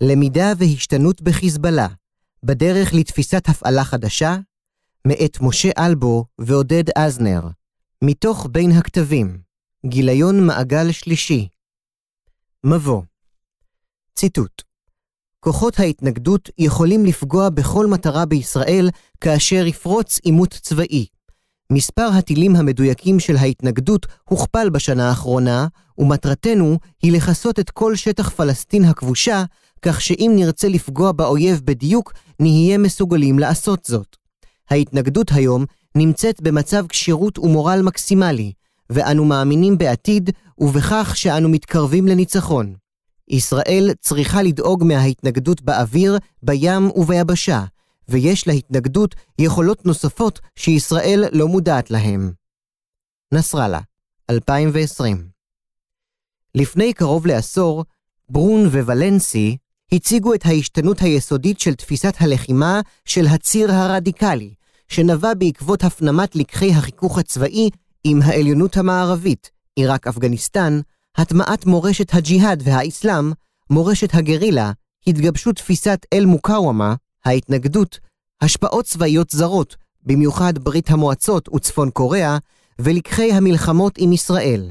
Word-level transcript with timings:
למידה 0.00 0.52
והשתנות 0.58 1.22
בחיזבאללה, 1.22 1.88
בדרך 2.42 2.94
לתפיסת 2.94 3.48
הפעלה 3.48 3.84
חדשה, 3.84 4.36
מאת 5.06 5.40
משה 5.40 5.70
אלבו 5.78 6.24
ועודד 6.38 6.84
אזנר, 6.98 7.42
מתוך 8.04 8.46
בין 8.50 8.72
הכתבים, 8.72 9.40
גיליון 9.86 10.46
מעגל 10.46 10.92
שלישי. 10.92 11.48
מבוא 12.64 13.02
ציטוט 14.14 14.62
כוחות 15.40 15.78
ההתנגדות 15.78 16.50
יכולים 16.58 17.06
לפגוע 17.06 17.50
בכל 17.50 17.86
מטרה 17.86 18.26
בישראל 18.26 18.90
כאשר 19.20 19.66
יפרוץ 19.66 20.18
עימות 20.22 20.50
צבאי. 20.50 21.06
מספר 21.72 22.08
הטילים 22.18 22.56
המדויקים 22.56 23.20
של 23.20 23.36
ההתנגדות 23.36 24.06
הוכפל 24.28 24.70
בשנה 24.70 25.08
האחרונה, 25.08 25.66
ומטרתנו 25.98 26.78
היא 27.02 27.12
לכסות 27.12 27.58
את 27.58 27.70
כל 27.70 27.96
שטח 27.96 28.28
פלסטין 28.28 28.84
הכבושה, 28.84 29.44
כך 29.82 30.00
שאם 30.00 30.32
נרצה 30.36 30.68
לפגוע 30.68 31.12
באויב 31.12 31.60
בדיוק, 31.64 32.12
נהיה 32.40 32.78
מסוגלים 32.78 33.38
לעשות 33.38 33.84
זאת. 33.84 34.16
ההתנגדות 34.70 35.32
היום 35.32 35.64
נמצאת 35.94 36.42
במצב 36.42 36.86
כשירות 36.88 37.38
ומורל 37.38 37.80
מקסימלי, 37.82 38.52
ואנו 38.90 39.24
מאמינים 39.24 39.78
בעתיד 39.78 40.30
ובכך 40.58 41.12
שאנו 41.16 41.48
מתקרבים 41.48 42.06
לניצחון. 42.06 42.74
ישראל 43.28 43.90
צריכה 44.00 44.42
לדאוג 44.42 44.84
מההתנגדות 44.84 45.62
באוויר, 45.62 46.18
בים 46.42 46.90
וביבשה, 46.94 47.64
ויש 48.08 48.46
להתנגדות 48.46 49.14
יכולות 49.38 49.86
נוספות 49.86 50.40
שישראל 50.56 51.24
לא 51.32 51.48
מודעת 51.48 51.90
להן. 51.90 52.32
נסראללה, 53.32 53.80
2020 54.30 55.28
לפני 56.54 56.92
קרוב 56.92 57.26
לעשור, 57.26 57.84
ברון 58.28 58.66
וולנסי 58.66 59.56
הציגו 59.92 60.34
את 60.34 60.46
ההשתנות 60.46 61.02
היסודית 61.02 61.60
של 61.60 61.74
תפיסת 61.74 62.14
הלחימה 62.20 62.80
של 63.04 63.26
הציר 63.26 63.72
הרדיקלי, 63.72 64.54
שנבע 64.88 65.34
בעקבות 65.34 65.84
הפנמת 65.84 66.36
לקחי 66.36 66.72
החיכוך 66.72 67.18
הצבאי 67.18 67.70
עם 68.04 68.22
העליונות 68.22 68.76
המערבית, 68.76 69.50
עיראק-אפגניסטן, 69.76 70.80
הטמעת 71.16 71.66
מורשת 71.66 72.14
הג'יהאד 72.14 72.62
והאסלאם, 72.64 73.32
מורשת 73.70 74.14
הגרילה, 74.14 74.72
התגבשות 75.06 75.56
תפיסת 75.56 76.06
אל-מוקאוומה, 76.12 76.94
ההתנגדות, 77.24 77.98
השפעות 78.40 78.84
צבאיות 78.84 79.30
זרות, 79.30 79.76
במיוחד 80.02 80.58
ברית 80.58 80.90
המועצות 80.90 81.48
וצפון 81.54 81.90
קוריאה, 81.90 82.38
ולקחי 82.78 83.32
המלחמות 83.32 83.94
עם 83.98 84.12
ישראל. 84.12 84.70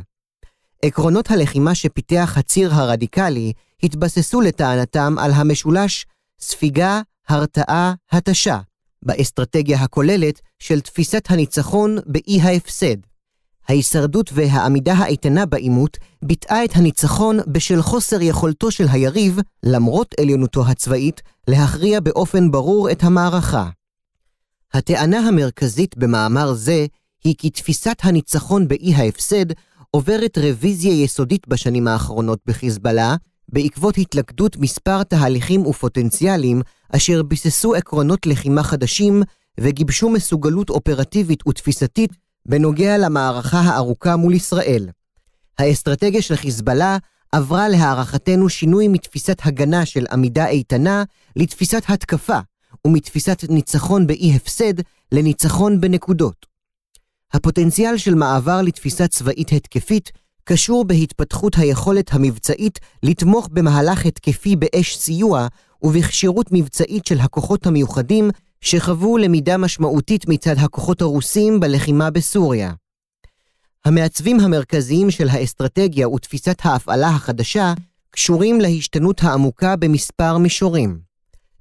עקרונות 0.84 1.32
הלחימה 1.32 1.76
שפיתח 1.76 2.34
הציר 2.38 2.74
הרדיקלי 2.74 3.54
התבססו 3.84 4.42
לטענתם 4.42 5.16
על 5.20 5.32
המשולש 5.32 6.06
ספיגה, 6.40 7.02
הרתעה, 7.28 7.94
התשה, 8.12 8.60
באסטרטגיה 9.04 9.80
הכוללת 9.80 10.42
של 10.60 10.82
תפיסת 10.82 11.24
הניצחון 11.30 11.98
באי 12.06 12.42
ההפסד. 12.42 12.98
ההישרדות 13.68 14.30
והעמידה 14.34 14.94
האיתנה 14.94 15.46
בעימות 15.46 15.98
ביטאה 16.22 16.66
את 16.66 16.70
הניצחון 16.76 17.40
בשל 17.48 17.82
חוסר 17.82 18.22
יכולתו 18.22 18.72
של 18.72 18.86
היריב, 18.92 19.40
למרות 19.64 20.16
עליונותו 20.20 20.68
הצבאית, 20.68 21.22
להכריע 21.48 22.00
באופן 22.00 22.52
ברור 22.52 22.92
את 22.92 23.04
המערכה. 23.04 23.70
הטענה 24.74 25.20
המרכזית 25.20 25.98
במאמר 25.98 26.54
זה 26.54 26.86
היא 27.24 27.36
כי 27.38 27.50
תפיסת 27.50 27.98
הניצחון 28.04 28.68
באי 28.68 28.94
ההפסד 28.96 29.46
עוברת 29.92 30.38
רוויזיה 30.38 31.04
יסודית 31.04 31.48
בשנים 31.48 31.88
האחרונות 31.88 32.40
בחיזבאללה, 32.46 33.16
בעקבות 33.50 33.98
התלכדות 33.98 34.58
מספר 34.58 35.04
תהליכים 35.04 35.66
ופוטנציאלים 35.66 36.62
אשר 36.90 37.24
ביססו 37.24 37.76
עקרונות 37.76 38.26
לחימה 38.26 38.64
חדשים 38.64 39.24
וגיבשו 39.60 40.10
מסוגלות 40.10 40.70
אופרטיבית 40.70 41.48
ותפיסתית 41.48 42.12
בנוגע 42.46 42.98
למערכה 42.98 43.60
הארוכה 43.60 44.16
מול 44.16 44.34
ישראל. 44.34 44.90
האסטרטגיה 45.60 46.22
של 46.22 46.36
חיזבאללה 46.36 46.98
עברה 47.32 47.70
להערכתנו 47.70 48.50
שינוי 48.50 48.88
מתפיסת 48.88 49.38
הגנה 49.44 49.86
של 49.86 50.06
עמידה 50.12 50.48
איתנה 50.48 51.04
לתפיסת 51.36 51.84
התקפה, 51.88 52.40
ומתפיסת 52.86 53.44
ניצחון 53.50 54.08
באי 54.08 54.36
הפסד 54.36 54.74
לניצחון 55.12 55.82
בנקודות. 55.82 56.46
הפוטנציאל 57.34 57.98
של 57.98 58.16
מעבר 58.16 58.62
לתפיסה 58.62 59.08
צבאית 59.08 59.52
התקפית 59.52 60.12
קשור 60.50 60.86
בהתפתחות 60.86 61.58
היכולת 61.58 62.14
המבצעית 62.14 62.80
לתמוך 63.04 63.50
במהלך 63.52 64.06
התקפי 64.06 64.56
באש 64.56 64.98
סיוע 64.98 65.48
ובכשירות 65.82 66.48
מבצעית 66.52 67.06
של 67.06 67.20
הכוחות 67.20 67.68
המיוחדים 67.68 68.30
שחוו 68.62 69.18
למידה 69.18 69.58
משמעותית 69.58 70.28
מצד 70.28 70.56
הכוחות 70.58 71.02
הרוסים 71.02 71.60
בלחימה 71.60 72.10
בסוריה. 72.10 72.74
המעצבים 73.86 74.40
המרכזיים 74.40 75.12
של 75.12 75.30
האסטרטגיה 75.30 76.10
ותפיסת 76.10 76.58
ההפעלה 76.64 77.10
החדשה 77.10 77.74
קשורים 78.12 78.62
להשתנות 78.62 79.24
העמוקה 79.24 79.76
במספר 79.76 80.38
מישורים. 80.38 81.00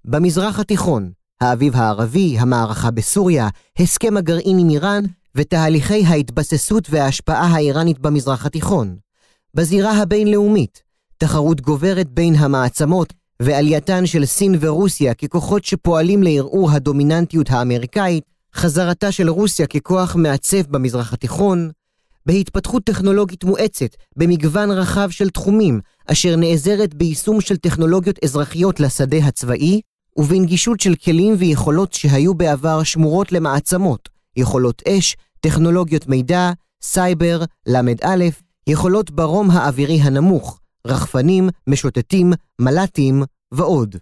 במזרח 0.04 0.58
התיכון, 0.58 1.10
האביב 1.40 1.76
הערבי, 1.76 2.38
המערכה 2.38 2.90
בסוריה, 2.90 3.48
הסכם 3.78 4.16
הגרעין 4.16 4.58
עם 4.58 4.70
איראן 4.70 5.04
ותהליכי 5.36 6.04
ההתבססות 6.06 6.88
וההשפעה 6.90 7.46
האיראנית 7.46 7.98
במזרח 7.98 8.46
התיכון. 8.46 8.96
בזירה 9.54 9.92
הבינלאומית, 9.92 10.82
תחרות 11.18 11.60
גוברת 11.60 12.10
בין 12.10 12.34
המעצמות 12.34 13.12
ועלייתן 13.42 14.06
של 14.06 14.24
סין 14.24 14.54
ורוסיה 14.60 15.14
ככוחות 15.14 15.64
שפועלים 15.64 16.22
לערעור 16.22 16.70
הדומיננטיות 16.70 17.50
האמריקאית, 17.50 18.24
חזרתה 18.54 19.12
של 19.12 19.30
רוסיה 19.30 19.66
ככוח 19.66 20.16
מעצב 20.16 20.62
במזרח 20.70 21.12
התיכון, 21.12 21.70
בהתפתחות 22.26 22.84
טכנולוגית 22.84 23.44
מואצת 23.44 23.90
במגוון 24.16 24.70
רחב 24.70 25.10
של 25.10 25.30
תחומים, 25.30 25.80
אשר 26.06 26.36
נעזרת 26.36 26.94
ביישום 26.94 27.40
של 27.40 27.56
טכנולוגיות 27.56 28.24
אזרחיות 28.24 28.80
לשדה 28.80 29.18
הצבאי, 29.18 29.80
ובנגישות 30.16 30.80
של 30.80 30.94
כלים 30.94 31.34
ויכולות 31.38 31.92
שהיו 31.92 32.34
בעבר 32.34 32.82
שמורות 32.82 33.32
למעצמות, 33.32 34.15
יכולות 34.36 34.82
אש, 34.88 35.16
טכנולוגיות 35.40 36.06
מידע, 36.06 36.50
סייבר, 36.82 37.40
ל"א, 37.66 38.24
יכולות 38.66 39.10
ברום 39.10 39.50
האווירי 39.50 40.00
הנמוך, 40.00 40.60
רחפנים, 40.86 41.48
משוטטים, 41.66 42.32
מל"טים 42.58 43.22
ועוד. 43.52 43.96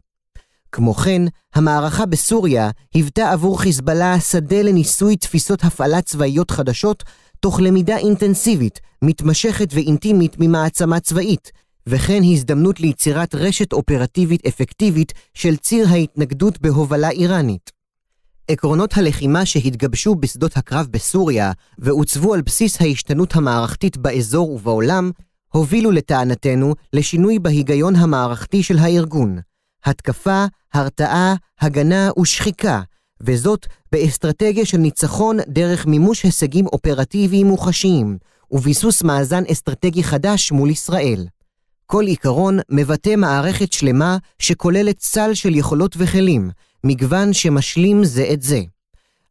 כמו 0.73 0.95
כן, 0.95 1.23
המערכה 1.55 2.07
בסוריה 2.07 2.71
היוותה 2.95 3.31
עבור 3.31 3.61
חיזבאללה 3.61 4.21
שדה 4.21 4.63
לניסוי 4.63 5.17
תפיסות 5.17 5.65
הפעלה 5.65 6.03
צבאיות 6.03 6.51
חדשות, 6.51 7.03
תוך 7.41 7.61
למידה 7.61 7.97
אינטנסיבית, 7.97 8.81
מתמשכת 9.03 9.69
ואינטימית 9.75 10.37
ממעצמה 10.39 11.01
צבאית, 11.01 11.53
וכן 11.87 12.21
הזדמנות 12.33 12.81
ליצירת 12.81 13.35
רשת 13.35 13.73
אופרטיבית 13.73 14.47
אפקטיבית 14.47 15.13
של 15.35 15.57
ציר 15.57 15.89
ההתנגדות 15.89 16.61
בהובלה 16.61 17.11
איראנית. 17.11 17.74
עקרונות 18.49 18.97
הלחימה 18.97 19.47
שהתגבשו 19.47 20.15
בשדות 20.15 20.57
הקרב 20.57 20.87
בסוריה 20.91 21.53
ועוצבו 21.79 22.35
על 22.35 22.43
בסיס 22.43 22.81
ההשתנות 22.81 23.37
המערכתית 23.37 23.97
באזור 23.97 24.51
ובעולם, 24.51 25.11
הובילו 25.53 25.91
לטענתנו 25.91 26.75
לשינוי 26.93 27.39
בהיגיון 27.39 27.97
המערכתי 27.97 28.63
של 28.63 28.79
הארגון. 28.79 29.39
התקפה, 29.85 30.45
הרתעה, 30.75 31.35
הגנה 31.61 32.11
ושחיקה, 32.21 32.81
וזאת 33.21 33.67
באסטרטגיה 33.93 34.67
של 34.67 34.79
ניצחון 34.79 35.39
דרך 35.49 35.87
מימוש 35.87 36.23
הישגים 36.23 36.67
אופרטיביים 36.67 37.47
מוחשיים, 37.47 38.19
וביסוס 38.51 39.03
מאזן 39.03 39.43
אסטרטגי 39.53 40.03
חדש 40.03 40.53
מול 40.53 40.71
ישראל. 40.71 41.27
כל 41.87 42.07
עיקרון 42.07 42.59
מבטא 42.71 43.17
מערכת 43.17 43.73
שלמה 43.73 44.17
שכוללת 44.39 45.01
סל 45.01 45.35
של 45.35 45.55
יכולות 45.55 45.95
וכלים, 45.99 46.51
מגוון 46.85 47.33
שמשלים 47.33 48.05
זה 48.05 48.29
את 48.33 48.43
זה. 48.43 48.61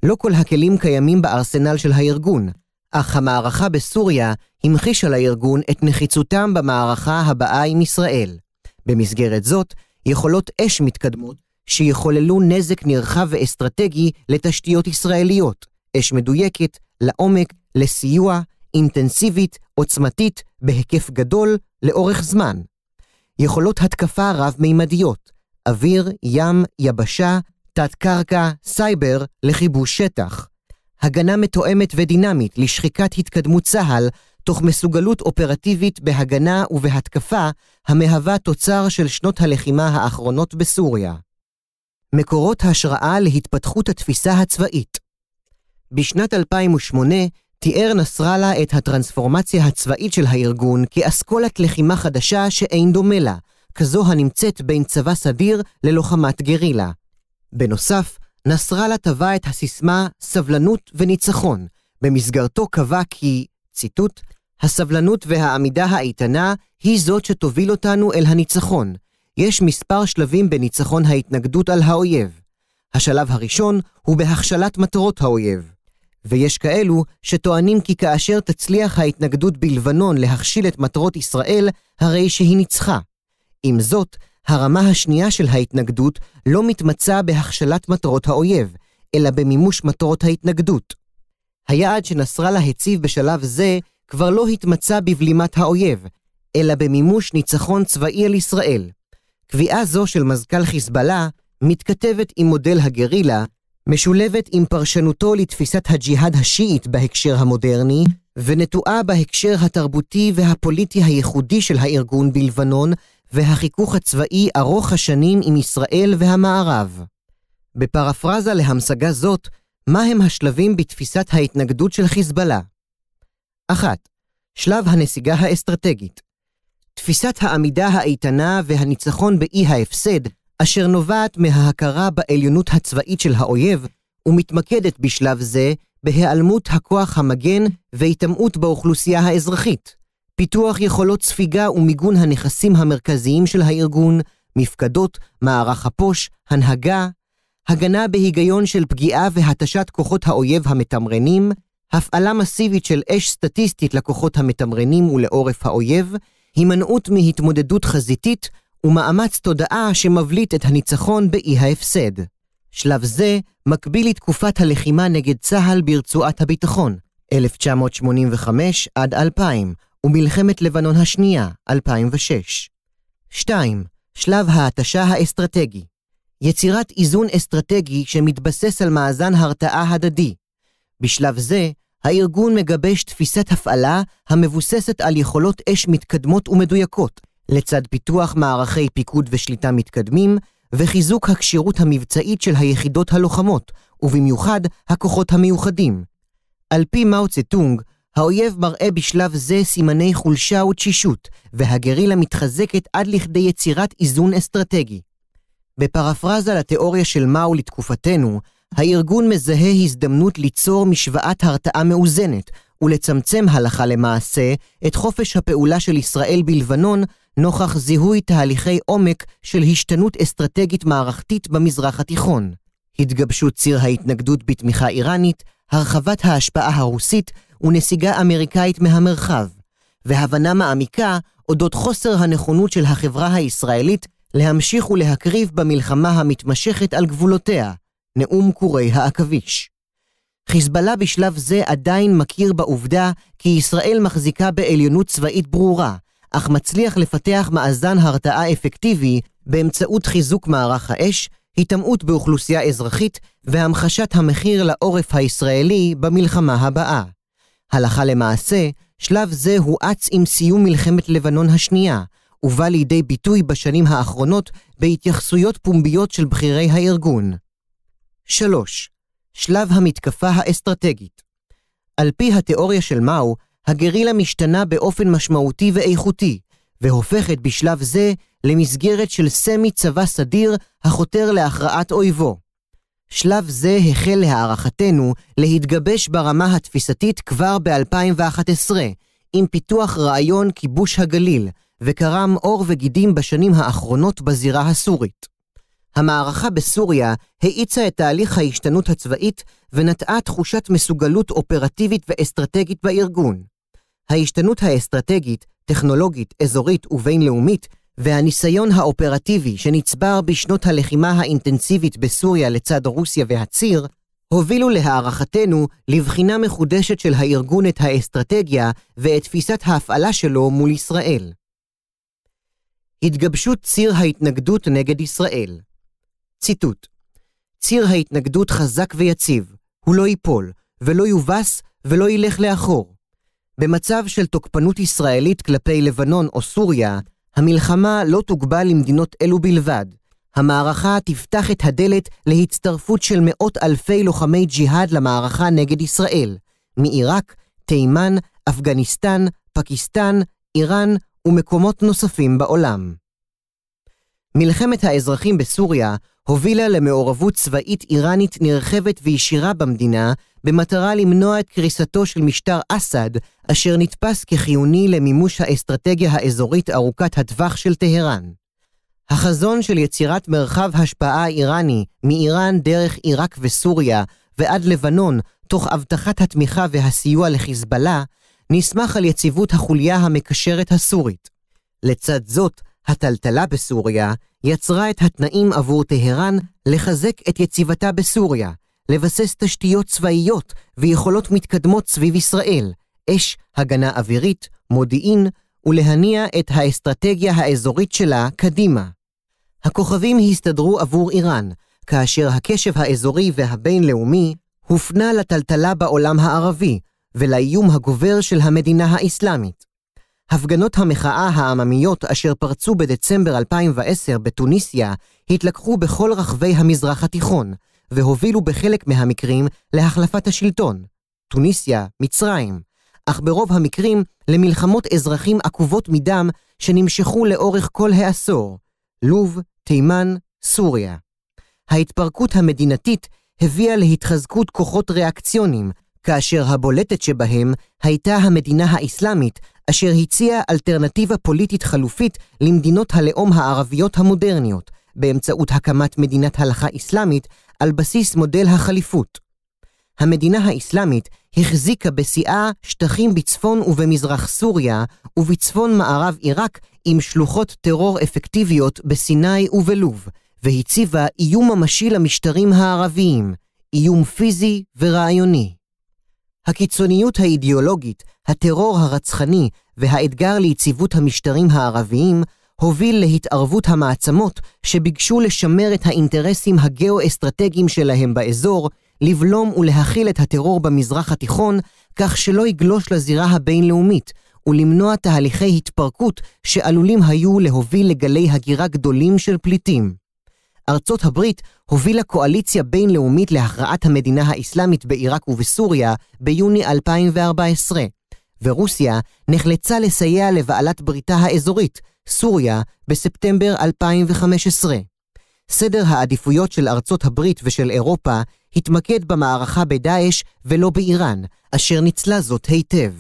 לא 0.04 0.16
כל 0.16 0.34
הכלים 0.34 0.78
קיימים 0.78 1.22
בארסנל 1.22 1.78
של 1.78 1.92
הארגון, 1.92 2.50
אך 2.92 3.16
המערכה 3.16 3.70
בסוריה 3.70 4.34
המחישה 4.64 5.10
לארגון 5.10 5.62
את 5.72 5.84
נחיצותם 5.84 6.54
במערכה 6.54 7.22
הבאה 7.22 7.64
עם 7.64 7.82
ישראל. 7.82 8.38
במסגרת 8.86 9.44
זאת, 9.44 9.74
יכולות 10.06 10.52
אש 10.62 10.82
מתקדמות 10.82 11.38
שיחוללו 11.66 12.40
נזק 12.40 12.86
נרחב 12.86 13.28
ואסטרטגי 13.30 14.12
לתשתיות 14.30 14.88
ישראליות, 14.88 15.66
אש 15.98 16.14
מדויקת, 16.14 16.78
לעומק, 17.02 17.54
לסיוע, 17.76 18.42
אינטנסיבית, 18.74 19.60
עוצמתית, 19.76 20.44
בהיקף 20.62 21.10
גדול, 21.10 21.58
לאורך 21.84 22.24
זמן. 22.24 22.62
יכולות 23.40 23.82
התקפה 23.82 24.32
רב-מימדיות, 24.32 25.32
אוויר, 25.68 26.12
ים, 26.24 26.66
יבשה, 26.80 27.40
תת-קרקע, 27.74 28.50
סייבר, 28.64 29.24
לכיבוש 29.44 29.98
שטח. 29.98 30.48
הגנה 31.02 31.38
מתואמת 31.38 31.94
ודינמית 31.96 32.58
לשחיקת 32.58 33.18
התקדמות 33.18 33.64
צה"ל, 33.64 34.10
תוך 34.44 34.62
מסוגלות 34.62 35.22
אופרטיבית 35.22 36.00
בהגנה 36.00 36.64
ובהתקפה 36.72 37.50
המהווה 37.88 38.38
תוצר 38.38 38.90
של 38.90 39.08
שנות 39.08 39.42
הלחימה 39.42 39.88
האחרונות 39.88 40.56
בסוריה. 40.56 41.14
מקורות 42.14 42.64
השראה 42.64 43.20
להתפתחות 43.20 43.90
התפיסה 43.90 44.34
הצבאית 44.34 44.98
בשנת 45.92 46.34
2008 46.34 47.16
תיאר 47.60 47.94
נסראללה 47.94 48.62
את 48.62 48.74
הטרנספורמציה 48.74 49.66
הצבאית 49.66 50.14
של 50.14 50.26
הארגון 50.26 50.84
כאסכולת 50.92 51.60
לחימה 51.60 51.96
חדשה 51.96 52.50
שאין 52.50 52.94
דומה 52.94 53.20
לה, 53.20 53.36
כזו 53.76 54.06
הנמצאת 54.06 54.62
בין 54.62 54.84
צבא 54.84 55.14
סדיר 55.14 55.62
ללוחמת 55.84 56.42
גרילה. 56.42 56.92
בנוסף, 57.54 58.18
נסראללה 58.48 58.98
טבע 58.98 59.36
את 59.36 59.46
הסיסמה 59.46 60.08
סבלנות 60.22 60.92
וניצחון, 60.94 61.68
במסגרתו 62.02 62.68
קבע 62.68 63.02
כי, 63.10 63.46
ציטוט, 63.74 64.22
הסבלנות 64.62 65.26
והעמידה 65.28 65.86
האיתנה 65.86 66.54
היא 66.84 67.00
זאת 67.00 67.26
שתוביל 67.26 67.72
אותנו 67.72 68.14
אל 68.14 68.26
הניצחון. 68.26 68.94
יש 69.38 69.62
מספר 69.62 70.06
שלבים 70.06 70.50
בניצחון 70.50 71.06
ההתנגדות 71.06 71.70
על 71.70 71.82
האויב. 71.82 72.40
השלב 72.94 73.32
הראשון 73.32 73.80
הוא 74.02 74.18
בהכשלת 74.18 74.78
מטרות 74.78 75.22
האויב. 75.22 75.72
ויש 76.26 76.58
כאלו 76.58 77.04
שטוענים 77.22 77.82
כי 77.82 77.96
כאשר 77.96 78.40
תצליח 78.40 79.00
ההתנגדות 79.00 79.58
בלבנון 79.58 80.18
להכשיל 80.18 80.68
את 80.68 80.80
מטרות 80.80 81.16
ישראל, 81.16 81.70
הרי 82.00 82.30
שהיא 82.30 82.58
ניצחה. 82.58 83.00
עם 83.64 83.80
זאת, 83.80 84.18
הרמה 84.48 84.90
השנייה 84.90 85.32
של 85.32 85.48
ההתנגדות 85.48 86.20
לא 86.46 86.68
מתמצה 86.68 87.22
בהכשלת 87.22 87.90
מטרות 87.90 88.28
האויב, 88.28 88.76
אלא 89.16 89.30
במימוש 89.30 89.84
מטרות 89.84 90.24
ההתנגדות. 90.24 90.94
היעד 91.68 92.06
שנסראללה 92.06 92.60
הציב 92.60 93.02
בשלב 93.02 93.44
זה 93.44 93.80
כבר 94.08 94.30
לא 94.30 94.48
התמצה 94.48 95.02
בבלימת 95.02 95.58
האויב, 95.58 96.06
אלא 96.56 96.76
במימוש 96.76 97.34
ניצחון 97.34 97.84
צבאי 97.84 98.26
על 98.26 98.34
ישראל. 98.34 98.90
קביעה 99.48 99.86
זו 99.86 100.08
של 100.08 100.24
מזכ"ל 100.24 100.66
חיזבאללה 100.66 101.30
מתכתבת 101.64 102.34
עם 102.36 102.48
מודל 102.48 102.80
הגרילה, 102.80 103.46
משולבת 103.88 104.50
עם 104.52 104.66
פרשנותו 104.66 105.36
לתפיסת 105.36 105.84
הג'יהאד 105.90 106.36
השיעית 106.36 106.88
בהקשר 106.88 107.36
המודרני, 107.38 108.04
ונטועה 108.38 109.04
בהקשר 109.04 109.56
התרבותי 109.62 110.32
והפוליטי 110.36 111.04
הייחודי 111.04 111.62
של 111.62 111.78
הארגון 111.78 112.34
בלבנון, 112.34 112.94
והחיכוך 113.34 113.96
הצבאי 113.96 114.50
ארוך 114.58 114.94
השנים 114.94 115.40
עם 115.44 115.56
ישראל 115.56 116.14
והמערב. 116.18 117.04
בפרפרזה 117.76 118.54
להמשגה 118.54 119.12
זאת, 119.12 119.48
מהם 119.90 120.22
השלבים 120.22 120.76
בתפיסת 120.76 121.26
ההתנגדות 121.32 121.94
של 121.94 122.08
חיזבאללה? 122.08 122.60
1. 123.68 123.98
שלב 124.56 124.88
הנסיגה 124.88 125.36
האסטרטגית. 125.36 126.22
תפיסת 126.94 127.36
העמידה 127.42 127.88
האיתנה 127.88 128.62
והניצחון 128.66 129.40
באי 129.40 129.66
ההפסד, 129.66 130.20
אשר 130.60 130.88
נובעת 130.88 131.38
מההכרה 131.38 132.10
בעליונות 132.10 132.70
הצבאית 132.74 133.20
של 133.20 133.34
האויב, 133.36 133.88
ומתמקדת 134.28 135.00
בשלב 135.00 135.40
זה 135.40 135.74
בהיעלמות 136.04 136.70
הכוח 136.72 137.18
המגן 137.18 137.64
והיטמעות 137.94 138.58
באוכלוסייה 138.58 139.20
האזרחית, 139.20 139.96
פיתוח 140.44 140.82
יכולות 140.82 141.24
ספיגה 141.24 141.72
ומיגון 141.72 142.16
הנכסים 142.16 142.76
המרכזיים 142.76 143.46
של 143.46 143.62
הארגון, 143.62 144.20
מפקדות, 144.56 145.18
מערך 145.42 145.86
הפוש, 145.86 146.30
הנהגה, 146.50 147.08
הגנה 147.68 148.08
בהיגיון 148.08 148.66
של 148.66 148.86
פגיעה 148.86 149.28
והתשת 149.32 149.90
כוחות 149.90 150.28
האויב 150.28 150.68
המתמרנים, 150.68 151.52
הפעלה 151.94 152.34
מסיבית 152.34 152.86
של 152.86 153.02
אש 153.10 153.30
סטטיסטית 153.30 153.94
לכוחות 153.94 154.38
המתמרנים 154.38 155.10
ולעורף 155.10 155.66
האויב, 155.66 156.16
הימנעות 156.56 157.10
מהתמודדות 157.10 157.86
חזיתית 157.86 158.50
ומאמץ 158.84 159.40
תודעה 159.40 159.94
שמבליט 159.94 160.54
את 160.54 160.66
הניצחון 160.66 161.32
באי 161.32 161.58
ההפסד. 161.58 162.12
שלב 162.72 163.04
זה 163.04 163.40
מקביל 163.66 164.10
לתקופת 164.10 164.62
הלחימה 164.62 165.08
נגד 165.08 165.36
צה"ל 165.38 165.82
ברצועת 165.82 166.42
הביטחון, 166.42 166.98
1985 167.34 168.90
עד 168.96 169.14
2000, 169.14 169.74
ומלחמת 170.06 170.62
לבנון 170.62 170.96
השנייה, 170.96 171.50
2006. 171.70 172.70
2. 173.30 173.84
שלב 174.14 174.50
ההתשה 174.50 175.04
האסטרטגי 175.04 175.84
יצירת 176.42 176.92
איזון 176.98 177.28
אסטרטגי 177.36 178.06
שמתבסס 178.06 178.82
על 178.82 178.90
מאזן 178.90 179.36
הרתעה 179.36 179.94
הדדי. 179.94 180.36
בשלב 181.00 181.40
זה, 181.40 181.72
הארגון 182.04 182.56
מגבש 182.56 183.04
תפיסת 183.04 183.52
הפעלה 183.52 184.02
המבוססת 184.30 185.02
על 185.02 185.18
יכולות 185.18 185.62
אש 185.70 185.88
מתקדמות 185.88 186.50
ומדויקות, 186.50 187.22
לצד 187.50 187.82
פיתוח 187.90 188.36
מערכי 188.36 188.90
פיקוד 188.94 189.30
ושליטה 189.32 189.72
מתקדמים, 189.72 190.38
וחיזוק 190.74 191.30
הכשירות 191.30 191.80
המבצעית 191.80 192.42
של 192.42 192.56
היחידות 192.56 193.14
הלוחמות, 193.14 193.72
ובמיוחד 194.02 194.62
הכוחות 194.90 195.32
המיוחדים. 195.34 196.04
על 196.70 196.86
פי 196.92 197.06
מאו 197.06 197.28
צטונג, 197.28 197.82
האויב 198.16 198.56
מראה 198.60 198.92
בשלב 198.94 199.36
זה 199.36 199.60
סימני 199.64 200.14
חולשה 200.14 200.66
ותשישות, 200.66 201.28
והגרילה 201.54 202.16
מתחזקת 202.16 202.88
עד 202.94 203.08
לכדי 203.08 203.40
יצירת 203.40 203.94
איזון 204.00 204.34
אסטרטגי. 204.34 205.02
בפרפרזה 205.78 206.54
לתיאוריה 206.54 207.06
של 207.06 207.26
מאו 207.26 207.54
לתקופתנו, 207.54 208.40
הארגון 208.76 209.30
מזהה 209.30 209.72
הזדמנות 209.84 210.40
ליצור 210.40 210.86
משוואת 210.86 211.44
הרתעה 211.44 211.84
מאוזנת, 211.84 212.52
ולצמצם 212.84 213.46
הלכה 213.50 213.86
למעשה 213.86 214.54
את 214.88 214.96
חופש 214.96 215.38
הפעולה 215.38 215.80
של 215.80 215.98
ישראל 215.98 216.42
בלבנון 216.46 217.04
נוכח 217.38 217.78
זיהוי 217.78 218.22
תהליכי 218.22 218.80
עומק 218.86 219.26
של 219.42 219.64
השתנות 219.64 220.18
אסטרטגית 220.18 220.86
מערכתית 220.86 221.50
במזרח 221.50 222.00
התיכון. 222.00 222.54
התגבשות 223.00 223.54
ציר 223.54 223.80
ההתנגדות 223.80 224.44
בתמיכה 224.46 224.88
איראנית, 224.88 225.44
הרחבת 225.72 226.26
ההשפעה 226.26 226.76
הרוסית 226.76 227.32
ונסיגה 227.64 228.22
אמריקאית 228.22 228.82
מהמרחב, 228.82 229.48
והבנה 230.06 230.54
מעמיקה 230.54 231.20
אודות 231.50 231.74
חוסר 231.74 232.18
הנכונות 232.18 232.72
של 232.72 232.86
החברה 232.86 233.34
הישראלית 233.34 234.08
להמשיך 234.34 234.90
ולהקריב 234.90 235.52
במלחמה 235.54 236.10
המתמשכת 236.10 236.94
על 236.94 237.06
גבולותיה, 237.06 237.74
נאום 238.18 238.52
קורי 238.52 238.92
העכביש. 238.92 239.70
חיזבאללה 240.50 240.96
בשלב 240.96 241.38
זה 241.38 241.62
עדיין 241.66 242.18
מכיר 242.18 242.54
בעובדה 242.54 243.12
כי 243.40 243.50
ישראל 243.50 244.00
מחזיקה 244.02 244.52
בעליונות 244.52 245.08
צבאית 245.08 245.48
ברורה, 245.48 245.96
אך 246.32 246.50
מצליח 246.50 246.98
לפתח 246.98 247.50
מאזן 247.52 247.98
הרתעה 247.98 248.52
אפקטיבי 248.52 249.22
באמצעות 249.46 250.06
חיזוק 250.06 250.48
מערך 250.48 250.92
האש, 250.92 251.30
היטמעות 251.58 252.04
באוכלוסייה 252.04 252.64
אזרחית 252.64 253.20
והמחשת 253.44 254.16
המחיר 254.16 254.64
לעורף 254.64 255.16
הישראלי 255.16 255.96
במלחמה 256.00 256.56
הבאה. 256.56 257.04
הלכה 257.74 258.06
למעשה, 258.06 258.70
שלב 258.98 259.32
זה 259.32 259.58
הואץ 259.58 260.10
עם 260.12 260.26
סיום 260.26 260.64
מלחמת 260.64 261.10
לבנון 261.10 261.50
השנייה, 261.50 262.04
ובא 262.44 262.68
לידי 262.68 263.04
ביטוי 263.04 263.44
בשנים 263.44 263.88
האחרונות 263.88 264.52
בהתייחסויות 264.80 265.58
פומביות 265.58 266.12
של 266.12 266.26
בכירי 266.26 266.70
הארגון. 266.70 267.34
3. 268.26 268.90
שלב 269.34 269.72
המתקפה 269.72 270.30
האסטרטגית 270.30 271.22
על 271.98 272.12
פי 272.18 272.34
התיאוריה 272.34 272.82
של 272.82 273.00
מאו, 273.00 273.36
הגרילה 273.68 274.14
משתנה 274.14 274.66
באופן 274.66 275.12
משמעותי 275.12 275.72
ואיכותי, 275.74 276.40
והופכת 276.82 277.38
בשלב 277.42 277.82
זה 277.84 278.14
למסגרת 278.44 279.10
של 279.10 279.30
סמי 279.30 279.72
צבא 279.72 280.06
סדיר 280.06 280.56
החותר 280.84 281.32
להכרעת 281.32 281.92
אויבו. 281.92 282.43
שלב 283.10 283.50
זה 283.50 283.78
החל 283.92 284.16
להערכתנו 284.16 285.14
להתגבש 285.38 286.08
ברמה 286.08 286.56
התפיסתית 286.56 287.22
כבר 287.22 287.58
ב-2011, 287.60 288.76
עם 289.34 289.48
פיתוח 289.48 289.98
רעיון 289.98 290.52
כיבוש 290.52 291.00
הגליל, 291.00 291.50
וקרם 291.82 292.36
עור 292.42 292.66
וגידים 292.68 293.16
בשנים 293.16 293.54
האחרונות 293.54 294.22
בזירה 294.22 294.70
הסורית. 294.70 295.26
המערכה 295.96 296.50
בסוריה 296.50 297.14
האיצה 297.44 297.88
את 297.88 297.96
תהליך 297.98 298.38
ההשתנות 298.38 298.90
הצבאית 298.90 299.44
ונטעה 299.74 300.22
תחושת 300.22 300.70
מסוגלות 300.70 301.32
אופרטיבית 301.32 302.06
ואסטרטגית 302.10 302.78
בארגון. 302.84 303.44
ההשתנות 304.10 304.64
האסטרטגית, 304.64 305.46
טכנולוגית, 305.66 306.34
אזורית 306.44 306.92
ובינלאומית 306.92 307.68
והניסיון 307.98 308.72
האופרטיבי 308.72 309.58
שנצבר 309.58 310.22
בשנות 310.22 310.66
הלחימה 310.66 311.12
האינטנסיבית 311.12 311.98
בסוריה 311.98 312.50
לצד 312.50 312.86
רוסיה 312.86 313.26
והציר, 313.30 313.88
הובילו 314.28 314.70
להערכתנו 314.70 315.68
לבחינה 315.88 316.38
מחודשת 316.38 317.00
של 317.00 317.14
הארגון 317.14 317.66
את 317.66 317.82
האסטרטגיה 317.82 318.72
ואת 318.98 319.24
תפיסת 319.24 319.60
ההפעלה 319.66 320.14
שלו 320.14 320.50
מול 320.50 320.72
ישראל. 320.72 321.34
התגבשות 323.04 323.62
ציר 323.62 323.94
ההתנגדות 323.96 324.68
נגד 324.68 325.02
ישראל 325.02 325.60
ציטוט 326.40 326.88
ציר 327.64 327.88
ההתנגדות 327.88 328.52
חזק 328.52 328.94
ויציב, 328.98 329.56
הוא 329.86 329.96
לא 329.96 330.08
ייפול, 330.08 330.52
ולא 330.82 331.08
יובס 331.08 331.62
ולא 331.86 332.10
ילך 332.10 332.40
לאחור. 332.40 332.96
במצב 333.58 334.04
של 334.08 334.26
תוקפנות 334.26 334.80
ישראלית 334.80 335.42
כלפי 335.42 335.82
לבנון 335.82 336.28
או 336.34 336.42
סוריה, 336.42 337.00
המלחמה 337.36 338.04
לא 338.04 338.22
תוגבל 338.22 338.68
למדינות 338.68 339.16
אלו 339.22 339.40
בלבד. 339.40 339.86
המערכה 340.36 340.98
תפתח 341.06 341.52
את 341.52 341.64
הדלת 341.64 342.10
להצטרפות 342.26 343.02
של 343.02 343.20
מאות 343.22 343.58
אלפי 343.58 344.04
לוחמי 344.04 344.46
ג'יהאד 344.46 344.92
למערכה 344.92 345.50
נגד 345.50 345.82
ישראל, 345.82 346.38
מעיראק, 346.78 347.36
תימן, 347.66 348.16
אפגניסטן, 348.50 349.26
פקיסטן, 349.54 350.20
איראן 350.56 350.90
ומקומות 351.28 351.84
נוספים 351.84 352.38
בעולם. 352.38 352.94
מלחמת 354.36 354.84
האזרחים 354.84 355.38
בסוריה 355.38 355.96
הובילה 356.28 356.68
למעורבות 356.68 357.34
צבאית 357.34 357.84
איראנית 357.90 358.38
נרחבת 358.42 359.00
וישירה 359.04 359.54
במדינה, 359.54 360.14
במטרה 360.44 360.96
למנוע 360.96 361.40
את 361.40 361.50
קריסתו 361.50 362.06
של 362.06 362.22
משטר 362.22 362.60
אסד, 362.70 363.10
אשר 363.52 363.78
נתפס 363.78 364.24
כחיוני 364.24 364.88
למימוש 364.88 365.42
האסטרטגיה 365.42 366.12
האזורית 366.12 366.70
ארוכת 366.70 367.18
הטווח 367.18 367.56
של 367.56 367.76
טהרן. 367.76 368.32
החזון 369.10 369.62
של 369.62 369.78
יצירת 369.78 370.28
מרחב 370.28 370.72
השפעה 370.74 371.28
איראני 371.28 371.86
מאיראן 372.04 372.60
דרך 372.60 372.98
עיראק 373.04 373.36
וסוריה 373.40 374.04
ועד 374.38 374.66
לבנון, 374.66 375.20
תוך 375.48 375.68
הבטחת 375.68 376.22
התמיכה 376.22 376.66
והסיוע 376.72 377.30
לחיזבאללה, 377.30 378.04
נסמך 378.50 378.98
על 378.98 379.06
יציבות 379.06 379.54
החוליה 379.54 379.96
המקשרת 379.96 380.72
הסורית. 380.72 381.30
לצד 381.84 382.28
זאת, 382.28 382.62
הטלטלה 382.88 383.46
בסוריה 383.46 384.14
יצרה 384.44 384.90
את 384.90 385.02
התנאים 385.02 385.54
עבור 385.54 385.84
טהרן 385.84 386.38
לחזק 386.66 387.30
את 387.30 387.40
יציבתה 387.40 387.92
בסוריה, 387.92 388.52
לבסס 388.90 389.36
תשתיות 389.38 389.86
צבאיות 389.86 390.54
ויכולות 390.78 391.32
מתקדמות 391.32 391.88
סביב 391.88 392.16
ישראל, 392.16 392.74
אש, 393.10 393.38
הגנה 393.58 393.90
אווירית, 393.98 394.50
מודיעין, 394.70 395.28
ולהניע 395.66 396.26
את 396.40 396.46
האסטרטגיה 396.50 397.34
האזורית 397.34 397.92
שלה 397.92 398.30
קדימה. 398.36 398.90
הכוכבים 399.64 400.18
הסתדרו 400.30 400.80
עבור 400.80 401.12
איראן, 401.12 401.50
כאשר 401.88 402.28
הקשב 402.28 402.72
האזורי 402.76 403.32
והבינלאומי 403.36 404.36
הופנה 404.68 405.14
לטלטלה 405.14 405.76
בעולם 405.76 406.20
הערבי 406.20 406.80
ולאיום 407.16 407.72
הגובר 407.72 408.22
של 408.22 408.42
המדינה 408.42 408.86
האסלאמית. 408.86 409.66
הפגנות 410.32 410.78
המחאה 410.78 411.30
העממיות 411.34 412.06
אשר 412.06 412.36
פרצו 412.36 412.76
בדצמבר 412.76 413.38
2010 413.38 414.18
בתוניסיה 414.18 414.94
התלקחו 415.30 415.78
בכל 415.78 416.14
רחבי 416.14 416.54
המזרח 416.54 417.04
התיכון, 417.04 417.54
והובילו 417.94 418.42
בחלק 418.42 418.88
מהמקרים 418.88 419.48
להחלפת 419.74 420.28
השלטון. 420.28 420.84
טוניסיה, 421.28 421.86
מצרים, 422.02 422.62
אך 423.06 423.22
ברוב 423.24 423.54
המקרים 423.54 424.04
למלחמות 424.28 424.94
אזרחים 424.94 425.40
עקובות 425.44 425.90
מדם 425.90 426.30
שנמשכו 426.60 427.26
לאורך 427.26 427.70
כל 427.72 427.94
העשור, 427.94 428.58
לוב, 429.02 429.40
תימן, 429.64 430.16
סוריה. 430.44 430.98
ההתפרקות 431.70 432.36
המדינתית 432.36 433.08
הביאה 433.42 433.76
להתחזקות 433.76 434.50
כוחות 434.50 434.92
ריאקציוניים, 434.92 435.72
כאשר 436.04 436.46
הבולטת 436.48 437.02
שבהם 437.02 437.54
הייתה 437.84 438.16
המדינה 438.16 438.66
האסלאמית, 438.66 439.40
אשר 439.70 439.92
הציעה 440.02 440.42
אלטרנטיבה 440.50 441.18
פוליטית 441.18 441.64
חלופית 441.64 442.18
למדינות 442.42 442.94
הלאום 442.94 443.34
הערביות 443.34 443.98
המודרניות, 443.98 444.72
באמצעות 444.96 445.52
הקמת 445.52 445.98
מדינת 445.98 446.40
הלכה 446.40 446.68
אסלאמית 446.78 447.28
על 447.64 447.72
בסיס 447.72 448.16
מודל 448.16 448.46
החליפות. 448.48 449.20
המדינה 450.00 450.38
האסלאמית 450.38 451.10
החזיקה 451.38 451.92
בשיאה 451.92 452.52
שטחים 452.62 453.14
בצפון 453.14 453.62
ובמזרח 453.62 454.28
סוריה 454.28 454.84
ובצפון 455.20 455.78
מערב 455.78 456.18
עיראק 456.20 456.60
עם 456.86 457.02
שלוחות 457.02 457.56
טרור 457.62 458.00
אפקטיביות 458.04 458.86
בסיני 458.86 459.48
ובלוב, 459.52 460.08
והציבה 460.44 461.06
איום 461.20 461.52
ממשי 461.52 461.90
למשטרים 461.90 462.54
הערביים, 462.54 463.34
איום 463.74 464.04
פיזי 464.04 464.64
ורעיוני. 464.76 465.54
הקיצוניות 466.48 467.20
האידיאולוגית, 467.20 468.04
הטרור 468.28 468.78
הרצחני 468.80 469.50
והאתגר 469.78 470.40
ליציבות 470.40 470.96
המשטרים 470.96 471.48
הערביים 471.52 472.24
הוביל 472.64 473.00
להתערבות 473.00 473.68
המעצמות 473.68 474.40
שביקשו 474.66 475.20
לשמר 475.20 475.74
את 475.74 475.86
האינטרסים 475.86 476.60
הגאו-אסטרטגיים 476.60 477.68
שלהם 477.68 478.14
באזור, 478.14 478.70
לבלום 479.02 479.54
ולהכיל 479.58 480.10
את 480.10 480.20
הטרור 480.20 480.60
במזרח 480.60 481.12
התיכון, 481.12 481.60
כך 481.96 482.18
שלא 482.18 482.48
יגלוש 482.48 482.92
לזירה 482.92 483.26
הבינלאומית, 483.26 484.14
ולמנוע 484.48 484.96
תהליכי 484.96 485.58
התפרקות 485.58 486.22
שעלולים 486.44 487.04
היו 487.04 487.40
להוביל 487.40 487.90
לגלי 487.90 488.30
הגירה 488.32 488.68
גדולים 488.68 489.18
של 489.18 489.38
פליטים. 489.38 489.94
ארצות 490.70 491.06
הברית 491.06 491.42
הובילה 491.70 492.04
קואליציה 492.04 492.64
בינלאומית 492.64 493.32
להכרעת 493.32 493.86
המדינה 493.86 494.24
האסלאמית 494.24 494.86
בעיראק 494.86 495.28
ובסוריה 495.28 495.94
ביוני 496.22 496.66
2014, 496.66 497.84
ורוסיה 498.42 499.00
נחלצה 499.28 499.80
לסייע 499.80 500.32
לבעלת 500.32 500.82
בריתה 500.82 501.16
האזורית, 501.16 501.93
סוריה, 502.08 502.62
בספטמבר 502.88 503.56
2015. 503.62 504.78
סדר 505.50 505.84
העדיפויות 505.88 506.52
של 506.52 506.68
ארצות 506.68 507.06
הברית 507.06 507.40
ושל 507.44 507.70
אירופה 507.72 508.22
התמקד 508.56 509.06
במערכה 509.06 509.66
בדאעש 509.66 510.24
ולא 510.46 510.70
באיראן, 510.70 511.22
אשר 511.52 511.82
ניצלה 511.82 512.22
זאת 512.22 512.46
היטב. 512.46 512.92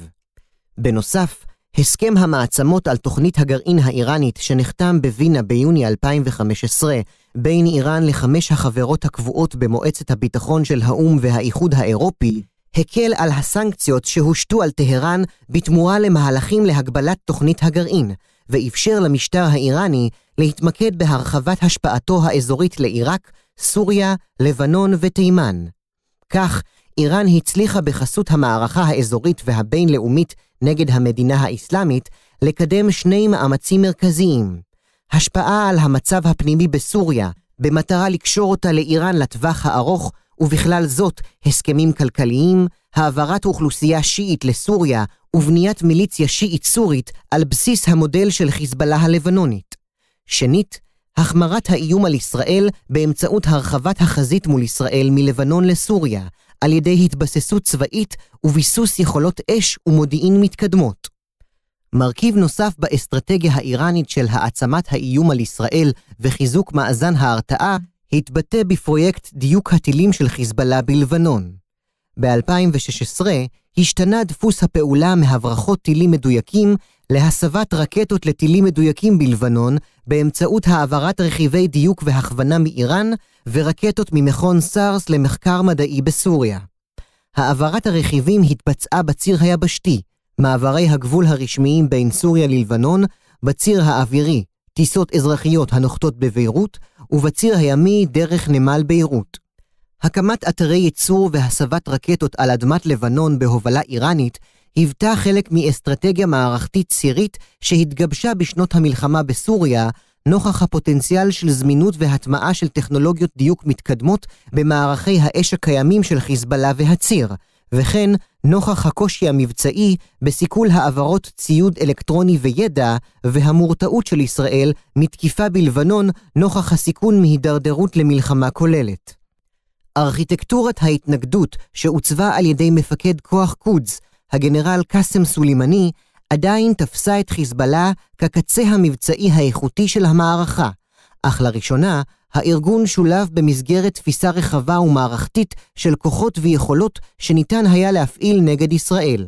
בנוסף, 0.77 1.45
הסכם 1.77 2.17
המעצמות 2.17 2.87
על 2.87 2.97
תוכנית 2.97 3.39
הגרעין 3.39 3.79
האיראנית 3.79 4.39
שנחתם 4.41 5.01
בווינה 5.01 5.41
ביוני 5.41 5.87
2015 5.87 6.99
בין 7.35 7.65
איראן 7.65 8.05
לחמש 8.05 8.51
החברות 8.51 9.05
הקבועות 9.05 9.55
במועצת 9.55 10.11
הביטחון 10.11 10.65
של 10.65 10.81
האו"ם 10.81 11.17
והאיחוד 11.21 11.73
האירופי, 11.73 12.41
הקל 12.75 13.11
על 13.17 13.29
הסנקציות 13.29 14.05
שהושתו 14.05 14.63
על 14.63 14.71
טהרן 14.71 15.21
בתמורה 15.49 15.99
למהלכים 15.99 16.65
להגבלת 16.65 17.17
תוכנית 17.25 17.63
הגרעין, 17.63 18.11
ואפשר 18.49 18.99
למשטר 18.99 19.43
האיראני 19.43 20.09
להתמקד 20.37 20.97
בהרחבת 20.97 21.63
השפעתו 21.63 22.23
האזורית 22.23 22.79
לעיראק, 22.79 23.31
סוריה, 23.57 24.15
לבנון 24.39 24.93
ותימן. 24.99 25.65
כך, 26.29 26.63
איראן 26.97 27.25
הצליחה 27.27 27.81
בחסות 27.81 28.31
המערכה 28.31 28.83
האזורית 28.83 29.41
והבינלאומית 29.45 30.35
נגד 30.61 30.91
המדינה 30.91 31.35
האסלאמית 31.35 32.09
לקדם 32.41 32.91
שני 32.91 33.27
מאמצים 33.27 33.81
מרכזיים. 33.81 34.61
השפעה 35.11 35.69
על 35.69 35.77
המצב 35.77 36.27
הפנימי 36.27 36.67
בסוריה, 36.67 37.29
במטרה 37.59 38.09
לקשור 38.09 38.51
אותה 38.51 38.71
לאיראן 38.71 39.15
לטווח 39.15 39.65
הארוך, 39.65 40.11
ובכלל 40.39 40.85
זאת 40.85 41.21
הסכמים 41.45 41.91
כלכליים, 41.91 42.67
העברת 42.95 43.45
אוכלוסייה 43.45 44.03
שיעית 44.03 44.45
לסוריה 44.45 45.03
ובניית 45.35 45.83
מיליציה 45.83 46.27
שיעית 46.27 46.63
סורית 46.63 47.11
על 47.31 47.43
בסיס 47.43 47.89
המודל 47.89 48.29
של 48.29 48.51
חיזבאללה 48.51 48.95
הלבנונית. 48.95 49.75
שנית, 50.25 50.79
החמרת 51.17 51.69
האיום 51.69 52.05
על 52.05 52.13
ישראל 52.13 52.69
באמצעות 52.89 53.47
הרחבת 53.47 54.01
החזית 54.01 54.47
מול 54.47 54.63
ישראל 54.63 55.07
מלבנון 55.11 55.63
לסוריה, 55.63 56.27
על 56.61 56.73
ידי 56.73 57.05
התבססות 57.05 57.63
צבאית 57.63 58.15
וביסוס 58.43 58.99
יכולות 58.99 59.41
אש 59.51 59.79
ומודיעין 59.87 60.41
מתקדמות. 60.41 61.07
מרכיב 61.93 62.35
נוסף 62.35 62.73
באסטרטגיה 62.79 63.53
האיראנית 63.53 64.09
של 64.09 64.25
העצמת 64.29 64.93
האיום 64.93 65.31
על 65.31 65.39
ישראל 65.39 65.91
וחיזוק 66.19 66.73
מאזן 66.73 67.15
ההרתעה 67.15 67.77
התבטא 68.13 68.63
בפרויקט 68.63 69.29
דיוק 69.33 69.73
הטילים 69.73 70.13
של 70.13 70.27
חיזבאללה 70.27 70.81
בלבנון. 70.81 71.51
ב-2016 72.19 73.25
השתנה 73.77 74.23
דפוס 74.23 74.63
הפעולה 74.63 75.15
מהברחות 75.15 75.81
טילים 75.81 76.11
מדויקים 76.11 76.75
להסבת 77.09 77.73
רקטות 77.73 78.25
לטילים 78.25 78.63
מדויקים 78.63 79.17
בלבנון 79.17 79.77
באמצעות 80.07 80.67
העברת 80.67 81.21
רכיבי 81.21 81.67
דיוק 81.67 82.03
והכוונה 82.05 82.57
מאיראן 82.57 83.11
ורקטות 83.47 84.09
ממכון 84.13 84.61
סארס 84.61 85.09
למחקר 85.09 85.61
מדעי 85.61 86.01
בסוריה. 86.01 86.59
העברת 87.35 87.87
הרכיבים 87.87 88.41
התבצעה 88.49 89.03
בציר 89.03 89.37
היבשתי, 89.41 90.01
מעברי 90.39 90.89
הגבול 90.89 91.25
הרשמיים 91.25 91.89
בין 91.89 92.11
סוריה 92.11 92.47
ללבנון, 92.47 93.03
בציר 93.43 93.83
האווירי, 93.83 94.43
טיסות 94.73 95.15
אזרחיות 95.15 95.73
הנוחתות 95.73 96.19
בביירות, 96.19 96.79
ובציר 97.11 97.57
הימי 97.57 98.05
דרך 98.05 98.49
נמל 98.49 98.83
ביירות. 98.85 99.37
הקמת 100.01 100.47
אתרי 100.49 100.77
ייצור 100.77 101.29
והסבת 101.33 101.87
רקטות 101.89 102.35
על 102.37 102.51
אדמת 102.51 102.85
לבנון 102.85 103.39
בהובלה 103.39 103.81
איראנית 103.81 104.39
היוותה 104.75 105.13
חלק 105.15 105.51
מאסטרטגיה 105.51 106.25
מערכתית 106.25 106.89
צירית 106.89 107.37
שהתגבשה 107.61 108.33
בשנות 108.33 108.75
המלחמה 108.75 109.23
בסוריה, 109.23 109.89
נוכח 110.27 110.61
הפוטנציאל 110.61 111.31
של 111.31 111.49
זמינות 111.49 111.95
והטמעה 111.97 112.53
של 112.53 112.67
טכנולוגיות 112.67 113.31
דיוק 113.37 113.65
מתקדמות 113.65 114.27
במערכי 114.53 115.19
האש 115.21 115.53
הקיימים 115.53 116.03
של 116.03 116.19
חיזבאללה 116.19 116.71
והציר, 116.75 117.33
וכן 117.71 118.09
נוכח 118.45 118.85
הקושי 118.85 119.29
המבצעי 119.29 119.95
בסיכול 120.21 120.69
העברות 120.71 121.31
ציוד 121.37 121.77
אלקטרוני 121.81 122.37
וידע 122.37 122.97
והמורתעות 123.23 124.07
של 124.07 124.19
ישראל 124.19 124.73
מתקיפה 124.95 125.49
בלבנון 125.49 126.09
נוכח 126.35 126.73
הסיכון 126.73 127.21
מהידרדרות 127.21 127.97
למלחמה 127.97 128.51
כוללת. 128.51 129.13
ארכיטקטורת 129.97 130.77
ההתנגדות 130.81 131.57
שעוצבה 131.73 132.35
על 132.35 132.45
ידי 132.45 132.71
מפקד 132.71 133.21
כוח 133.21 133.53
קודס, 133.53 134.01
הגנרל 134.31 134.81
קאסם 134.87 135.25
סולימני, 135.25 135.91
עדיין 136.29 136.73
תפסה 136.73 137.19
את 137.19 137.29
חיזבאללה 137.29 137.91
כקצה 138.17 138.61
המבצעי 138.61 139.31
האיכותי 139.31 139.87
של 139.87 140.05
המערכה, 140.05 140.69
אך 141.23 141.41
לראשונה 141.41 142.01
הארגון 142.33 142.87
שולב 142.87 143.29
במסגרת 143.33 143.93
תפיסה 143.93 144.29
רחבה 144.29 144.79
ומערכתית 144.79 145.55
של 145.75 145.95
כוחות 145.95 146.39
ויכולות 146.41 146.99
שניתן 147.17 147.65
היה 147.65 147.91
להפעיל 147.91 148.41
נגד 148.41 148.73
ישראל. 148.73 149.27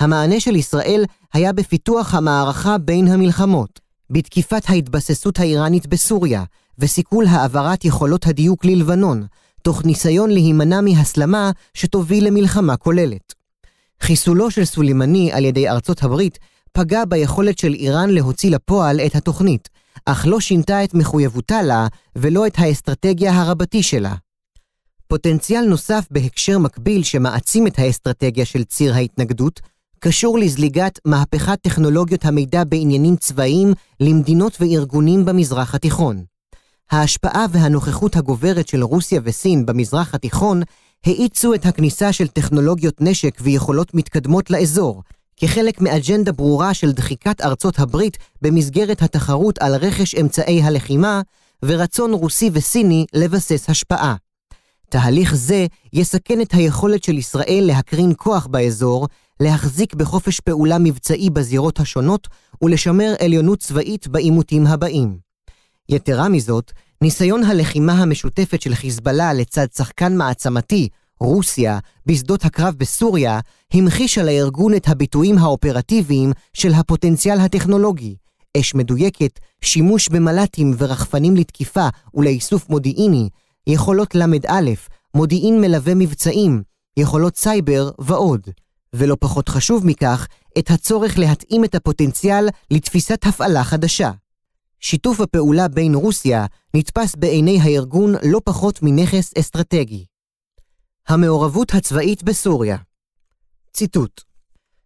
המענה 0.00 0.40
של 0.40 0.56
ישראל 0.56 1.04
היה 1.32 1.52
בפיתוח 1.52 2.14
המערכה 2.14 2.78
בין 2.78 3.08
המלחמות, 3.08 3.80
בתקיפת 4.10 4.62
ההתבססות 4.68 5.40
האיראנית 5.40 5.86
בסוריה, 5.86 6.44
וסיכול 6.78 7.26
העברת 7.26 7.84
יכולות 7.84 8.26
הדיוק 8.26 8.64
ללבנון, 8.64 9.26
תוך 9.62 9.84
ניסיון 9.84 10.30
להימנע 10.30 10.80
מהסלמה 10.80 11.50
שתוביל 11.74 12.26
למלחמה 12.26 12.76
כוללת. 12.76 13.34
חיסולו 14.02 14.50
של 14.50 14.64
סולימני 14.64 15.32
על 15.32 15.44
ידי 15.44 15.68
ארצות 15.68 16.02
הברית 16.02 16.38
פגע 16.72 17.04
ביכולת 17.04 17.58
של 17.58 17.74
איראן 17.74 18.10
להוציא 18.10 18.50
לפועל 18.50 19.00
את 19.00 19.14
התוכנית, 19.14 19.68
אך 20.04 20.26
לא 20.26 20.40
שינתה 20.40 20.84
את 20.84 20.94
מחויבותה 20.94 21.62
לה 21.62 21.86
ולא 22.16 22.46
את 22.46 22.54
האסטרטגיה 22.58 23.32
הרבתי 23.32 23.82
שלה. 23.82 24.14
פוטנציאל 25.08 25.64
נוסף 25.64 26.06
בהקשר 26.10 26.58
מקביל 26.58 27.02
שמעצים 27.02 27.66
את 27.66 27.78
האסטרטגיה 27.78 28.44
של 28.44 28.64
ציר 28.64 28.94
ההתנגדות, 28.94 29.60
קשור 29.98 30.38
לזליגת 30.38 30.98
מהפכת 31.04 31.58
טכנולוגיות 31.62 32.24
המידע 32.24 32.64
בעניינים 32.64 33.16
צבאיים 33.16 33.72
למדינות 34.00 34.56
וארגונים 34.60 35.24
במזרח 35.24 35.74
התיכון. 35.74 36.24
ההשפעה 36.90 37.46
והנוכחות 37.50 38.16
הגוברת 38.16 38.68
של 38.68 38.82
רוסיה 38.82 39.20
וסין 39.24 39.66
במזרח 39.66 40.14
התיכון 40.14 40.62
האיצו 41.06 41.54
את 41.54 41.66
הכניסה 41.66 42.12
של 42.12 42.28
טכנולוגיות 42.28 43.00
נשק 43.00 43.38
ויכולות 43.40 43.94
מתקדמות 43.94 44.50
לאזור, 44.50 45.02
כחלק 45.36 45.80
מאג'נדה 45.80 46.32
ברורה 46.32 46.74
של 46.74 46.92
דחיקת 46.92 47.40
ארצות 47.40 47.78
הברית 47.78 48.18
במסגרת 48.42 49.02
התחרות 49.02 49.58
על 49.58 49.74
רכש 49.74 50.14
אמצעי 50.14 50.62
הלחימה, 50.62 51.22
ורצון 51.64 52.12
רוסי 52.12 52.50
וסיני 52.52 53.06
לבסס 53.14 53.70
השפעה. 53.70 54.14
תהליך 54.88 55.34
זה 55.34 55.66
יסכן 55.92 56.40
את 56.40 56.52
היכולת 56.52 57.04
של 57.04 57.18
ישראל 57.18 57.64
להקרין 57.66 58.12
כוח 58.16 58.46
באזור, 58.46 59.08
להחזיק 59.40 59.94
בחופש 59.94 60.40
פעולה 60.40 60.78
מבצעי 60.78 61.30
בזירות 61.30 61.80
השונות 61.80 62.28
ולשמר 62.62 63.14
עליונות 63.20 63.58
צבאית 63.58 64.08
בעימותים 64.08 64.66
הבאים. 64.66 65.18
יתרה 65.88 66.28
מזאת, 66.28 66.72
ניסיון 67.02 67.44
הלחימה 67.44 67.92
המשותפת 67.92 68.62
של 68.62 68.74
חיזבאללה 68.74 69.32
לצד 69.32 69.66
שחקן 69.76 70.16
מעצמתי, 70.16 70.88
רוסיה, 71.20 71.78
בשדות 72.06 72.44
הקרב 72.44 72.74
בסוריה, 72.74 73.40
המחישה 73.72 74.22
לארגון 74.22 74.74
את 74.74 74.88
הביטויים 74.88 75.38
האופרטיביים 75.38 76.32
של 76.52 76.74
הפוטנציאל 76.74 77.40
הטכנולוגי, 77.40 78.16
אש 78.56 78.74
מדויקת, 78.74 79.40
שימוש 79.60 80.08
במל"טים 80.08 80.74
ורחפנים 80.78 81.36
לתקיפה 81.36 81.88
ולאיסוף 82.14 82.68
מודיעיני, 82.68 83.28
יכולות 83.66 84.14
ל"א, 84.14 84.70
מודיעין 85.14 85.60
מלווה 85.60 85.94
מבצעים, 85.94 86.62
יכולות 86.96 87.36
סייבר 87.36 87.90
ועוד. 87.98 88.40
ולא 88.92 89.16
פחות 89.20 89.48
חשוב 89.48 89.86
מכך, 89.86 90.26
את 90.58 90.70
הצורך 90.70 91.18
להתאים 91.18 91.64
את 91.64 91.74
הפוטנציאל 91.74 92.48
לתפיסת 92.70 93.26
הפעלה 93.26 93.64
חדשה. 93.64 94.10
שיתוף 94.80 95.20
הפעולה 95.20 95.68
בין 95.68 95.94
רוסיה 95.94 96.46
נתפס 96.74 97.14
בעיני 97.16 97.60
הארגון 97.60 98.14
לא 98.22 98.40
פחות 98.44 98.78
מנכס 98.82 99.32
אסטרטגי. 99.38 100.04
המעורבות 101.08 101.74
הצבאית 101.74 102.22
בסוריה 102.22 102.76
ציטוט 103.72 104.20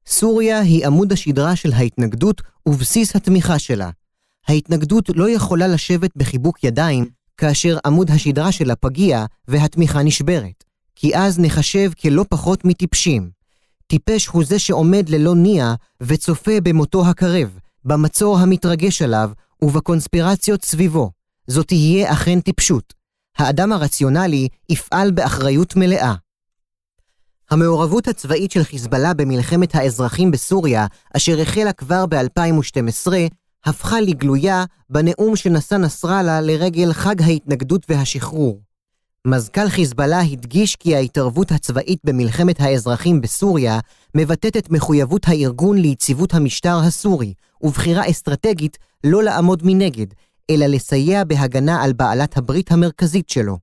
סוריה 0.07 0.61
היא 0.61 0.87
עמוד 0.87 1.13
השדרה 1.13 1.57
של 1.57 1.73
ההתנגדות 1.73 2.43
ובסיס 2.67 3.17
התמיכה 3.17 3.59
שלה. 3.59 3.91
ההתנגדות 4.49 5.05
לא 5.15 5.31
יכולה 5.31 5.69
לשבת 5.69 6.11
בחיבוק 6.17 6.65
ידיים 6.65 7.05
כאשר 7.37 7.79
עמוד 7.87 8.11
השדרה 8.11 8.53
שלה 8.53 8.77
פגיע 8.77 9.25
והתמיכה 9.49 10.03
נשברת, 10.03 10.65
כי 10.97 11.17
אז 11.17 11.39
נחשב 11.39 11.91
כלא 12.03 12.25
פחות 12.29 12.65
מטיפשים. 12.65 13.31
טיפש 13.87 14.27
הוא 14.27 14.45
זה 14.45 14.59
שעומד 14.59 15.09
ללא 15.09 15.35
ניע 15.35 15.75
וצופה 16.03 16.61
במותו 16.63 17.07
הקרב, 17.07 17.59
במצור 17.85 18.39
המתרגש 18.39 19.03
עליו 19.03 19.31
ובקונספירציות 19.63 20.65
סביבו. 20.65 21.11
זאת 21.47 21.67
תהיה 21.67 22.13
אכן 22.13 22.41
טיפשות. 22.41 23.00
האדם 23.41 23.73
הרציונלי 23.73 24.49
יפעל 24.69 25.11
באחריות 25.11 25.77
מלאה. 25.77 26.15
המעורבות 27.51 28.09
הצבאית 28.09 28.51
של 28.51 28.65
חיזבאללה 28.65 29.15
במלחמת 29.15 29.75
האזרחים 29.75 30.31
בסוריה, 30.31 30.87
אשר 31.17 31.41
החלה 31.41 31.73
כבר 31.73 32.07
ב-2012, 32.07 33.13
הפכה 33.65 34.01
לגלויה 34.01 34.65
בנאום 34.91 35.37
שנשא 35.37 35.75
נסראללה 35.75 36.41
לרגל 36.41 36.93
חג 36.93 37.23
ההתנגדות 37.23 37.87
והשחרור. 37.89 38.61
מזכ"ל 39.27 39.69
חיזבאללה 39.69 40.21
הדגיש 40.21 40.77
כי 40.77 40.97
ההתערבות 40.97 41.53
הצבאית 41.53 41.99
במלחמת 42.05 42.61
האזרחים 42.61 43.21
בסוריה 43.21 43.79
מבטאת 44.15 44.57
את 44.57 44.71
מחויבות 44.71 45.29
הארגון 45.29 45.79
ליציבות 45.79 46.35
המשטר 46.35 46.79
הסורי, 46.79 47.35
ובחירה 47.63 48.11
אסטרטגית 48.11 48.79
לא 49.05 49.23
לעמוד 49.23 49.63
מנגד, 49.65 50.07
אלא 50.51 50.67
לסייע 50.67 51.25
בהגנה 51.25 51.83
על 51.83 51.93
בעלת 51.93 52.37
הברית 52.37 52.73
המרכזית 52.73 53.29
שלו. 53.29 53.59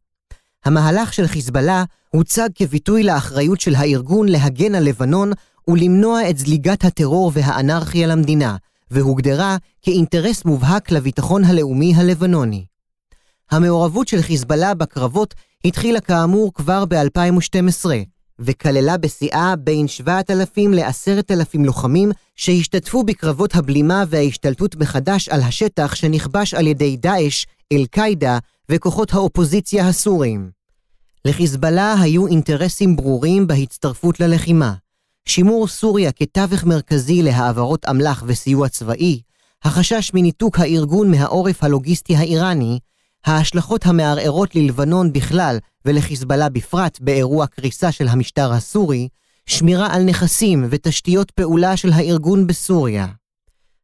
המהלך 0.66 1.14
של 1.14 1.28
חיזבאללה 1.28 1.84
הוצג 2.10 2.50
כביטוי 2.56 3.04
לאחריות 3.04 3.62
של 3.62 3.76
הארגון 3.76 4.30
להגן 4.30 4.76
על 4.76 4.84
לבנון 4.84 5.32
ולמנוע 5.68 6.30
את 6.30 6.38
זליגת 6.38 6.86
הטרור 6.86 7.32
והאנרכיה 7.34 8.08
למדינה, 8.08 8.56
והוגדרה 8.92 9.58
כאינטרס 9.82 10.46
מובהק 10.46 10.92
לביטחון 10.92 11.44
הלאומי 11.44 11.94
הלבנוני. 11.96 12.66
המעורבות 13.52 14.08
של 14.08 14.22
חיזבאללה 14.22 14.74
בקרבות 14.74 15.34
התחילה 15.66 16.00
כאמור 16.00 16.54
כבר 16.54 16.86
ב-2012, 16.86 17.86
וכללה 18.40 18.98
בשיאה 18.98 19.56
בין 19.56 19.88
7,000 19.88 20.74
ל-10,000 20.74 21.66
לוחמים 21.66 22.12
שהשתתפו 22.36 23.04
בקרבות 23.04 23.56
הבלימה 23.56 24.04
וההשתלטות 24.10 24.76
מחדש 24.76 25.30
על 25.30 25.42
השטח 25.42 25.96
שנכבש 25.96 26.54
על 26.54 26.68
ידי 26.68 26.98
דאעש, 26.98 27.46
אל-קאעידה 27.72 28.38
וכוחות 28.70 29.14
האופוזיציה 29.14 29.88
הסוריים. 29.88 30.50
לחיזבאללה 31.26 31.96
היו 32.02 32.28
אינטרסים 32.28 32.96
ברורים 32.96 33.48
בהצטרפות 33.48 34.20
ללחימה. 34.20 34.74
שימור 35.28 35.68
סוריה 35.68 36.12
כתווך 36.12 36.64
מרכזי 36.64 37.22
להעברות 37.22 37.86
אמל"ח 37.90 38.24
וסיוע 38.28 38.70
צבאי, 38.70 39.22
החשש 39.64 40.12
מניתוק 40.14 40.60
הארגון 40.60 41.12
מהעורף 41.12 41.64
הלוגיסטי 41.64 42.16
האיראני, 42.16 42.80
ההשלכות 43.28 43.86
המערערות 43.86 44.56
ללבנון 44.56 45.14
בכלל 45.14 45.58
ולחיזבאללה 45.86 46.50
בפרט 46.50 47.00
באירוע 47.02 47.48
קריסה 47.48 47.92
של 47.92 48.08
המשטר 48.08 48.54
הסורי, 48.54 49.08
שמירה 49.46 49.94
על 49.94 50.04
נכסים 50.04 50.66
ותשתיות 50.70 51.32
פעולה 51.32 51.78
של 51.78 51.94
הארגון 51.94 52.48
בסוריה. 52.48 53.08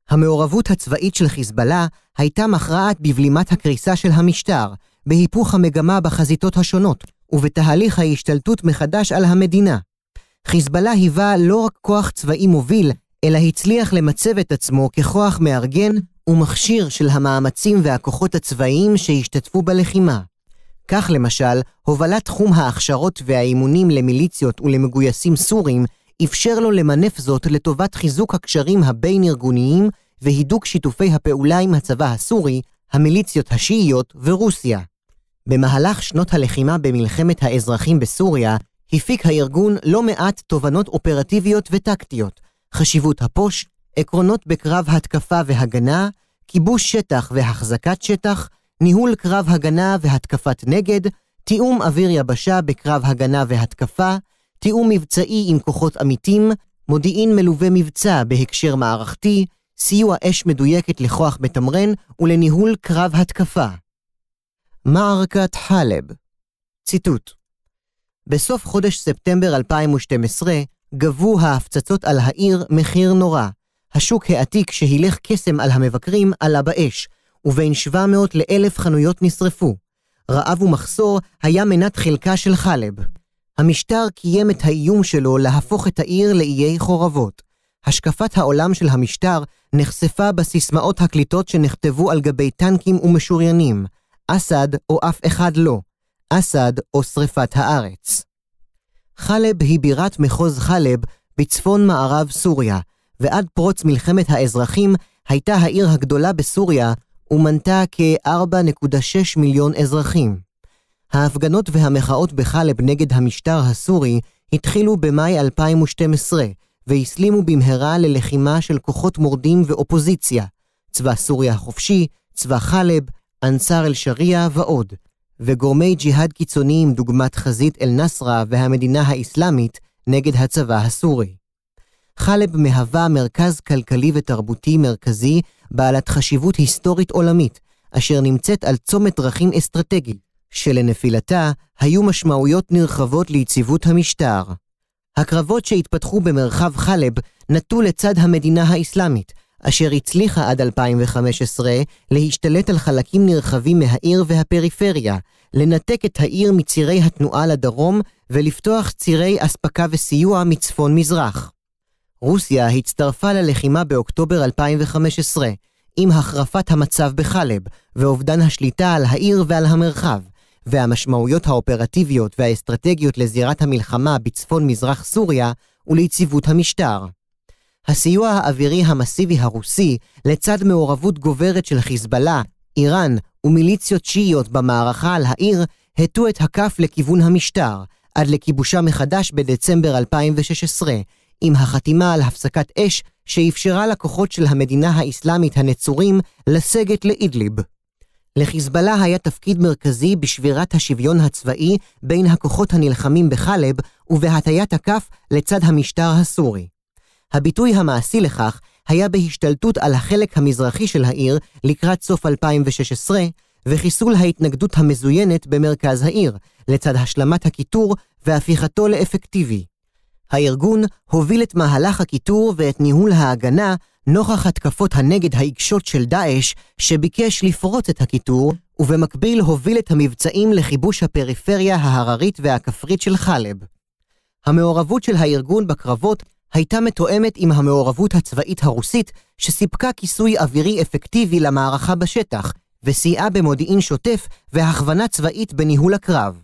המעורבות 0.09 0.71
הצבאית 0.71 1.15
של 1.15 1.27
חיזבאללה 1.27 1.87
הייתה 2.17 2.47
מכרעת 2.47 2.97
בבלימת 2.99 3.51
הקריסה 3.51 3.95
של 3.95 4.11
המשטר, 4.11 4.73
בהיפוך 5.05 5.53
המגמה 5.53 5.99
בחזיתות 5.99 6.57
השונות, 6.57 7.03
ובתהליך 7.31 7.99
ההשתלטות 7.99 8.63
מחדש 8.63 9.11
על 9.11 9.25
המדינה. 9.25 9.77
חיזבאללה 10.47 10.91
היווה 10.91 11.37
לא 11.37 11.57
רק 11.57 11.73
כוח 11.81 12.09
צבאי 12.09 12.47
מוביל, 12.47 12.91
אלא 13.23 13.37
הצליח 13.37 13.93
למצב 13.93 14.37
את 14.37 14.51
עצמו 14.51 14.89
ככוח 14.91 15.39
מארגן 15.39 15.91
ומכשיר 16.29 16.89
של 16.89 17.09
המאמצים 17.09 17.79
והכוחות 17.83 18.35
הצבאיים 18.35 18.97
שהשתתפו 18.97 19.61
בלחימה. 19.61 20.21
כך 20.87 21.09
למשל, 21.13 21.61
הובלת 21.81 22.25
תחום 22.25 22.53
ההכשרות 22.53 23.21
והאימונים 23.25 23.89
למיליציות 23.89 24.61
ולמגויסים 24.61 25.35
סורים 25.35 25.85
אפשר 26.23 26.59
לו 26.59 26.71
למנף 26.71 27.17
זאת 27.17 27.45
לטובת 27.45 27.95
חיזוק 27.95 28.35
הקשרים 28.35 28.83
הבין-ארגוניים 28.83 29.89
והידוק 30.21 30.65
שיתופי 30.65 31.11
הפעולה 31.11 31.59
עם 31.59 31.73
הצבא 31.73 32.05
הסורי, 32.05 32.61
המיליציות 32.93 33.51
השיעיות 33.51 34.13
ורוסיה. 34.21 34.79
במהלך 35.47 36.03
שנות 36.03 36.33
הלחימה 36.33 36.77
במלחמת 36.77 37.43
האזרחים 37.43 37.99
בסוריה, 37.99 38.57
הפיק 38.93 39.25
הארגון 39.25 39.75
לא 39.85 40.03
מעט 40.03 40.41
תובנות 40.47 40.87
אופרטיביות 40.87 41.69
וטקטיות, 41.71 42.41
חשיבות 42.73 43.21
הפוש, 43.21 43.65
עקרונות 43.95 44.47
בקרב 44.47 44.85
התקפה 44.89 45.41
והגנה, 45.45 46.09
כיבוש 46.47 46.91
שטח 46.91 47.31
והחזקת 47.35 48.01
שטח, 48.01 48.49
ניהול 48.81 49.15
קרב 49.15 49.45
הגנה 49.49 49.97
והתקפת 50.01 50.63
נגד, 50.67 51.01
תיאום 51.43 51.81
אוויר 51.81 52.09
יבשה 52.11 52.61
בקרב 52.61 53.01
הגנה 53.05 53.43
והתקפה, 53.47 54.15
תיאום 54.59 54.89
מבצעי 54.89 55.45
עם 55.49 55.59
כוחות 55.59 55.97
עמיתים, 55.97 56.51
מודיעין 56.89 57.35
מלווה 57.35 57.69
מבצע 57.69 58.23
בהקשר 58.23 58.75
מערכתי, 58.75 59.45
סיוע 59.77 60.15
אש 60.23 60.45
מדויקת 60.45 61.01
לכוח 61.01 61.37
מתמרן 61.41 61.89
ולניהול 62.19 62.75
קרב 62.81 63.11
התקפה. 63.15 63.67
מערכת 64.85 65.55
חלב 65.55 66.03
ציטוט 66.83 67.31
בסוף 68.27 68.65
חודש 68.65 68.99
ספטמבר 68.99 69.55
2012 69.55 70.61
גבו 70.95 71.39
ההפצצות 71.39 72.05
על 72.05 72.19
העיר 72.19 72.65
מחיר 72.69 73.13
נורא. 73.13 73.47
השוק 73.93 74.29
העתיק 74.29 74.71
שהילך 74.71 75.17
קסם 75.23 75.59
על 75.59 75.71
המבקרים 75.71 76.33
עלה 76.39 76.61
באש, 76.61 77.07
ובין 77.45 77.73
700 77.73 78.35
ל-1,000 78.35 78.77
חנויות 78.77 79.21
נשרפו. 79.21 79.75
רעב 80.31 80.61
ומחסור 80.61 81.19
היה 81.43 81.65
מנת 81.65 81.95
חלקה 81.95 82.37
של 82.37 82.55
חלב. 82.55 82.93
המשטר 83.57 84.05
קיים 84.15 84.49
את 84.49 84.57
האיום 84.63 85.03
שלו 85.03 85.37
להפוך 85.37 85.87
את 85.87 85.99
העיר 85.99 86.33
לאיי 86.33 86.79
חורבות. 86.79 87.41
השקפת 87.85 88.37
העולם 88.37 88.73
של 88.73 88.89
המשטר 88.89 89.43
נחשפה 89.73 90.31
בסיסמאות 90.31 91.01
הקליטות 91.01 91.47
שנכתבו 91.47 92.11
על 92.11 92.21
גבי 92.21 92.51
טנקים 92.51 92.99
ומשוריינים, 92.99 93.85
אסד 94.27 94.67
או 94.89 94.99
אף 95.03 95.19
אחד 95.25 95.57
לא, 95.57 95.79
אסד 96.29 96.73
או 96.93 97.03
שרפת 97.03 97.51
הארץ. 97.55 98.23
חלב 99.17 99.63
היא 99.63 99.79
בירת 99.79 100.19
מחוז 100.19 100.59
חלב 100.59 100.99
בצפון 101.37 101.87
מערב 101.87 102.31
סוריה, 102.31 102.79
ועד 103.23 103.45
פרוץ 103.53 103.83
מלחמת 103.83 104.29
האזרחים 104.29 104.95
הייתה 105.29 105.55
העיר 105.55 105.89
הגדולה 105.89 106.33
בסוריה 106.33 106.93
ומנתה 107.31 107.83
כ-4.6 107.91 109.39
מיליון 109.39 109.75
אזרחים. 109.75 110.37
ההפגנות 111.13 111.69
והמחאות 111.71 112.33
בחלב 112.33 112.81
נגד 112.81 113.13
המשטר 113.13 113.59
הסורי 113.59 114.19
התחילו 114.53 114.97
במאי 114.97 115.39
2012, 115.39 116.45
והסלימו 116.87 117.43
במהרה 117.43 117.97
ללחימה 117.97 118.61
של 118.61 118.79
כוחות 118.79 119.17
מורדים 119.17 119.63
ואופוזיציה, 119.65 120.45
צבא 120.91 121.15
סוריה 121.15 121.53
החופשי, 121.53 122.07
צבא 122.33 122.59
חלב, 122.59 123.03
אנסאר 123.43 123.85
אל-שריעה 123.85 124.47
ועוד, 124.53 124.93
וגורמי 125.39 125.95
ג'יהאד 125.95 126.33
קיצוניים 126.33 126.93
דוגמת 126.93 127.35
חזית 127.35 127.81
אל-נסרה 127.81 128.43
והמדינה 128.47 129.01
האסלאמית 129.01 129.79
נגד 130.07 130.35
הצבא 130.35 130.77
הסורי. 130.77 131.42
חלב 132.19 132.57
מהווה 132.57 133.07
מרכז 133.07 133.59
כלכלי 133.59 134.11
ותרבותי 134.13 134.77
מרכזי 134.77 135.41
בעלת 135.71 136.09
חשיבות 136.09 136.55
היסטורית 136.55 137.11
עולמית, 137.11 137.59
אשר 137.91 138.21
נמצאת 138.21 138.63
על 138.63 138.77
צומת 138.77 139.19
דרכים 139.19 139.51
אסטרטגי, 139.57 140.17
שלנפילתה 140.49 141.51
היו 141.79 142.03
משמעויות 142.03 142.71
נרחבות 142.71 143.31
ליציבות 143.31 143.85
המשטר. 143.87 144.43
הקרבות 145.17 145.65
שהתפתחו 145.65 146.19
במרחב 146.21 146.75
חלב 146.75 147.13
נטו 147.49 147.81
לצד 147.81 148.13
המדינה 148.17 148.63
האסלאמית, 148.63 149.33
אשר 149.59 149.91
הצליחה 149.91 150.49
עד 150.49 150.61
2015 150.61 151.71
להשתלט 152.11 152.69
על 152.69 152.77
חלקים 152.77 153.25
נרחבים 153.25 153.79
מהעיר 153.79 154.23
והפריפריה, 154.27 155.17
לנתק 155.53 156.05
את 156.05 156.19
העיר 156.19 156.53
מצירי 156.53 157.01
התנועה 157.01 157.47
לדרום 157.47 158.01
ולפתוח 158.29 158.91
צירי 158.91 159.37
אספקה 159.39 159.85
וסיוע 159.89 160.43
מצפון-מזרח. 160.43 161.51
רוסיה 162.23 162.67
הצטרפה 162.67 163.33
ללחימה 163.33 163.83
באוקטובר 163.83 164.43
2015, 164.43 165.49
עם 165.97 166.11
החרפת 166.11 166.71
המצב 166.71 167.11
בחלב 167.15 167.61
ואובדן 167.95 168.41
השליטה 168.41 168.93
על 168.93 169.05
העיר 169.05 169.43
ועל 169.47 169.65
המרחב, 169.65 170.19
והמשמעויות 170.65 171.47
האופרטיביות 171.47 172.35
והאסטרטגיות 172.39 173.17
לזירת 173.17 173.61
המלחמה 173.61 174.17
בצפון-מזרח 174.19 175.03
סוריה 175.03 175.51
וליציבות 175.87 176.47
המשטר. 176.47 177.05
הסיוע 177.87 178.29
האווירי 178.29 178.83
המסיבי 178.83 179.39
הרוסי, 179.39 179.97
לצד 180.25 180.63
מעורבות 180.63 181.19
גוברת 181.19 181.65
של 181.65 181.81
חיזבאללה, 181.81 182.41
איראן 182.77 183.15
ומיליציות 183.43 184.05
שיעיות 184.05 184.47
במערכה 184.47 185.15
על 185.15 185.23
העיר, 185.25 185.63
הטו 185.97 186.27
את 186.27 186.41
הכף 186.41 186.75
לכיוון 186.79 187.21
המשטר, 187.21 187.83
עד 188.15 188.27
לכיבושה 188.27 188.81
מחדש 188.81 189.31
בדצמבר 189.31 189.97
2016, 189.97 190.93
עם 191.45 191.55
החתימה 191.55 192.13
על 192.13 192.21
הפסקת 192.21 192.71
אש 192.79 193.03
שאפשרה 193.25 193.87
לכוחות 193.87 194.31
של 194.31 194.45
המדינה 194.45 194.89
האסלאמית 194.89 195.57
הנצורים 195.57 196.19
לסגת 196.47 197.05
לאידליב. 197.05 197.53
לחיזבאללה 198.35 199.01
היה 199.01 199.17
תפקיד 199.17 199.59
מרכזי 199.59 200.15
בשבירת 200.15 200.73
השוויון 200.73 201.19
הצבאי 201.19 201.77
בין 202.03 202.25
הכוחות 202.25 202.73
הנלחמים 202.73 203.29
בחלב 203.29 203.75
ובהטיית 204.09 204.73
הכף 204.73 205.09
לצד 205.31 205.59
המשטר 205.63 206.09
הסורי. 206.21 206.67
הביטוי 207.33 207.75
המעשי 207.75 208.21
לכך 208.21 208.59
היה 208.87 209.09
בהשתלטות 209.09 209.77
על 209.77 209.93
החלק 209.93 210.37
המזרחי 210.37 210.87
של 210.87 211.05
העיר 211.05 211.39
לקראת 211.63 212.03
סוף 212.03 212.25
2016, 212.25 213.23
וחיסול 213.67 214.15
ההתנגדות 214.15 214.77
המזוינת 214.77 215.47
במרכז 215.47 216.03
העיר, 216.03 216.37
לצד 216.67 216.95
השלמת 216.95 217.45
הקיטור 217.45 217.95
והפיכתו 218.25 218.87
לאפקטיבי. 218.87 219.72
הארגון 220.33 220.81
הוביל 221.11 221.43
את 221.43 221.55
מהלך 221.55 222.01
הקיטור 222.01 222.53
ואת 222.57 222.79
ניהול 222.79 223.11
ההגנה 223.11 223.75
נוכח 224.07 224.45
התקפות 224.45 224.95
הנגד 224.95 225.35
העיקשות 225.35 225.85
של 225.85 226.05
דאעש, 226.05 226.53
שביקש 226.77 227.43
לפרוץ 227.43 227.89
את 227.89 228.01
הקיטור, 228.01 228.53
ובמקביל 228.79 229.39
הוביל 229.41 229.77
את 229.77 229.91
המבצעים 229.91 230.53
לכיבוש 230.53 231.03
הפריפריה 231.03 231.75
ההררית 231.75 232.39
והכפרית 232.41 233.01
של 233.01 233.17
חלב. 233.17 233.57
המעורבות 234.45 235.03
של 235.03 235.15
הארגון 235.15 235.67
בקרבות 235.67 236.23
הייתה 236.53 236.79
מתואמת 236.79 237.33
עם 237.37 237.51
המעורבות 237.51 238.15
הצבאית 238.15 238.63
הרוסית, 238.63 239.11
שסיפקה 239.37 239.93
כיסוי 239.93 240.39
אווירי 240.39 240.81
אפקטיבי 240.81 241.39
למערכה 241.39 241.95
בשטח, 241.95 242.53
וסייעה 242.83 243.29
במודיעין 243.29 243.81
שוטף 243.81 244.27
והכוונה 244.53 245.07
צבאית 245.07 245.53
בניהול 245.53 245.93
הקרב. 245.93 246.41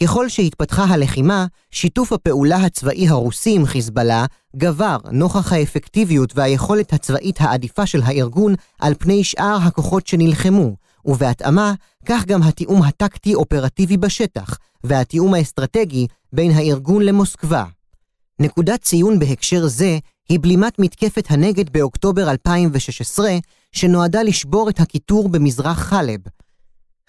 ככל 0.00 0.28
שהתפתחה 0.28 0.84
הלחימה, 0.84 1.46
שיתוף 1.70 2.12
הפעולה 2.12 2.56
הצבאי 2.56 3.08
הרוסי 3.08 3.54
עם 3.54 3.66
חיזבאללה 3.66 4.26
גבר 4.56 4.96
נוכח 5.12 5.52
האפקטיביות 5.52 6.32
והיכולת 6.36 6.92
הצבאית 6.92 7.40
העדיפה 7.40 7.86
של 7.86 8.02
הארגון 8.04 8.54
על 8.80 8.94
פני 8.98 9.24
שאר 9.24 9.58
הכוחות 9.62 10.06
שנלחמו, 10.06 10.76
ובהתאמה, 11.04 11.74
כך 12.06 12.24
גם 12.24 12.42
התיאום 12.42 12.82
הטקטי-אופרטיבי 12.82 13.96
בשטח, 13.96 14.58
והתיאום 14.84 15.34
האסטרטגי 15.34 16.06
בין 16.32 16.50
הארגון 16.50 17.02
למוסקבה. 17.02 17.64
נקודת 18.40 18.82
ציון 18.82 19.18
בהקשר 19.18 19.66
זה 19.66 19.98
היא 20.28 20.38
בלימת 20.42 20.78
מתקפת 20.78 21.26
הנגד 21.30 21.70
באוקטובר 21.70 22.30
2016, 22.30 23.30
שנועדה 23.72 24.22
לשבור 24.22 24.68
את 24.68 24.80
הקיטור 24.80 25.28
במזרח 25.28 25.78
חלב, 25.78 26.20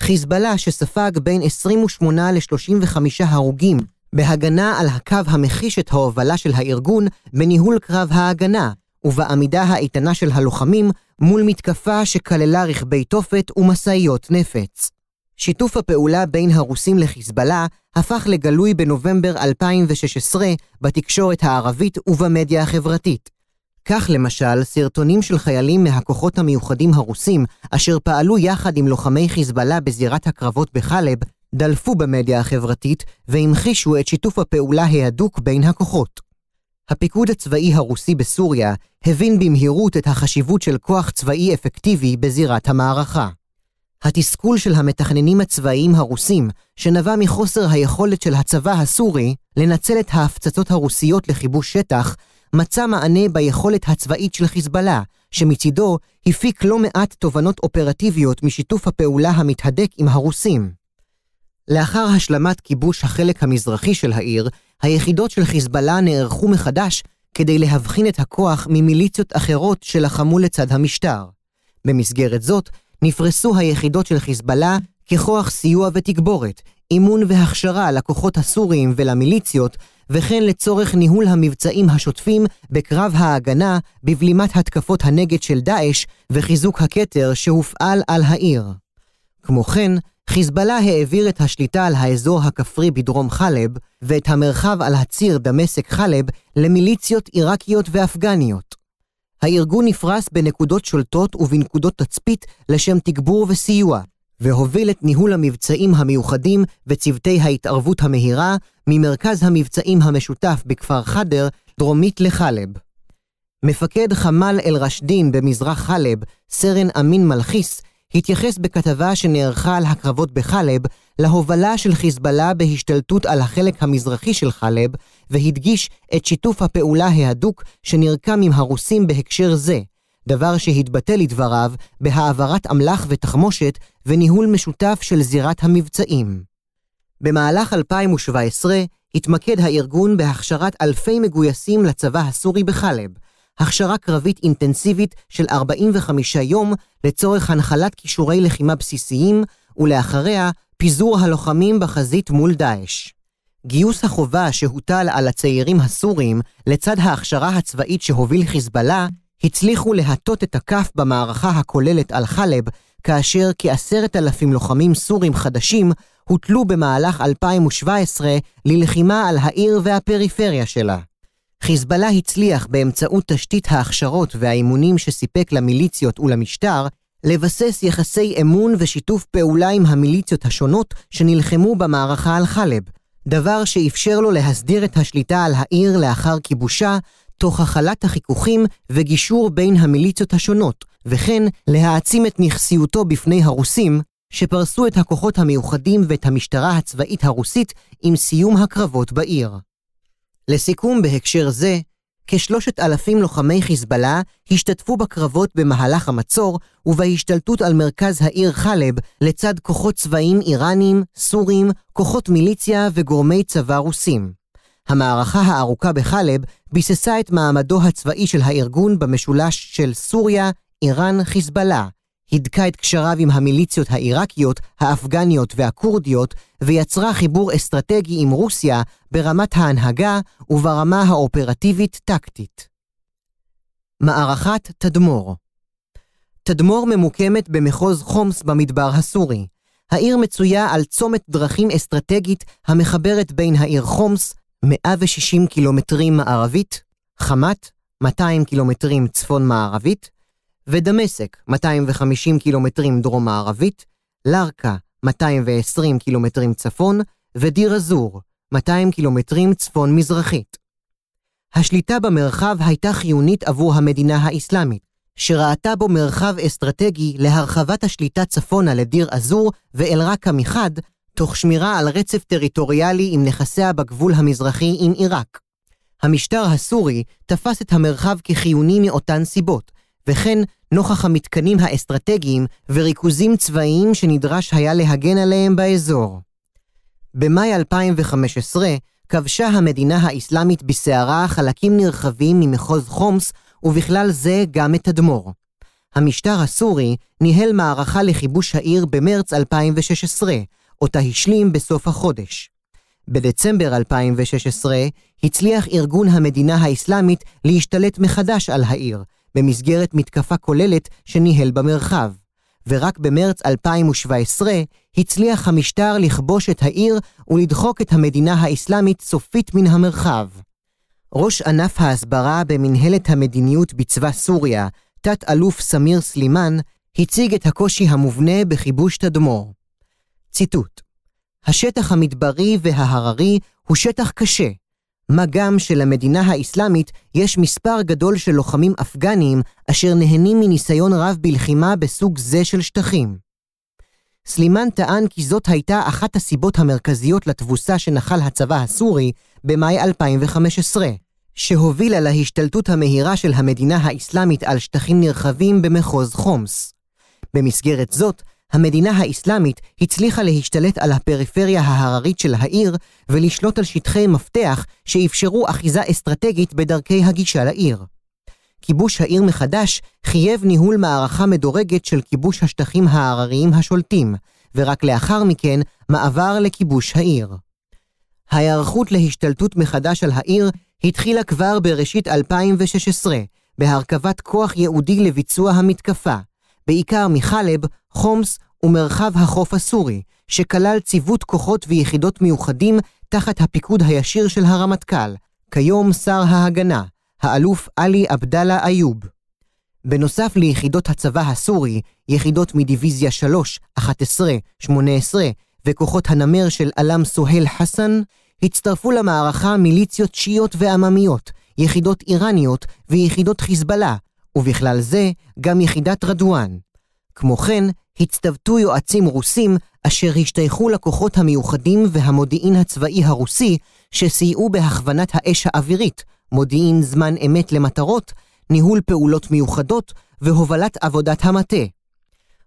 חיזבאללה 0.02 0.58
שספג 0.58 1.12
בין 1.24 1.42
28 1.42 2.32
ל-35 2.32 2.98
הרוגים 3.20 3.80
בהגנה 4.14 4.80
על 4.80 4.88
הקו 4.88 5.18
המחיש 5.26 5.80
את 5.80 5.92
ההובלה 5.92 6.38
של 6.38 6.52
הארגון 6.56 7.08
בניהול 7.34 7.80
קרב 7.80 8.10
ההגנה, 8.12 8.72
ובעמידה 9.04 9.64
האיתנה 9.64 10.14
של 10.14 10.32
הלוחמים 10.32 10.92
מול 11.22 11.44
מתקפה 11.44 12.06
שכללה 12.06 12.64
רכבי 12.64 13.04
תופת 13.04 13.52
ומשאיות 13.58 14.28
נפץ. 14.32 14.92
שיתוף 15.38 15.78
הפעולה 15.78 16.26
בין 16.26 16.52
הרוסים 16.52 16.98
לחיזבאללה 16.98 17.66
הפך 17.96 18.24
לגלוי 18.30 18.74
בנובמבר 18.74 19.38
2016 19.44 20.54
בתקשורת 20.82 21.44
הערבית 21.44 21.98
ובמדיה 22.08 22.64
החברתית. 22.64 23.37
כך 23.90 24.06
למשל, 24.10 24.64
סרטונים 24.64 25.22
של 25.22 25.38
חיילים 25.38 25.84
מהכוחות 25.84 26.38
המיוחדים 26.38 26.94
הרוסים, 26.94 27.46
אשר 27.72 27.98
פעלו 28.04 28.38
יחד 28.38 28.78
עם 28.78 28.88
לוחמי 28.88 29.30
חיזבאללה 29.30 29.80
בזירת 29.80 30.28
הקרבות 30.28 30.70
בחלב, 30.74 31.18
דלפו 31.56 31.96
במדיה 31.96 32.40
החברתית 32.40 33.04
והמחישו 33.28 33.98
את 33.98 34.08
שיתוף 34.08 34.40
הפעולה 34.40 34.84
ההדוק 34.84 35.40
בין 35.40 35.64
הכוחות. 35.64 36.20
הפיקוד 36.90 37.30
הצבאי 37.30 37.74
הרוסי 37.74 38.16
בסוריה 38.16 38.74
הבין 39.06 39.40
במהירות 39.40 39.98
את 39.98 40.08
החשיבות 40.08 40.62
של 40.62 40.78
כוח 40.78 41.10
צבאי 41.10 41.54
אפקטיבי 41.54 42.18
בזירת 42.18 42.70
המערכה. 42.70 43.30
התסכול 44.04 44.58
של 44.58 44.74
המתכננים 44.74 45.42
הצבאיים 45.42 45.96
הרוסים, 45.96 46.50
שנבע 46.76 47.16
מחוסר 47.16 47.70
היכולת 47.70 48.22
של 48.22 48.34
הצבא 48.34 48.72
הסורי 48.72 49.36
לנצל 49.58 50.00
את 50.00 50.08
ההפצצות 50.12 50.72
הרוסיות 50.72 51.28
לכיבוש 51.28 51.74
שטח, 51.74 52.16
מצא 52.58 52.88
מענה 52.88 53.30
ביכולת 53.32 53.82
הצבאית 53.88 54.34
של 54.34 54.48
חיזבאללה, 54.48 55.02
שמצידו 55.32 55.98
הפיק 56.26 56.64
לא 56.64 56.80
מעט 56.80 57.16
תובנות 57.20 57.60
אופרטיביות 57.64 58.44
משיתוף 58.44 58.88
הפעולה 58.88 59.30
המתהדק 59.30 59.90
עם 59.98 60.08
הרוסים. 60.08 60.72
לאחר 61.68 62.06
השלמת 62.16 62.62
כיבוש 62.62 63.04
החלק 63.04 63.44
המזרחי 63.44 63.94
של 63.94 64.14
העיר, 64.14 64.50
היחידות 64.82 65.32
של 65.32 65.46
חיזבאללה 65.46 66.02
נערכו 66.02 66.48
מחדש 66.48 67.04
כדי 67.34 67.60
להבחין 67.60 68.08
את 68.08 68.20
הכוח 68.20 68.68
ממיליציות 68.70 69.36
אחרות 69.36 69.84
שלחמו 69.84 70.40
לצד 70.40 70.72
המשטר. 70.72 71.26
במסגרת 71.88 72.42
זאת, 72.42 72.70
נפרסו 73.02 73.58
היחידות 73.58 74.08
של 74.08 74.20
חיזבאללה 74.20 74.78
ככוח 75.12 75.50
סיוע 75.50 75.90
ותגבורת, 75.94 76.62
אימון 76.92 77.24
והכשרה 77.28 77.92
לכוחות 77.92 78.38
הסוריים 78.38 78.94
ולמיליציות, 78.96 79.78
וכן 80.10 80.44
לצורך 80.44 80.96
ניהול 80.96 81.28
המבצעים 81.28 81.90
השוטפים 81.90 82.46
בקרב 82.70 83.14
ההגנה 83.16 83.80
בבלימת 84.04 84.56
התקפות 84.56 85.06
הנגד 85.06 85.42
של 85.42 85.60
דאעש 85.60 86.06
וחיזוק 86.32 86.82
הכתר 86.82 87.34
שהופעל 87.34 88.02
על 88.08 88.24
העיר. 88.24 88.64
כמו 89.44 89.64
כן, 89.64 89.92
חיזבאללה 90.30 90.78
העביר 90.78 91.30
את 91.30 91.42
השליטה 91.42 91.86
על 91.86 91.96
האזור 91.96 92.42
הכפרי 92.42 92.92
בדרום 92.92 93.30
חלב 93.30 93.72
ואת 94.02 94.30
המרחב 94.30 94.78
על 94.82 94.96
הציר 94.96 95.38
דמשק 95.38 95.92
חלב 95.92 96.26
למיליציות 96.56 97.28
עיראקיות 97.28 97.86
ואפגניות. 97.92 98.76
הארגון 99.42 99.86
נפרס 99.86 100.30
בנקודות 100.32 100.86
שולטות 100.86 101.36
ובנקודות 101.36 101.98
תצפית 101.98 102.46
לשם 102.70 103.00
תגבור 103.00 103.46
וסיוע, 103.50 104.02
והוביל 104.40 104.90
את 104.90 105.04
ניהול 105.04 105.34
המבצעים 105.34 105.96
המיוחדים 105.96 106.64
וצוותי 106.88 107.40
ההתערבות 107.40 108.02
המהירה 108.02 108.56
ממרכז 108.88 109.44
המבצעים 109.44 110.02
המשותף 110.02 110.64
בכפר 110.66 111.04
חדר, 111.04 111.48
דרומית 111.80 112.22
לחלב. 112.22 112.70
מפקד 113.66 114.14
חמ"ל 114.14 114.60
אל-רשדין 114.66 115.32
במזרח 115.32 115.80
חלב, 115.80 116.18
סרן 116.50 116.88
אמין 117.00 117.28
מלכיס, 117.28 117.82
התייחס 118.16 118.58
בכתבה 118.58 119.16
שנערכה 119.16 119.78
על 119.78 119.86
הקרבות 119.86 120.32
בחלב 120.32 120.82
להובלה 121.20 121.78
של 121.78 121.96
חיזבאללה 121.96 122.54
בהשתלטות 122.54 123.26
על 123.26 123.42
החלק 123.42 123.84
המזרחי 123.84 124.34
של 124.34 124.52
חלב, 124.52 124.92
והדגיש 125.30 125.90
את 126.16 126.26
שיתוף 126.26 126.62
הפעולה 126.62 127.08
ההדוק 127.08 127.64
שנרקם 127.84 128.42
עם 128.42 128.52
הרוסים 128.54 129.08
בהקשר 129.08 129.56
זה, 129.56 129.80
דבר 130.28 130.58
שהתבטא 130.58 131.12
לדבריו 131.12 131.72
בהעברת 132.02 132.72
אמל"ח 132.72 133.06
ותחמושת 133.10 133.78
וניהול 134.06 134.46
משותף 134.46 135.00
של 135.02 135.22
זירת 135.22 135.64
המבצעים. 135.64 136.44
במהלך 137.22 137.74
2017 137.74 138.84
התמקד 139.16 139.60
הארגון 139.60 140.18
בהכשרת 140.18 140.76
אלפי 140.82 141.20
מגויסים 141.20 141.86
לצבא 141.86 142.20
הסורי 142.20 142.64
בחלב, 142.64 143.12
הכשרה 143.60 143.98
קרבית 143.98 144.40
אינטנסיבית 144.44 145.16
של 145.30 145.46
45 145.52 146.36
יום 146.36 146.74
לצורך 147.04 147.50
הנחלת 147.50 147.96
כישורי 147.96 148.42
לחימה 148.42 148.76
בסיסיים, 148.76 149.44
ולאחריה 149.78 150.52
פיזור 150.78 151.20
הלוחמים 151.20 151.80
בחזית 151.80 152.30
מול 152.30 152.54
דאעש. 152.54 153.12
גיוס 153.66 154.04
החובה 154.04 154.52
שהוטל 154.52 155.08
על 155.12 155.28
הצעירים 155.28 155.80
הסורים 155.80 156.42
לצד 156.68 157.00
ההכשרה 157.00 157.50
הצבאית 157.50 158.02
שהוביל 158.02 158.46
חיזבאללה, 158.46 159.08
הצליחו 159.44 159.94
להטות 159.94 160.44
את 160.44 160.56
הכף 160.56 160.92
במערכה 160.96 161.50
הכוללת 161.50 162.12
על 162.12 162.26
חלב, 162.26 162.64
כאשר 163.04 163.50
כעשרת 163.58 164.16
אלפים 164.16 164.54
לוחמים 164.54 164.96
סורים 164.96 165.34
חדשים 165.34 165.92
הוטלו 166.30 166.66
במהלך 166.66 167.22
2017 167.22 168.38
ללחימה 168.66 169.30
על 169.30 169.38
העיר 169.38 169.82
והפריפריה 169.84 170.66
שלה. 170.66 170.98
חיזבאללה 171.64 172.10
הצליח 172.10 172.68
באמצעות 172.70 173.24
תשתית 173.28 173.68
ההכשרות 173.72 174.36
והאימונים 174.40 174.98
שסיפק 174.98 175.52
למיליציות 175.52 176.20
ולמשטר, 176.20 176.88
לבסס 177.24 177.84
יחסי 177.84 178.36
אמון 178.42 178.76
ושיתוף 178.78 179.26
פעולה 179.26 179.70
עם 179.70 179.86
המיליציות 179.86 180.46
השונות 180.46 180.94
שנלחמו 181.10 181.76
במערכה 181.76 182.38
על 182.38 182.46
חלב, 182.46 182.84
דבר 183.28 183.66
שאפשר 183.66 184.20
לו 184.20 184.32
להסדיר 184.32 184.86
את 184.86 184.98
השליטה 184.98 185.44
על 185.44 185.54
העיר 185.56 185.98
לאחר 185.98 186.40
כיבושה, 186.44 186.98
תוך 187.38 187.60
הכלת 187.60 188.04
החיכוכים 188.04 188.66
וגישור 188.92 189.50
בין 189.50 189.78
המיליציות 189.78 190.34
השונות, 190.34 190.86
וכן 191.06 191.44
להעצים 191.68 192.26
את 192.26 192.40
נכסיותו 192.40 193.06
בפני 193.06 193.44
הרוסים, 193.44 194.02
שפרסו 194.30 194.88
את 194.88 194.98
הכוחות 194.98 195.38
המיוחדים 195.38 196.02
ואת 196.08 196.26
המשטרה 196.26 196.78
הצבאית 196.78 197.24
הרוסית 197.24 197.74
עם 198.02 198.16
סיום 198.16 198.58
הקרבות 198.58 199.12
בעיר. 199.12 199.52
לסיכום 200.48 201.02
בהקשר 201.02 201.50
זה, 201.50 201.80
כשלושת 202.28 202.80
אלפים 202.80 203.22
לוחמי 203.22 203.62
חיזבאללה 203.62 204.22
השתתפו 204.52 204.98
בקרבות 204.98 205.50
במהלך 205.56 206.10
המצור 206.10 206.60
ובהשתלטות 206.86 207.62
על 207.62 207.74
מרכז 207.74 208.22
העיר 208.22 208.52
חלב 208.52 208.96
לצד 209.22 209.60
כוחות 209.60 209.96
צבאיים 209.96 210.42
איראנים, 210.42 211.04
סורים, 211.16 211.72
כוחות 211.94 212.30
מיליציה 212.30 212.90
וגורמי 212.94 213.44
צבא 213.44 213.78
רוסים. 213.78 214.37
המערכה 214.88 215.42
הארוכה 215.42 215.94
בחלב 215.94 216.42
ביססה 216.72 217.20
את 217.20 217.32
מעמדו 217.32 217.82
הצבאי 217.82 218.28
של 218.28 218.42
הארגון 218.42 219.00
במשולש 219.00 219.76
של 219.76 219.94
סוריה, 219.94 220.52
איראן, 220.82 221.24
חיזבאללה, 221.24 221.88
הידקה 222.32 222.68
את 222.68 222.76
קשריו 222.76 223.16
עם 223.20 223.32
המיליציות 223.32 223.88
העיראקיות, 223.90 224.60
האפגניות 224.80 225.54
והכורדיות, 225.58 226.34
ויצרה 226.64 227.14
חיבור 227.14 227.56
אסטרטגי 227.56 228.22
עם 228.22 228.30
רוסיה 228.30 228.82
ברמת 229.12 229.58
ההנהגה 229.58 230.20
וברמה 230.50 231.02
האופרטיבית-טקטית. 231.02 232.68
מערכת 234.02 234.72
תדמור 234.78 235.36
תדמור 236.48 236.88
ממוקמת 236.88 237.50
במחוז 237.50 238.02
חומס 238.02 238.44
במדבר 238.44 238.90
הסורי. 238.94 239.48
העיר 239.92 240.18
מצויה 240.18 240.74
על 240.74 240.84
צומת 240.84 241.24
דרכים 241.30 241.72
אסטרטגית 241.72 242.44
המחברת 242.68 243.32
בין 243.32 243.56
העיר 243.56 243.82
חומס, 243.82 244.34
160 244.66 245.48
קילומטרים 245.48 246.18
מערבית, 246.18 246.84
חמת, 247.20 247.72
200 248.04 248.46
קילומטרים 248.46 249.08
צפון-מערבית, 249.08 250.10
ודמשק 250.68 251.38
250 251.48 252.40
קילומטרים 252.40 253.02
דרום-מערבית, 253.02 253.86
לרקה 254.26 254.76
220 255.04 256.00
קילומטרים 256.00 256.54
צפון, 256.54 257.00
ודיר 257.38 257.76
א-זור 257.76 258.22
200 258.52 258.92
קילומטרים 258.92 259.54
צפון-מזרחית. 259.54 260.58
השליטה 261.56 262.00
במרחב 262.00 262.58
הייתה 262.60 262.94
חיונית 262.94 263.44
עבור 263.44 263.74
המדינה 263.74 264.18
האסלאמית, 264.18 264.88
שראתה 265.16 265.76
בו 265.76 265.88
מרחב 265.88 266.36
אסטרטגי 266.46 267.16
להרחבת 267.18 267.84
השליטה 267.84 268.26
צפונה 268.26 268.74
לדיר 268.74 269.08
א-זור 269.12 269.52
ואל-רקה 269.74 270.32
מחד, 270.32 270.72
תוך 271.18 271.38
שמירה 271.38 271.80
על 271.80 271.90
רצף 271.90 272.24
טריטוריאלי 272.24 273.10
עם 273.14 273.24
נכסיה 273.24 273.74
בגבול 273.74 274.14
המזרחי 274.14 274.76
עם 274.80 274.92
עיראק. 274.92 275.40
המשטר 276.04 276.44
הסורי 276.46 277.04
תפס 277.26 277.62
את 277.62 277.74
המרחב 277.74 278.18
כחיוני 278.24 278.80
מאותן 278.80 279.26
סיבות, 279.26 279.72
וכן 280.08 280.40
נוכח 280.72 281.06
המתקנים 281.06 281.60
האסטרטגיים 281.60 282.46
וריכוזים 282.70 283.38
צבאיים 283.38 283.94
שנדרש 283.94 284.54
היה 284.54 284.74
להגן 284.74 285.18
עליהם 285.18 285.56
באזור. 285.56 286.20
במאי 287.14 287.56
2015 287.56 288.76
כבשה 289.10 289.48
המדינה 289.48 289.98
האסלאמית 289.98 290.64
בסערה 290.64 291.28
חלקים 291.28 291.78
נרחבים 291.78 292.40
ממחוז 292.40 292.88
חומס, 292.88 293.34
ובכלל 293.64 294.12
זה 294.12 294.46
גם 294.52 294.76
את 294.76 294.84
תדמור. 294.84 295.34
המשטר 295.96 296.40
הסורי 296.40 296.96
ניהל 297.22 297.54
מערכה 297.54 298.04
לכיבוש 298.04 298.56
העיר 298.56 298.86
במרץ 298.86 299.34
2016, 299.34 300.34
אותה 300.82 301.00
השלים 301.00 301.52
בסוף 301.52 301.88
החודש. 301.88 302.50
בדצמבר 303.08 303.76
2016 303.76 304.88
הצליח 305.24 305.68
ארגון 305.68 306.08
המדינה 306.08 306.56
האסלאמית 306.56 307.24
להשתלט 307.46 308.00
מחדש 308.00 308.50
על 308.50 308.64
העיר, 308.64 309.04
במסגרת 309.36 309.94
מתקפה 309.94 310.38
כוללת 310.38 310.90
שניהל 311.06 311.52
במרחב, 311.52 312.12
ורק 312.68 313.00
במרץ 313.00 313.46
2017 313.46 314.54
הצליח 314.98 315.48
המשטר 315.48 315.98
לכבוש 315.98 316.50
את 316.50 316.64
העיר 316.64 317.00
ולדחוק 317.28 317.82
את 317.82 317.94
המדינה 317.94 318.34
האסלאמית 318.34 319.02
סופית 319.02 319.54
מן 319.54 319.68
המרחב. 319.68 320.28
ראש 321.14 321.42
ענף 321.42 321.82
ההסברה 321.82 322.44
במנהלת 322.48 323.10
המדיניות 323.10 323.74
בצבא 323.74 324.12
סוריה, 324.12 324.68
תת-אלוף 325.02 325.62
סמיר 325.62 326.02
סלימאן, 326.02 326.58
הציג 326.98 327.34
את 327.34 327.46
הקושי 327.46 327.88
המובנה 327.88 328.46
בכיבוש 328.46 328.98
תדמור. 328.98 329.57
ציטוט: 330.32 330.82
השטח 331.46 331.92
המדברי 331.92 332.58
וההררי 332.62 333.40
הוא 333.68 333.76
שטח 333.76 334.12
קשה, 334.12 334.50
מה 335.10 335.26
גם 335.30 335.60
שלמדינה 335.60 336.22
האסלאמית 336.22 336.92
יש 337.16 337.38
מספר 337.38 337.82
גדול 337.82 338.18
של 338.18 338.32
לוחמים 338.32 338.74
אפגניים 338.82 339.42
אשר 339.72 339.94
נהנים 339.94 340.40
מניסיון 340.40 340.94
רב 340.94 341.18
בלחימה 341.22 341.76
בסוג 341.76 342.18
זה 342.18 342.46
של 342.46 342.62
שטחים. 342.62 343.18
סלימן 344.28 344.70
טען 344.70 345.08
כי 345.08 345.24
זאת 345.24 345.48
הייתה 345.48 345.82
אחת 345.88 346.16
הסיבות 346.16 346.60
המרכזיות 346.60 347.28
לתבוסה 347.28 347.80
שנחל 347.80 348.20
הצבא 348.22 348.56
הסורי 348.56 349.12
במאי 349.44 349.80
2015, 349.80 350.88
שהובילה 351.36 352.00
להשתלטות 352.00 352.70
המהירה 352.70 353.18
של 353.18 353.34
המדינה 353.34 353.78
האסלאמית 353.78 354.44
על 354.44 354.60
שטחים 354.60 355.02
נרחבים 355.02 355.62
במחוז 355.62 356.14
חומס. 356.14 356.74
במסגרת 357.34 357.92
זאת, 357.92 358.22
המדינה 358.52 358.92
האסלאמית 358.92 359.62
הצליחה 359.82 360.24
להשתלט 360.24 360.78
על 360.78 360.92
הפריפריה 360.92 361.62
ההררית 361.62 362.20
של 362.20 362.34
העיר 362.34 362.76
ולשלוט 363.10 363.58
על 363.58 363.64
שטחי 363.64 364.08
מפתח 364.08 364.66
שאפשרו 364.86 365.50
אחיזה 365.50 365.82
אסטרטגית 365.92 366.54
בדרכי 366.54 367.04
הגישה 367.04 367.44
לעיר. 367.44 367.86
כיבוש 368.62 369.02
העיר 369.02 369.24
מחדש 369.24 369.82
חייב 370.06 370.46
ניהול 370.46 370.78
מערכה 370.78 371.26
מדורגת 371.26 371.86
של 371.86 372.02
כיבוש 372.02 372.44
השטחים 372.44 372.88
ההרריים 372.88 373.54
השולטים, 373.54 374.16
ורק 374.56 374.84
לאחר 374.84 375.24
מכן 375.24 375.60
מעבר 375.90 376.40
לכיבוש 376.40 376.96
העיר. 376.96 377.36
ההיערכות 378.32 378.92
להשתלטות 378.92 379.56
מחדש 379.56 380.04
על 380.04 380.12
העיר 380.14 380.50
התחילה 380.84 381.24
כבר 381.24 381.60
בראשית 381.60 382.08
2016, 382.08 383.18
בהרכבת 383.58 384.22
כוח 384.22 384.58
ייעודי 384.58 385.00
לביצוע 385.00 385.52
המתקפה, 385.52 386.16
בעיקר 386.68 387.08
מחלב, 387.08 387.60
חומס 387.92 388.40
ומרחב 388.64 389.12
החוף 389.16 389.54
הסורי, 389.54 390.02
שכלל 390.28 390.80
ציוות 390.80 391.24
כוחות 391.24 391.66
ויחידות 391.68 392.22
מיוחדים 392.22 392.80
תחת 393.10 393.42
הפיקוד 393.42 393.84
הישיר 393.86 394.28
של 394.28 394.46
הרמטכ"ל, 394.46 395.16
כיום 395.52 395.94
שר 395.94 396.24
ההגנה, 396.28 396.84
האלוף 397.22 397.70
עלי 397.76 398.06
עבדאללה 398.10 398.68
איוב. 398.68 398.98
בנוסף 399.86 400.36
ליחידות 400.36 400.90
הצבא 400.90 401.22
הסורי, 401.22 401.82
יחידות 402.10 402.56
מדיוויזיה 402.56 403.12
3, 403.12 403.60
11, 403.76 404.34
18 404.60 405.30
וכוחות 405.66 406.10
הנמר 406.10 406.50
של 406.50 406.70
עלם 406.76 407.06
סוהיל 407.06 407.48
חסן, 407.48 408.02
הצטרפו 408.44 408.92
למערכה 408.92 409.58
מיליציות 409.58 410.16
שיעיות 410.16 410.56
ועממיות, 410.58 411.32
יחידות 411.58 412.04
איראניות 412.08 412.66
ויחידות 412.90 413.42
חיזבאללה, 413.42 413.96
ובכלל 414.38 414.82
זה 414.82 415.12
גם 415.40 415.62
יחידת 415.62 416.04
רדואן. 416.04 416.58
כמו 417.16 417.38
כן, 417.38 417.64
הצטוותו 418.00 418.60
יועצים 418.60 419.06
רוסים 419.06 419.58
אשר 419.84 420.12
השתייכו 420.22 420.70
לכוחות 420.70 421.18
המיוחדים 421.18 421.84
והמודיעין 421.92 422.56
הצבאי 422.56 423.04
הרוסי, 423.04 423.58
שסייעו 423.92 424.50
בהכוונת 424.50 425.12
האש 425.14 425.48
האווירית, 425.48 426.04
מודיעין 426.32 426.82
זמן 426.82 427.16
אמת 427.26 427.52
למטרות, 427.52 428.14
ניהול 428.50 428.82
פעולות 428.82 429.32
מיוחדות 429.32 429.94
והובלת 430.22 430.78
עבודת 430.82 431.26
המטה. 431.26 431.66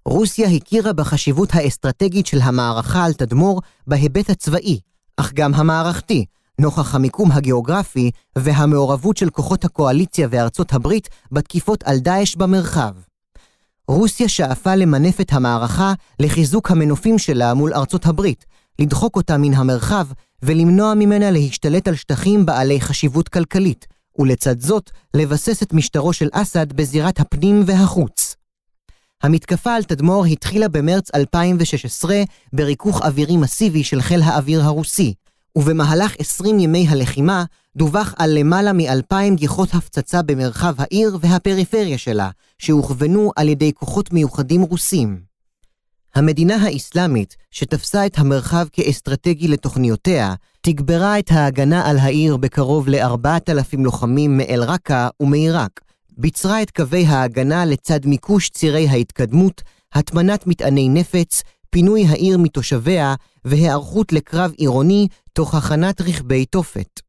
רוסיה 0.05 0.49
הכירה 0.49 0.93
בחשיבות 0.93 1.55
האסטרטגית 1.55 2.27
של 2.27 2.41
המערכה 2.41 3.05
על 3.05 3.13
תדמור 3.13 3.63
בהיבט 3.87 4.31
הצבאי, 4.31 4.81
אך 5.17 5.33
גם 5.33 5.55
המערכתי, 5.55 6.25
נוכח 6.61 6.95
המיקום 6.95 7.33
הגיאוגרפי 7.33 8.11
והמעורבות 8.39 9.17
של 9.17 9.31
כוחות 9.31 9.65
הקואליציה 9.65 10.29
וארצות 10.31 10.73
הברית 10.73 11.09
בתקיפות 11.33 11.83
על 11.83 11.99
דאעש 11.99 12.37
במרחב. 12.37 12.93
רוסיה 13.89 14.29
שאפה 14.29 14.75
למנף 14.75 15.21
את 15.21 15.33
המערכה 15.33 15.93
לחיזוק 16.21 16.71
המנופים 16.71 17.19
שלה 17.19 17.55
מול 17.55 17.75
ארצות 17.75 18.07
הברית, 18.07 18.45
לדחוק 18.79 19.17
אותה 19.17 19.39
מן 19.39 19.55
המרחב 19.55 20.07
ולמנוע 20.43 20.95
ממנה 20.95 21.31
להשתלט 21.31 21.89
על 21.89 21.95
שטחים 21.95 22.47
בעלי 22.47 22.81
חשיבות 22.81 23.29
כלכלית, 23.29 23.87
ולצד 24.19 24.61
זאת, 24.61 24.91
לבסס 25.15 25.63
את 25.63 25.73
משטרו 25.73 26.13
של 26.13 26.29
אסד 26.33 26.73
בזירת 26.73 27.21
הפנים 27.21 27.63
והחוץ. 27.67 28.37
המתקפה 29.23 29.75
על 29.75 29.83
תדמור 29.83 30.25
התחילה 30.25 30.69
במרץ 30.69 31.15
2016 31.15 32.23
בריכוך 32.53 33.03
אווירי 33.03 33.37
מסיבי 33.37 33.85
של 33.85 34.03
חיל 34.03 34.23
האוויר 34.23 34.63
הרוסי, 34.63 35.15
ובמהלך 35.57 36.15
20 36.19 36.59
ימי 36.59 36.87
הלחימה 36.89 37.45
דווח 37.77 38.15
על 38.19 38.39
למעלה 38.39 38.73
מ-2,000 38.73 39.35
גיחות 39.35 39.75
הפצצה 39.75 40.23
במרחב 40.23 40.75
העיר 40.79 41.19
והפריפריה 41.21 41.99
שלה, 41.99 42.31
שהוכוונו 42.59 43.31
על 43.37 43.49
ידי 43.49 43.73
כוחות 43.73 44.13
מיוחדים 44.13 44.63
רוסים. 44.63 45.21
המדינה 46.15 46.57
האסלאמית, 46.57 47.37
שתפסה 47.51 48.07
את 48.07 48.19
המרחב 48.19 48.67
כאסטרטגי 48.73 49.49
לתוכניותיה, 49.49 50.35
תגברה 50.61 51.19
את 51.19 51.31
ההגנה 51.31 51.91
על 51.91 51.99
העיר 51.99 52.37
בקרוב 52.37 52.89
ל-4,000 52.89 53.79
לוחמים 53.79 54.37
מאל-רקה 54.37 55.09
ומעיראק, 55.21 55.81
ביצרה 56.19 56.63
את 56.63 56.71
קווי 56.71 57.07
ההגנה 57.07 57.65
לצד 57.65 58.07
מיקוש 58.07 58.49
צירי 58.51 58.89
ההתקדמות, 58.89 59.63
הטמנת 59.95 60.47
מטעני 60.47 60.89
נפץ, 60.89 61.43
פינוי 61.71 62.07
העיר 62.07 62.39
מתושביה 62.39 63.15
והיערכות 63.45 64.13
לקרב 64.13 64.53
עירוני 64.57 65.09
תוך 65.33 65.55
הכנת 65.55 66.01
רכבי 66.01 66.45
תופת. 66.45 67.01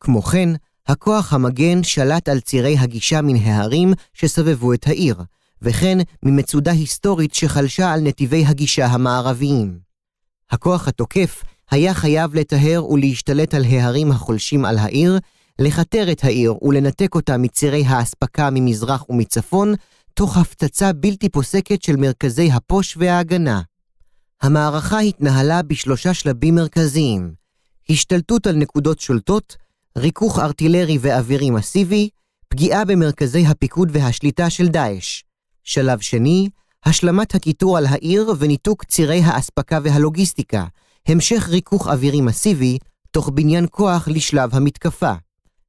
כמו 0.00 0.22
כן, 0.22 0.48
הכוח 0.86 1.32
המגן 1.32 1.82
שלט 1.82 2.28
על 2.28 2.40
צירי 2.40 2.78
הגישה 2.78 3.22
מן 3.22 3.36
ההרים 3.36 3.92
שסבבו 4.12 4.72
את 4.72 4.86
העיר, 4.86 5.22
וכן 5.62 5.98
ממצודה 6.22 6.72
היסטורית 6.72 7.34
שחלשה 7.34 7.92
על 7.92 8.00
נתיבי 8.00 8.44
הגישה 8.46 8.86
המערביים. 8.86 9.78
הכוח 10.50 10.88
התוקף 10.88 11.42
היה 11.70 11.94
חייב 11.94 12.34
לטהר 12.34 12.90
ולהשתלט 12.90 13.54
על 13.54 13.64
ההרים 13.64 14.10
החולשים 14.10 14.64
על 14.64 14.78
העיר, 14.78 15.18
לכתר 15.58 16.12
את 16.12 16.24
העיר 16.24 16.54
ולנתק 16.62 17.14
אותה 17.14 17.36
מצירי 17.36 17.84
האספקה 17.86 18.48
ממזרח 18.52 19.10
ומצפון, 19.10 19.74
תוך 20.14 20.36
הפצצה 20.36 20.92
בלתי 20.92 21.28
פוסקת 21.28 21.82
של 21.82 21.96
מרכזי 21.96 22.52
הפוש 22.52 22.96
וההגנה. 22.96 23.60
המערכה 24.44 24.98
התנהלה 24.98 25.62
בשלושה 25.62 26.14
שלבים 26.14 26.54
מרכזיים 26.54 27.34
השתלטות 27.90 28.46
על 28.46 28.56
נקודות 28.56 29.00
שולטות, 29.00 29.56
ריכוך 29.98 30.38
ארטילרי 30.38 30.98
ואווירי 31.00 31.50
מסיבי, 31.50 32.08
פגיעה 32.48 32.84
במרכזי 32.84 33.46
הפיקוד 33.46 33.88
והשליטה 33.92 34.50
של 34.50 34.68
דאעש. 34.68 35.22
שלב 35.62 36.00
שני, 36.00 36.48
השלמת 36.84 37.34
הקיטור 37.34 37.78
על 37.78 37.86
העיר 37.86 38.32
וניתוק 38.38 38.84
צירי 38.84 39.20
האספקה 39.24 39.78
והלוגיסטיקה, 39.84 40.66
המשך 41.08 41.48
ריכוך 41.48 41.88
אווירי 41.88 42.20
מסיבי, 42.20 42.78
תוך 43.10 43.30
בניין 43.34 43.66
כוח 43.70 44.08
לשלב 44.08 44.54
המתקפה. 44.54 45.12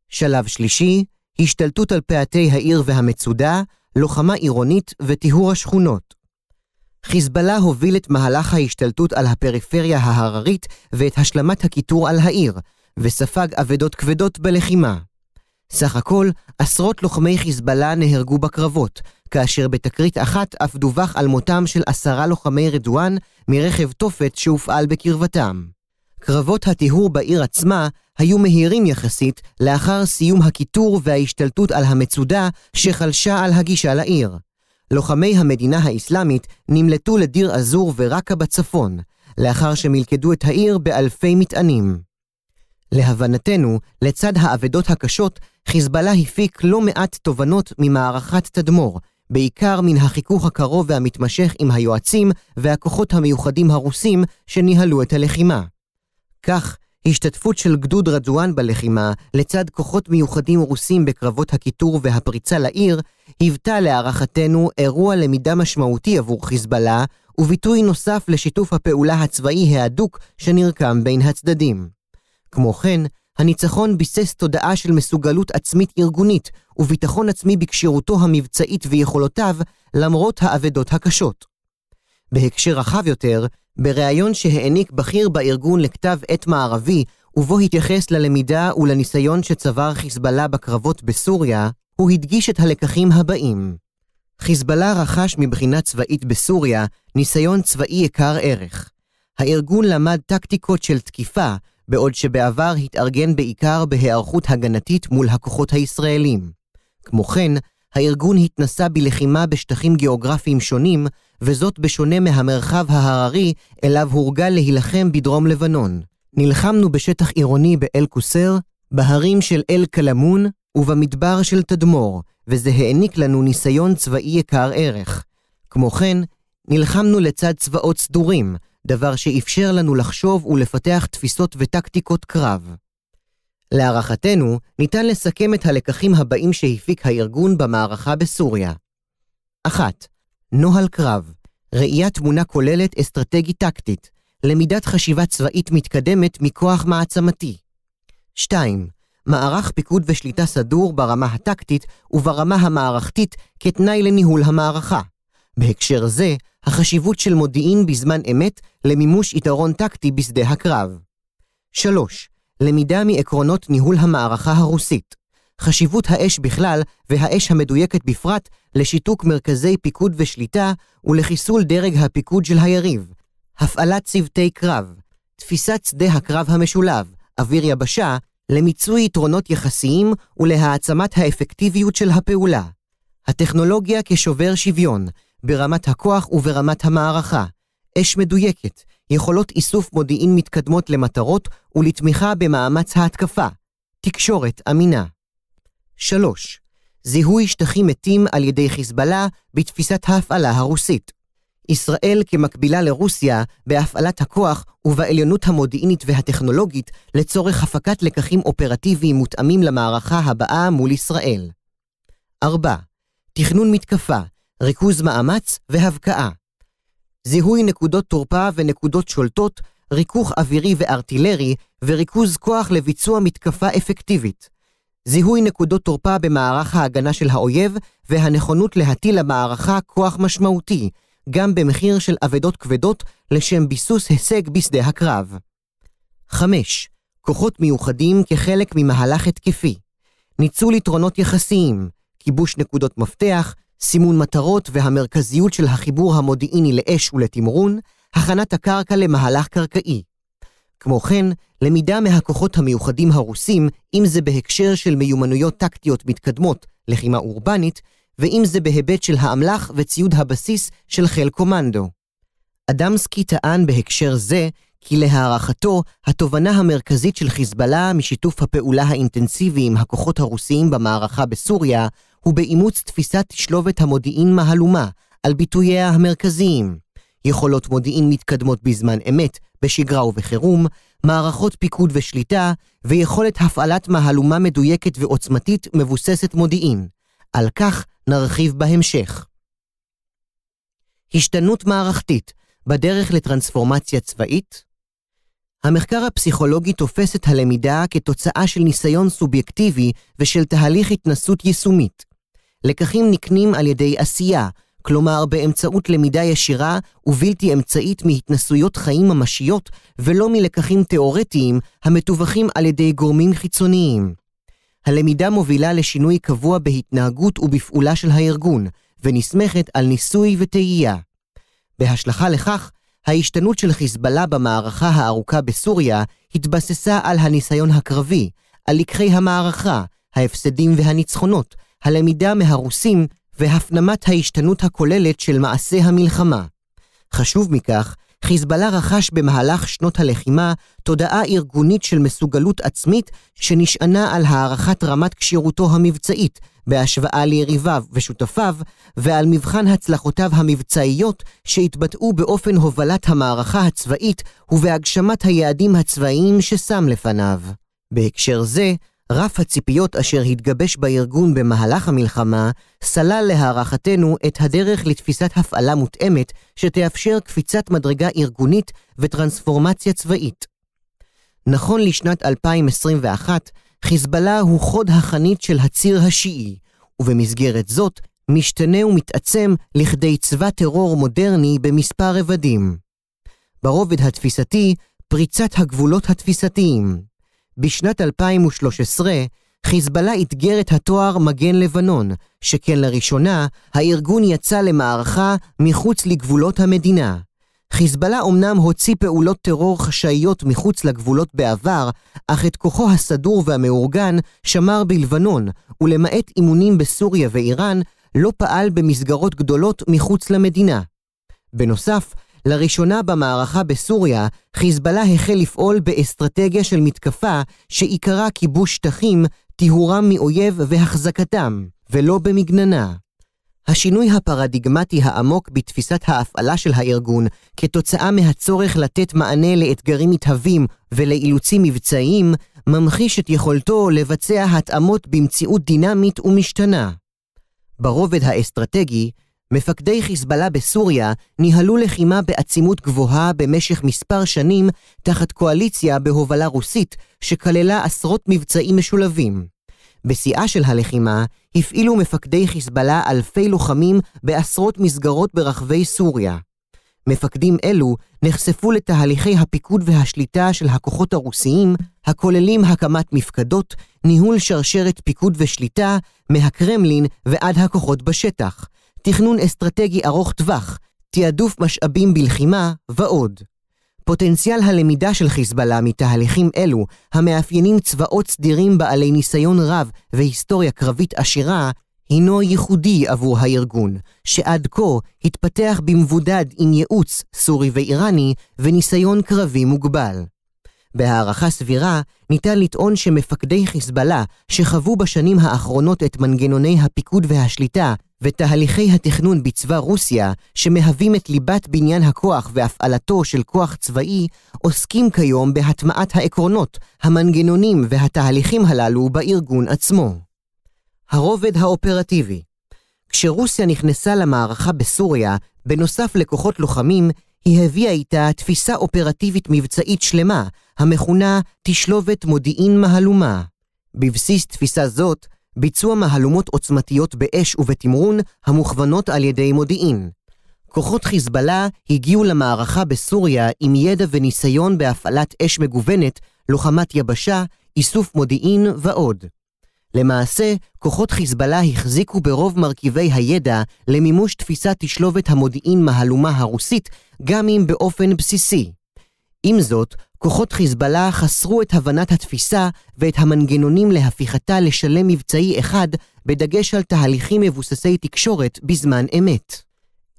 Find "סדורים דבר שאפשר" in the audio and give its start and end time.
127.98-129.72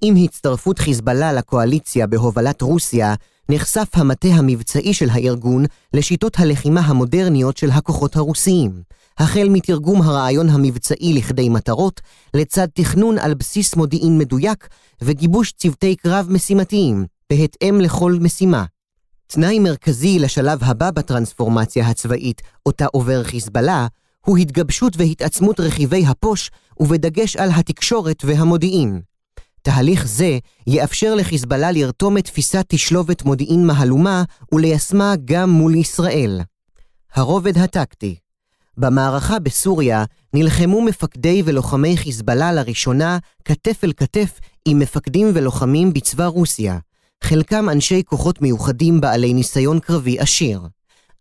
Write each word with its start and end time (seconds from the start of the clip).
עם 0.00 0.14
הצטרפות 0.24 0.78
חיזבאללה 0.78 1.32
לקואליציה 1.32 2.06
בהובלת 2.06 2.62
רוסיה, 2.62 3.14
נחשף 3.48 3.88
המטה 3.94 4.28
המבצעי 4.28 4.94
של 4.94 5.10
הארגון 5.10 5.64
לשיטות 5.94 6.38
הלחימה 6.38 6.80
המודרניות 6.80 7.56
של 7.56 7.70
הכוחות 7.70 8.16
הרוסיים, 8.16 8.82
החל 9.18 9.48
מתרגום 9.50 10.02
הרעיון 10.02 10.48
המבצעי 10.48 11.12
לכדי 11.14 11.48
מטרות, 11.48 12.00
לצד 12.34 12.66
תכנון 12.74 13.18
על 13.18 13.34
בסיס 13.34 13.76
מודיעין 13.76 14.18
מדויק 14.18 14.68
וגיבוש 15.02 15.52
צוותי 15.52 15.96
קרב 15.96 16.26
משימתיים, 16.30 17.04
בהתאם 17.30 17.80
לכל 17.80 18.16
משימה. 18.20 18.64
תנאי 19.26 19.58
מרכזי 19.58 20.18
לשלב 20.18 20.58
הבא 20.62 20.90
בטרנספורמציה 20.90 21.88
הצבאית, 21.88 22.42
אותה 22.66 22.86
עובר 22.86 23.24
חיזבאללה, 23.24 23.86
הוא 24.26 24.38
התגבשות 24.38 24.92
והתעצמות 24.96 25.60
רכיבי 25.60 26.06
הפוש, 26.06 26.50
ובדגש 26.80 27.36
על 27.36 27.50
התקשורת 27.50 28.24
והמודיעין. 28.24 29.00
תהליך 29.62 30.06
זה 30.06 30.38
יאפשר 30.66 31.14
לחיזבאללה 31.14 31.72
לרתום 31.72 32.18
את 32.18 32.24
תפיסת 32.24 32.64
תשלובת 32.68 33.22
מודיעין 33.24 33.66
מהלומה 33.66 34.24
וליישמה 34.52 35.14
גם 35.24 35.50
מול 35.50 35.74
ישראל. 35.74 36.40
הרובד 37.14 37.58
הטקטי 37.58 38.16
במערכה 38.76 39.38
בסוריה 39.38 40.04
נלחמו 40.34 40.82
מפקדי 40.82 41.42
ולוחמי 41.44 41.96
חיזבאללה 41.96 42.52
לראשונה 42.52 43.18
כתף 43.44 43.84
אל 43.84 43.92
כתף 43.96 44.40
עם 44.68 44.78
מפקדים 44.78 45.30
ולוחמים 45.34 45.92
בצבא 45.92 46.26
רוסיה, 46.26 46.78
חלקם 47.24 47.68
אנשי 47.68 48.02
כוחות 48.04 48.42
מיוחדים 48.42 49.00
בעלי 49.00 49.34
ניסיון 49.34 49.78
קרבי 49.78 50.18
עשיר. 50.18 50.60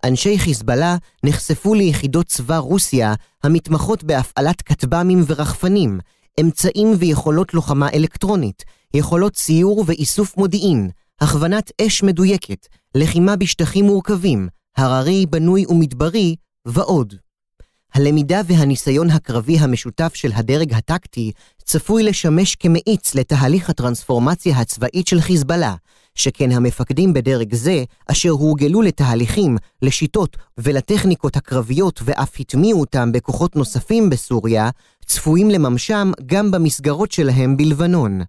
אנשי 0.06 0.39
חיזבאללה 0.39 0.98
נחשפו 1.26 1.74
ליחידות 1.74 2.26
צבא 2.26 2.58
רוסיה 2.58 3.14
המתמחות 3.43 4.04
בהפעלת 4.04 4.62
כטב"מים 4.62 5.24
ורחפנים, 5.28 6.00
אמצעים 6.41 6.93
ויכולות 7.00 7.54
לוחמה 7.54 7.89
אלקטרונית, 7.89 8.64
יכולות 8.93 9.34
ציור 9.34 9.84
ואיסוף 9.88 10.38
מודיעין, 10.38 10.89
הכוונת 11.22 11.72
אש 11.82 12.04
מדויקת, 12.04 12.68
לחימה 12.96 13.36
בשטחים 13.36 13.86
מורכבים, 13.86 14.48
הררי, 14.78 15.26
בנוי 15.26 15.66
ומדברי, 15.70 16.36
ועוד. 16.68 17.14
הלמידה 17.94 18.42
והניסיון 18.48 19.10
הקרבי 19.10 19.58
המשותף 19.58 20.12
של 20.16 20.32
הדרג 20.36 20.74
הטקטי 20.74 21.32
צפוי 21.64 22.04
לשמש 22.04 22.56
כמאיץ 22.56 23.16
לתהליך 23.16 23.70
הטרנספורמציה 23.70 24.58
הצבאית 24.58 25.08
של 25.08 25.22
חיזבאללה, 25.22 25.76
שכן 26.16 26.52
המפקדים 26.52 27.14
בדרג 27.14 27.56
זה, 27.56 27.84
אשר 28.08 28.30
הורגלו 28.30 28.82
לתהליכים, 28.82 29.58
לשיטות 29.82 30.38
ולטכניקות 30.58 31.36
הקרביות 31.36 32.00
ואף 32.04 32.40
הטמיעו 32.40 32.80
אותם 32.80 33.12
בכוחות 33.12 33.56
נוספים 33.56 34.10
בסוריה, 34.10 34.70
צפויים 35.06 35.50
לממשם 35.50 36.12
גם 36.26 36.52
במסגרות 36.52 37.12
שלהם 37.12 37.58
בלבנון. 37.58 38.22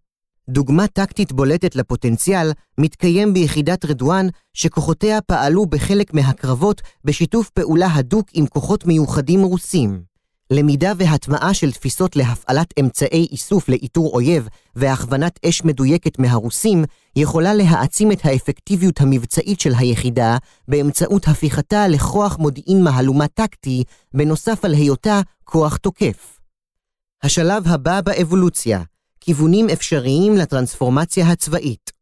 דוגמה 0.50 0.86
טקטית 0.86 1.32
בולטת 1.32 1.76
לפוטנציאל 1.76 2.52
מתקיים 2.78 3.34
ביחידת 3.34 3.84
רדואן, 3.84 4.26
שכוחותיה 4.52 5.20
פעלו 5.20 5.66
בחלק 5.66 6.14
מהקרבות 6.14 6.82
בשיתוף 7.04 7.50
פעולה 7.50 7.94
הדוק 7.94 8.26
עם 8.32 8.46
כוחות 8.46 8.86
מיוחדים 8.86 9.42
רוסים. 9.42 10.02
למידה 10.50 10.92
והטמעה 10.96 11.54
של 11.54 11.72
תפיסות 11.72 12.16
להפעלת 12.16 12.74
אמצעי 12.80 13.26
איסוף 13.32 13.68
לאיתור 13.68 14.14
אויב 14.14 14.48
והכוונת 14.76 15.38
אש 15.46 15.64
מדויקת 15.64 16.18
מהרוסים 16.18 16.84
יכולה 17.16 17.54
להעצים 17.54 18.12
את 18.12 18.20
האפקטיביות 18.24 19.00
המבצעית 19.00 19.60
של 19.60 19.72
היחידה 19.78 20.36
באמצעות 20.68 21.28
הפיכתה 21.28 21.88
לכוח 21.88 22.38
מודיעין 22.38 22.84
מהלומה 22.84 23.28
טקטי, 23.28 23.84
בנוסף 24.14 24.64
על 24.64 24.74
היותה 24.74 25.20
כוח 25.44 25.76
תוקף. 25.76 26.38
השלב 27.22 27.68
הבא 27.68 28.00
באבולוציה 28.00 28.82
כיוונים 29.26 29.68
אפשריים 29.68 30.36
לטרנספורמציה 30.36 31.28
הצבאית. 31.28 31.92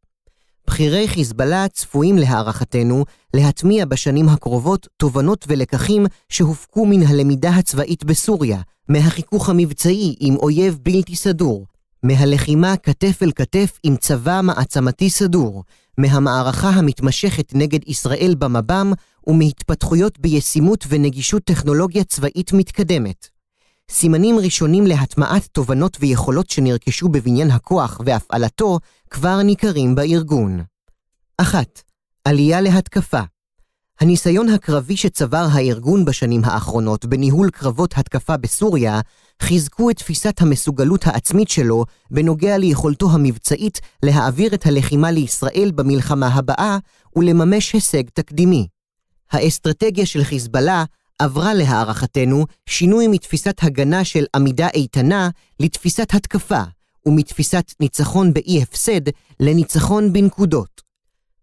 בכירי 0.66 1.09
חיזבאללה 1.09 1.68
צפויים 1.68 2.18
להערכתנו 2.18 3.05
להטמיע 3.35 3.85
בשנים 3.85 4.29
הקרובות 4.29 4.89
תובנות 4.97 5.45
ולקחים 5.49 6.07
שהופקו 6.29 6.87
מן 6.87 7.03
הלמידה 7.03 7.51
הצבאית 7.51 8.05
בסוריה, 8.05 8.61
מהחיכוך 8.89 9.49
המבצעי 9.49 10.14
עם 10.20 10.37
אויב 10.37 10.79
בלתי 10.83 11.16
סדור, 11.16 11.66
מהלחימה 12.03 12.77
כתף 12.77 13.18
אל 13.22 13.33
כתף 13.33 13.79
עם 13.83 13.97
צבא 13.97 14.41
מעצמתי 14.43 15.11
סדור, 15.11 15.64
מהמערכה 15.99 16.70
המתמשכת 16.70 17.55
נגד 17.55 17.89
ישראל 17.89 18.35
במב"ם 18.39 18.93
ומהתפתחויות 19.27 20.18
בישימות 20.18 20.85
ונגישות 20.89 21.45
טכנולוגיה 21.45 22.05
צבאית 22.05 22.53
מתקדמת. 22.53 23.34
סימנים 23.91 24.39
ראשונים 24.39 24.87
להטמעת 24.87 25.47
תובנות 25.53 25.97
ויכולות 26.01 26.51
שנרכשו 26.51 27.09
בבניין 27.09 27.51
הכוח 27.51 28.01
והפעלתו 28.07 28.78
כבר 29.11 29.43
ניכרים 29.43 29.95
בארגון. 29.95 30.62
1. 31.41 31.82
עלייה 32.24 32.61
להתקפה. 32.61 33.20
הניסיון 34.01 34.49
הקרבי 34.49 34.97
שצבר 34.97 35.47
הארגון 35.53 36.05
בשנים 36.05 36.41
האחרונות 36.45 37.05
בניהול 37.05 37.51
קרבות 37.51 37.99
התקפה 37.99 38.37
בסוריה, 38.37 39.01
חיזקו 39.43 39.91
את 39.91 39.97
תפיסת 39.97 40.41
המסוגלות 40.41 41.07
העצמית 41.07 41.49
שלו 41.49 41.85
בנוגע 42.11 42.59
ליכולתו 42.59 43.11
המבצעית 43.11 43.80
להעביר 44.03 44.55
את 44.55 44.66
הלחימה 44.66 45.11
לישראל 45.11 45.72
במלחמה 45.74 46.28
הבאה 46.28 46.78
ולממש 47.16 47.72
הישג 47.72 48.03
תקדימי. 48.14 48.66
האסטרטגיה 49.32 50.07
של 50.07 50.24
חיזבאללה 50.24 50.85
עברה 51.19 51.55
להערכתנו 51.55 52.47
שינוי 52.67 53.09
מתפיסת 53.09 53.57
הגנה 53.62 54.05
של 54.05 54.25
עמידה 54.35 54.69
איתנה 54.69 55.29
לתפיסת 55.61 56.15
התקפה, 56.15 56.62
ומתפיסת 57.07 57.73
ניצחון 57.81 58.35
באי 58.35 58.62
הפסד 58.62 59.01
לניצחון 59.41 60.12
בנקודות. 60.12 60.81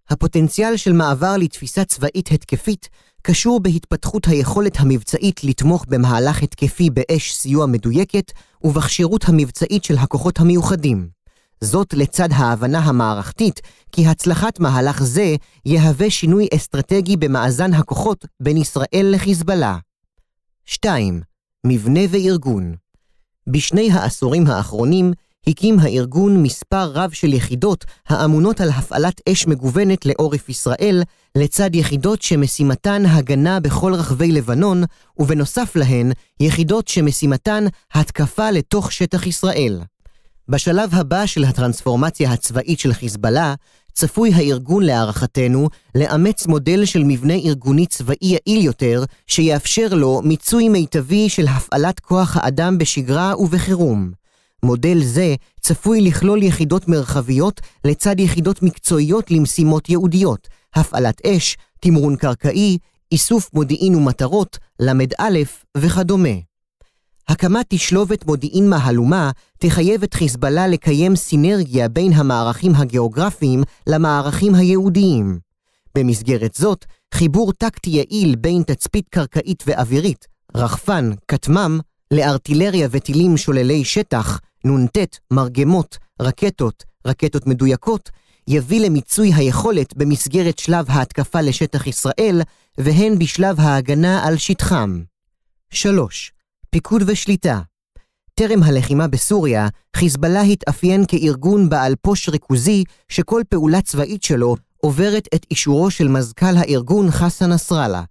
הפוטנציאל 0.10 0.78
של 0.78 0.94
מעבר 0.94 1.38
לתפיסה 1.38 1.86
צבאית 1.86 2.32
התקפית 2.32 2.90
קשור 3.22 3.60
בהתפתחות 3.60 4.28
היכולת 4.28 4.80
המבצעית 4.80 5.44
לתמוך 5.44 5.86
במהלך 5.90 6.44
התקפי 6.44 6.90
באש 6.90 7.34
סיוע 7.34 7.66
מדויקת 7.66 8.32
ובכשירות 8.64 9.30
המבצעית 9.30 9.84
של 9.84 9.98
הכוחות 9.98 10.40
המיוחדים. 10.40 11.21
זאת 11.64 11.94
לצד 11.94 12.30
ההבנה 12.32 12.80
המערכתית 12.80 13.62
כי 13.92 14.08
הצלחת 14.08 14.60
מהלך 14.60 15.04
זה 15.04 15.36
יהווה 15.66 16.10
שינוי 16.10 16.48
אסטרטגי 16.56 17.18
במאזן 17.18 17.74
הכוחות 17.74 18.26
בין 18.40 18.58
ישראל 18.58 19.10
לחיזבאללה. 19.14 19.78
2. 20.66 21.22
מבנה 21.66 22.00
וארגון 22.10 22.76
בשני 23.48 23.92
העשורים 23.92 24.48
האחרונים 24.48 25.12
הקים 25.48 25.80
הארגון 25.80 26.44
מספר 26.44 26.92
רב 26.92 27.12
של 27.12 27.34
יחידות 27.34 27.86
האמונות 28.08 28.62
על 28.62 28.70
הפעלת 28.70 29.22
אש 29.30 29.48
מגוונת 29.48 30.06
לעורף 30.06 30.50
ישראל, 30.50 31.04
לצד 31.38 31.76
יחידות 31.76 32.22
שמשימתן 32.22 33.06
הגנה 33.06 33.60
בכל 33.60 33.94
רחבי 33.94 34.32
לבנון, 34.32 34.84
ובנוסף 35.20 35.76
להן, 35.76 36.12
יחידות 36.40 36.88
שמשימתן 36.88 37.64
התקפה 37.94 38.52
לתוך 38.52 38.92
שטח 38.92 39.28
ישראל. 39.28 39.82
בשלב 40.52 40.96
הבא 40.96 41.26
של 41.26 41.44
הטרנספורמציה 41.44 42.32
הצבאית 42.32 42.80
של 42.80 42.94
חיזבאללה, 42.94 43.54
צפוי 43.94 44.34
הארגון 44.34 44.84
להערכתנו 44.84 45.70
לאמץ 45.96 46.48
מודל 46.48 46.86
של 46.86 47.04
מבנה 47.04 47.34
ארגוני 47.34 47.86
צבאי 47.86 48.16
יעיל 48.22 48.66
יותר, 48.66 49.04
שיאפשר 49.28 49.88
לו 49.92 50.22
מיצוי 50.24 50.70
מיטבי 50.70 51.30
של 51.30 51.48
הפעלת 51.48 52.00
כוח 52.00 52.38
האדם 52.38 52.78
בשגרה 52.78 53.34
ובחירום. 53.38 54.12
מודל 54.64 55.04
זה 55.04 55.36
צפוי 55.62 56.02
לכלול 56.02 56.44
יחידות 56.44 56.88
מרחביות 56.88 57.62
לצד 57.86 58.20
יחידות 58.20 58.64
מקצועיות 58.64 59.32
למשימות 59.32 59.90
ייעודיות, 59.90 60.48
הפעלת 60.76 61.26
אש, 61.26 61.58
תמרון 61.80 62.16
קרקעי, 62.16 62.78
איסוף 63.12 63.50
מודיעין 63.54 63.96
ומטרות, 63.96 64.58
ל"א 64.80 65.30
וכדומה. 65.78 66.51
הקמת 67.28 67.66
תשלובת 67.70 68.26
מודיעין 68.26 68.70
מהלומה 68.70 69.32
תחייב 69.58 70.04
את 70.04 70.14
חיזבאללה 70.14 70.68
לקיים 70.68 71.16
סינרגיה 71.16 71.88
בין 71.88 72.14
המערכים 72.14 72.76
הגיאוגרפיים 72.76 73.64
למערכים 73.88 74.56
הייעודיים. 74.56 75.40
במסגרת 75.96 76.54
זאת, 76.54 76.86
חיבור 77.14 77.54
טקטי 77.54 77.90
יעיל 77.90 78.36
בין 78.36 78.64
תצפית 78.64 79.06
קרקעית 79.10 79.64
ואווירית, 79.68 80.28
רחפן, 80.56 81.12
כטמ"ם, 81.28 81.80
לארטילריה 82.12 82.88
וטילים 82.92 83.38
שוללי 83.38 83.84
שטח, 83.86 84.40
נ"ט, 84.66 84.98
מרגמות, 85.32 85.98
רקטות, 86.22 86.84
רקטות 87.08 87.48
מדויקות, 87.48 88.10
יביא 88.48 88.86
למיצוי 88.86 89.34
היכולת 89.34 89.98
במסגרת 89.98 90.60
שלב 90.60 90.86
ההתקפה 90.90 91.42
לשטח 91.42 91.88
ישראל, 91.88 92.42
והן 92.78 93.20
בשלב 93.20 93.60
ההגנה 93.60 94.28
על 94.28 94.38
שטחם. 94.38 95.02
3. 95.74 96.32
פיקוד 96.74 97.04
ושליטה 97.08 97.60
טרם 98.34 98.64
הלחימה 98.64 99.08
בסוריה, 99.08 99.68
חיזבאללה 99.96 100.42
התאפיין 100.42 101.06
כארגון 101.08 101.70
בעל 101.70 101.96
פוש 102.02 102.30
ריכוזי 102.30 102.84
שכל 103.08 103.42
פעולה 103.50 103.82
צבאית 103.82 104.24
שלו 104.24 104.56
עוברת 104.78 105.28
את 105.36 105.46
אישורו 105.52 105.92
של 105.92 106.08
מזכ"ל 106.08 106.58
הארגון 106.58 107.12
חסן 107.12 107.52
נסראללה, 107.52 108.04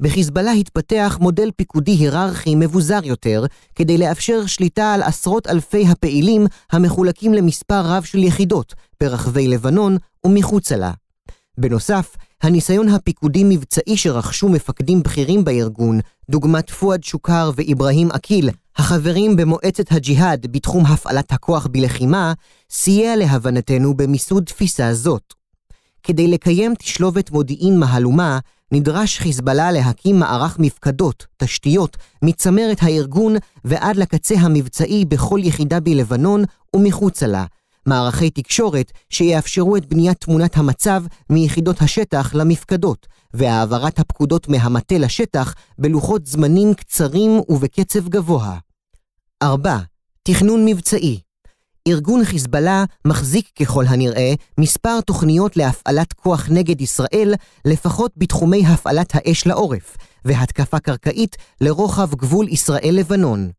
בחיזבאללה 0.00 0.52
התפתח 0.52 1.18
מודל 1.20 1.50
פיקודי 1.56 1.90
היררכי 1.90 2.54
מבוזר 2.54 3.00
יותר, 3.04 3.44
כדי 3.74 3.98
לאפשר 3.98 4.46
שליטה 4.46 4.94
על 4.94 5.02
עשרות 5.02 5.46
אלפי 5.46 5.86
הפעילים 5.88 6.46
המחולקים 6.72 7.34
למספר 7.34 7.80
רב 7.84 8.02
של 8.02 8.18
יחידות, 8.18 8.74
ברחבי 9.00 9.48
לבנון 9.48 9.96
ומחוצה 10.26 10.76
לה. 10.76 10.92
בנוסף, 11.58 12.16
הניסיון 12.42 12.88
הפיקודי-מבצעי 12.88 13.96
שרכשו 13.96 14.48
מפקדים 14.48 15.02
בכירים 15.02 15.44
בארגון, 15.44 16.00
דוגמת 16.30 16.70
פואד 16.70 17.04
שוקר 17.04 17.50
ואיברהים 17.56 18.10
אקיל, 18.10 18.50
החברים 18.76 19.36
במועצת 19.36 19.92
הג'יהאד 19.92 20.46
בתחום 20.52 20.86
הפעלת 20.86 21.32
הכוח 21.32 21.66
בלחימה, 21.66 22.32
סייע 22.70 23.16
להבנתנו 23.16 23.96
במיסוד 23.96 24.44
תפיסה 24.44 24.94
זאת. 24.94 25.34
כדי 26.02 26.28
לקיים 26.28 26.74
תשלובת 26.74 27.30
מודיעין 27.30 27.78
מהלומה, 27.78 28.38
נדרש 28.72 29.18
חיזבאללה 29.18 29.72
להקים 29.72 30.18
מערך 30.18 30.58
מפקדות, 30.58 31.26
תשתיות, 31.36 31.96
מצמרת 32.22 32.78
הארגון 32.80 33.36
ועד 33.64 33.96
לקצה 33.96 34.34
המבצעי 34.34 35.04
בכל 35.04 35.40
יחידה 35.42 35.80
בלבנון 35.80 36.44
ומחוצה 36.76 37.26
לה, 37.26 37.44
מערכי 37.86 38.30
תקשורת 38.30 38.92
שיאפשרו 39.10 39.76
את 39.76 39.86
בניית 39.86 40.20
תמונת 40.20 40.56
המצב 40.56 41.02
מיחידות 41.30 41.82
השטח 41.82 42.34
למפקדות, 42.34 43.06
והעברת 43.34 43.98
הפקודות 43.98 44.48
מהמטה 44.48 44.98
לשטח 44.98 45.54
בלוחות 45.78 46.26
זמנים 46.26 46.74
קצרים 46.74 47.40
ובקצב 47.48 48.08
גבוה. 48.08 48.58
4. 49.42 49.78
תכנון 50.22 50.64
מבצעי 50.64 51.20
ארגון 51.88 52.24
חיזבאללה 52.24 52.84
מחזיק 53.06 53.48
ככל 53.60 53.84
הנראה 53.88 54.34
מספר 54.58 55.00
תוכניות 55.00 55.56
להפעלת 55.56 56.12
כוח 56.12 56.48
נגד 56.50 56.80
ישראל, 56.80 57.34
לפחות 57.64 58.12
בתחומי 58.16 58.66
הפעלת 58.66 59.10
האש 59.14 59.46
לעורף, 59.46 59.96
והתקפה 60.24 60.78
קרקעית 60.78 61.36
לרוחב 61.60 62.14
גבול 62.14 62.48
ישראל-לבנון. 62.48 63.50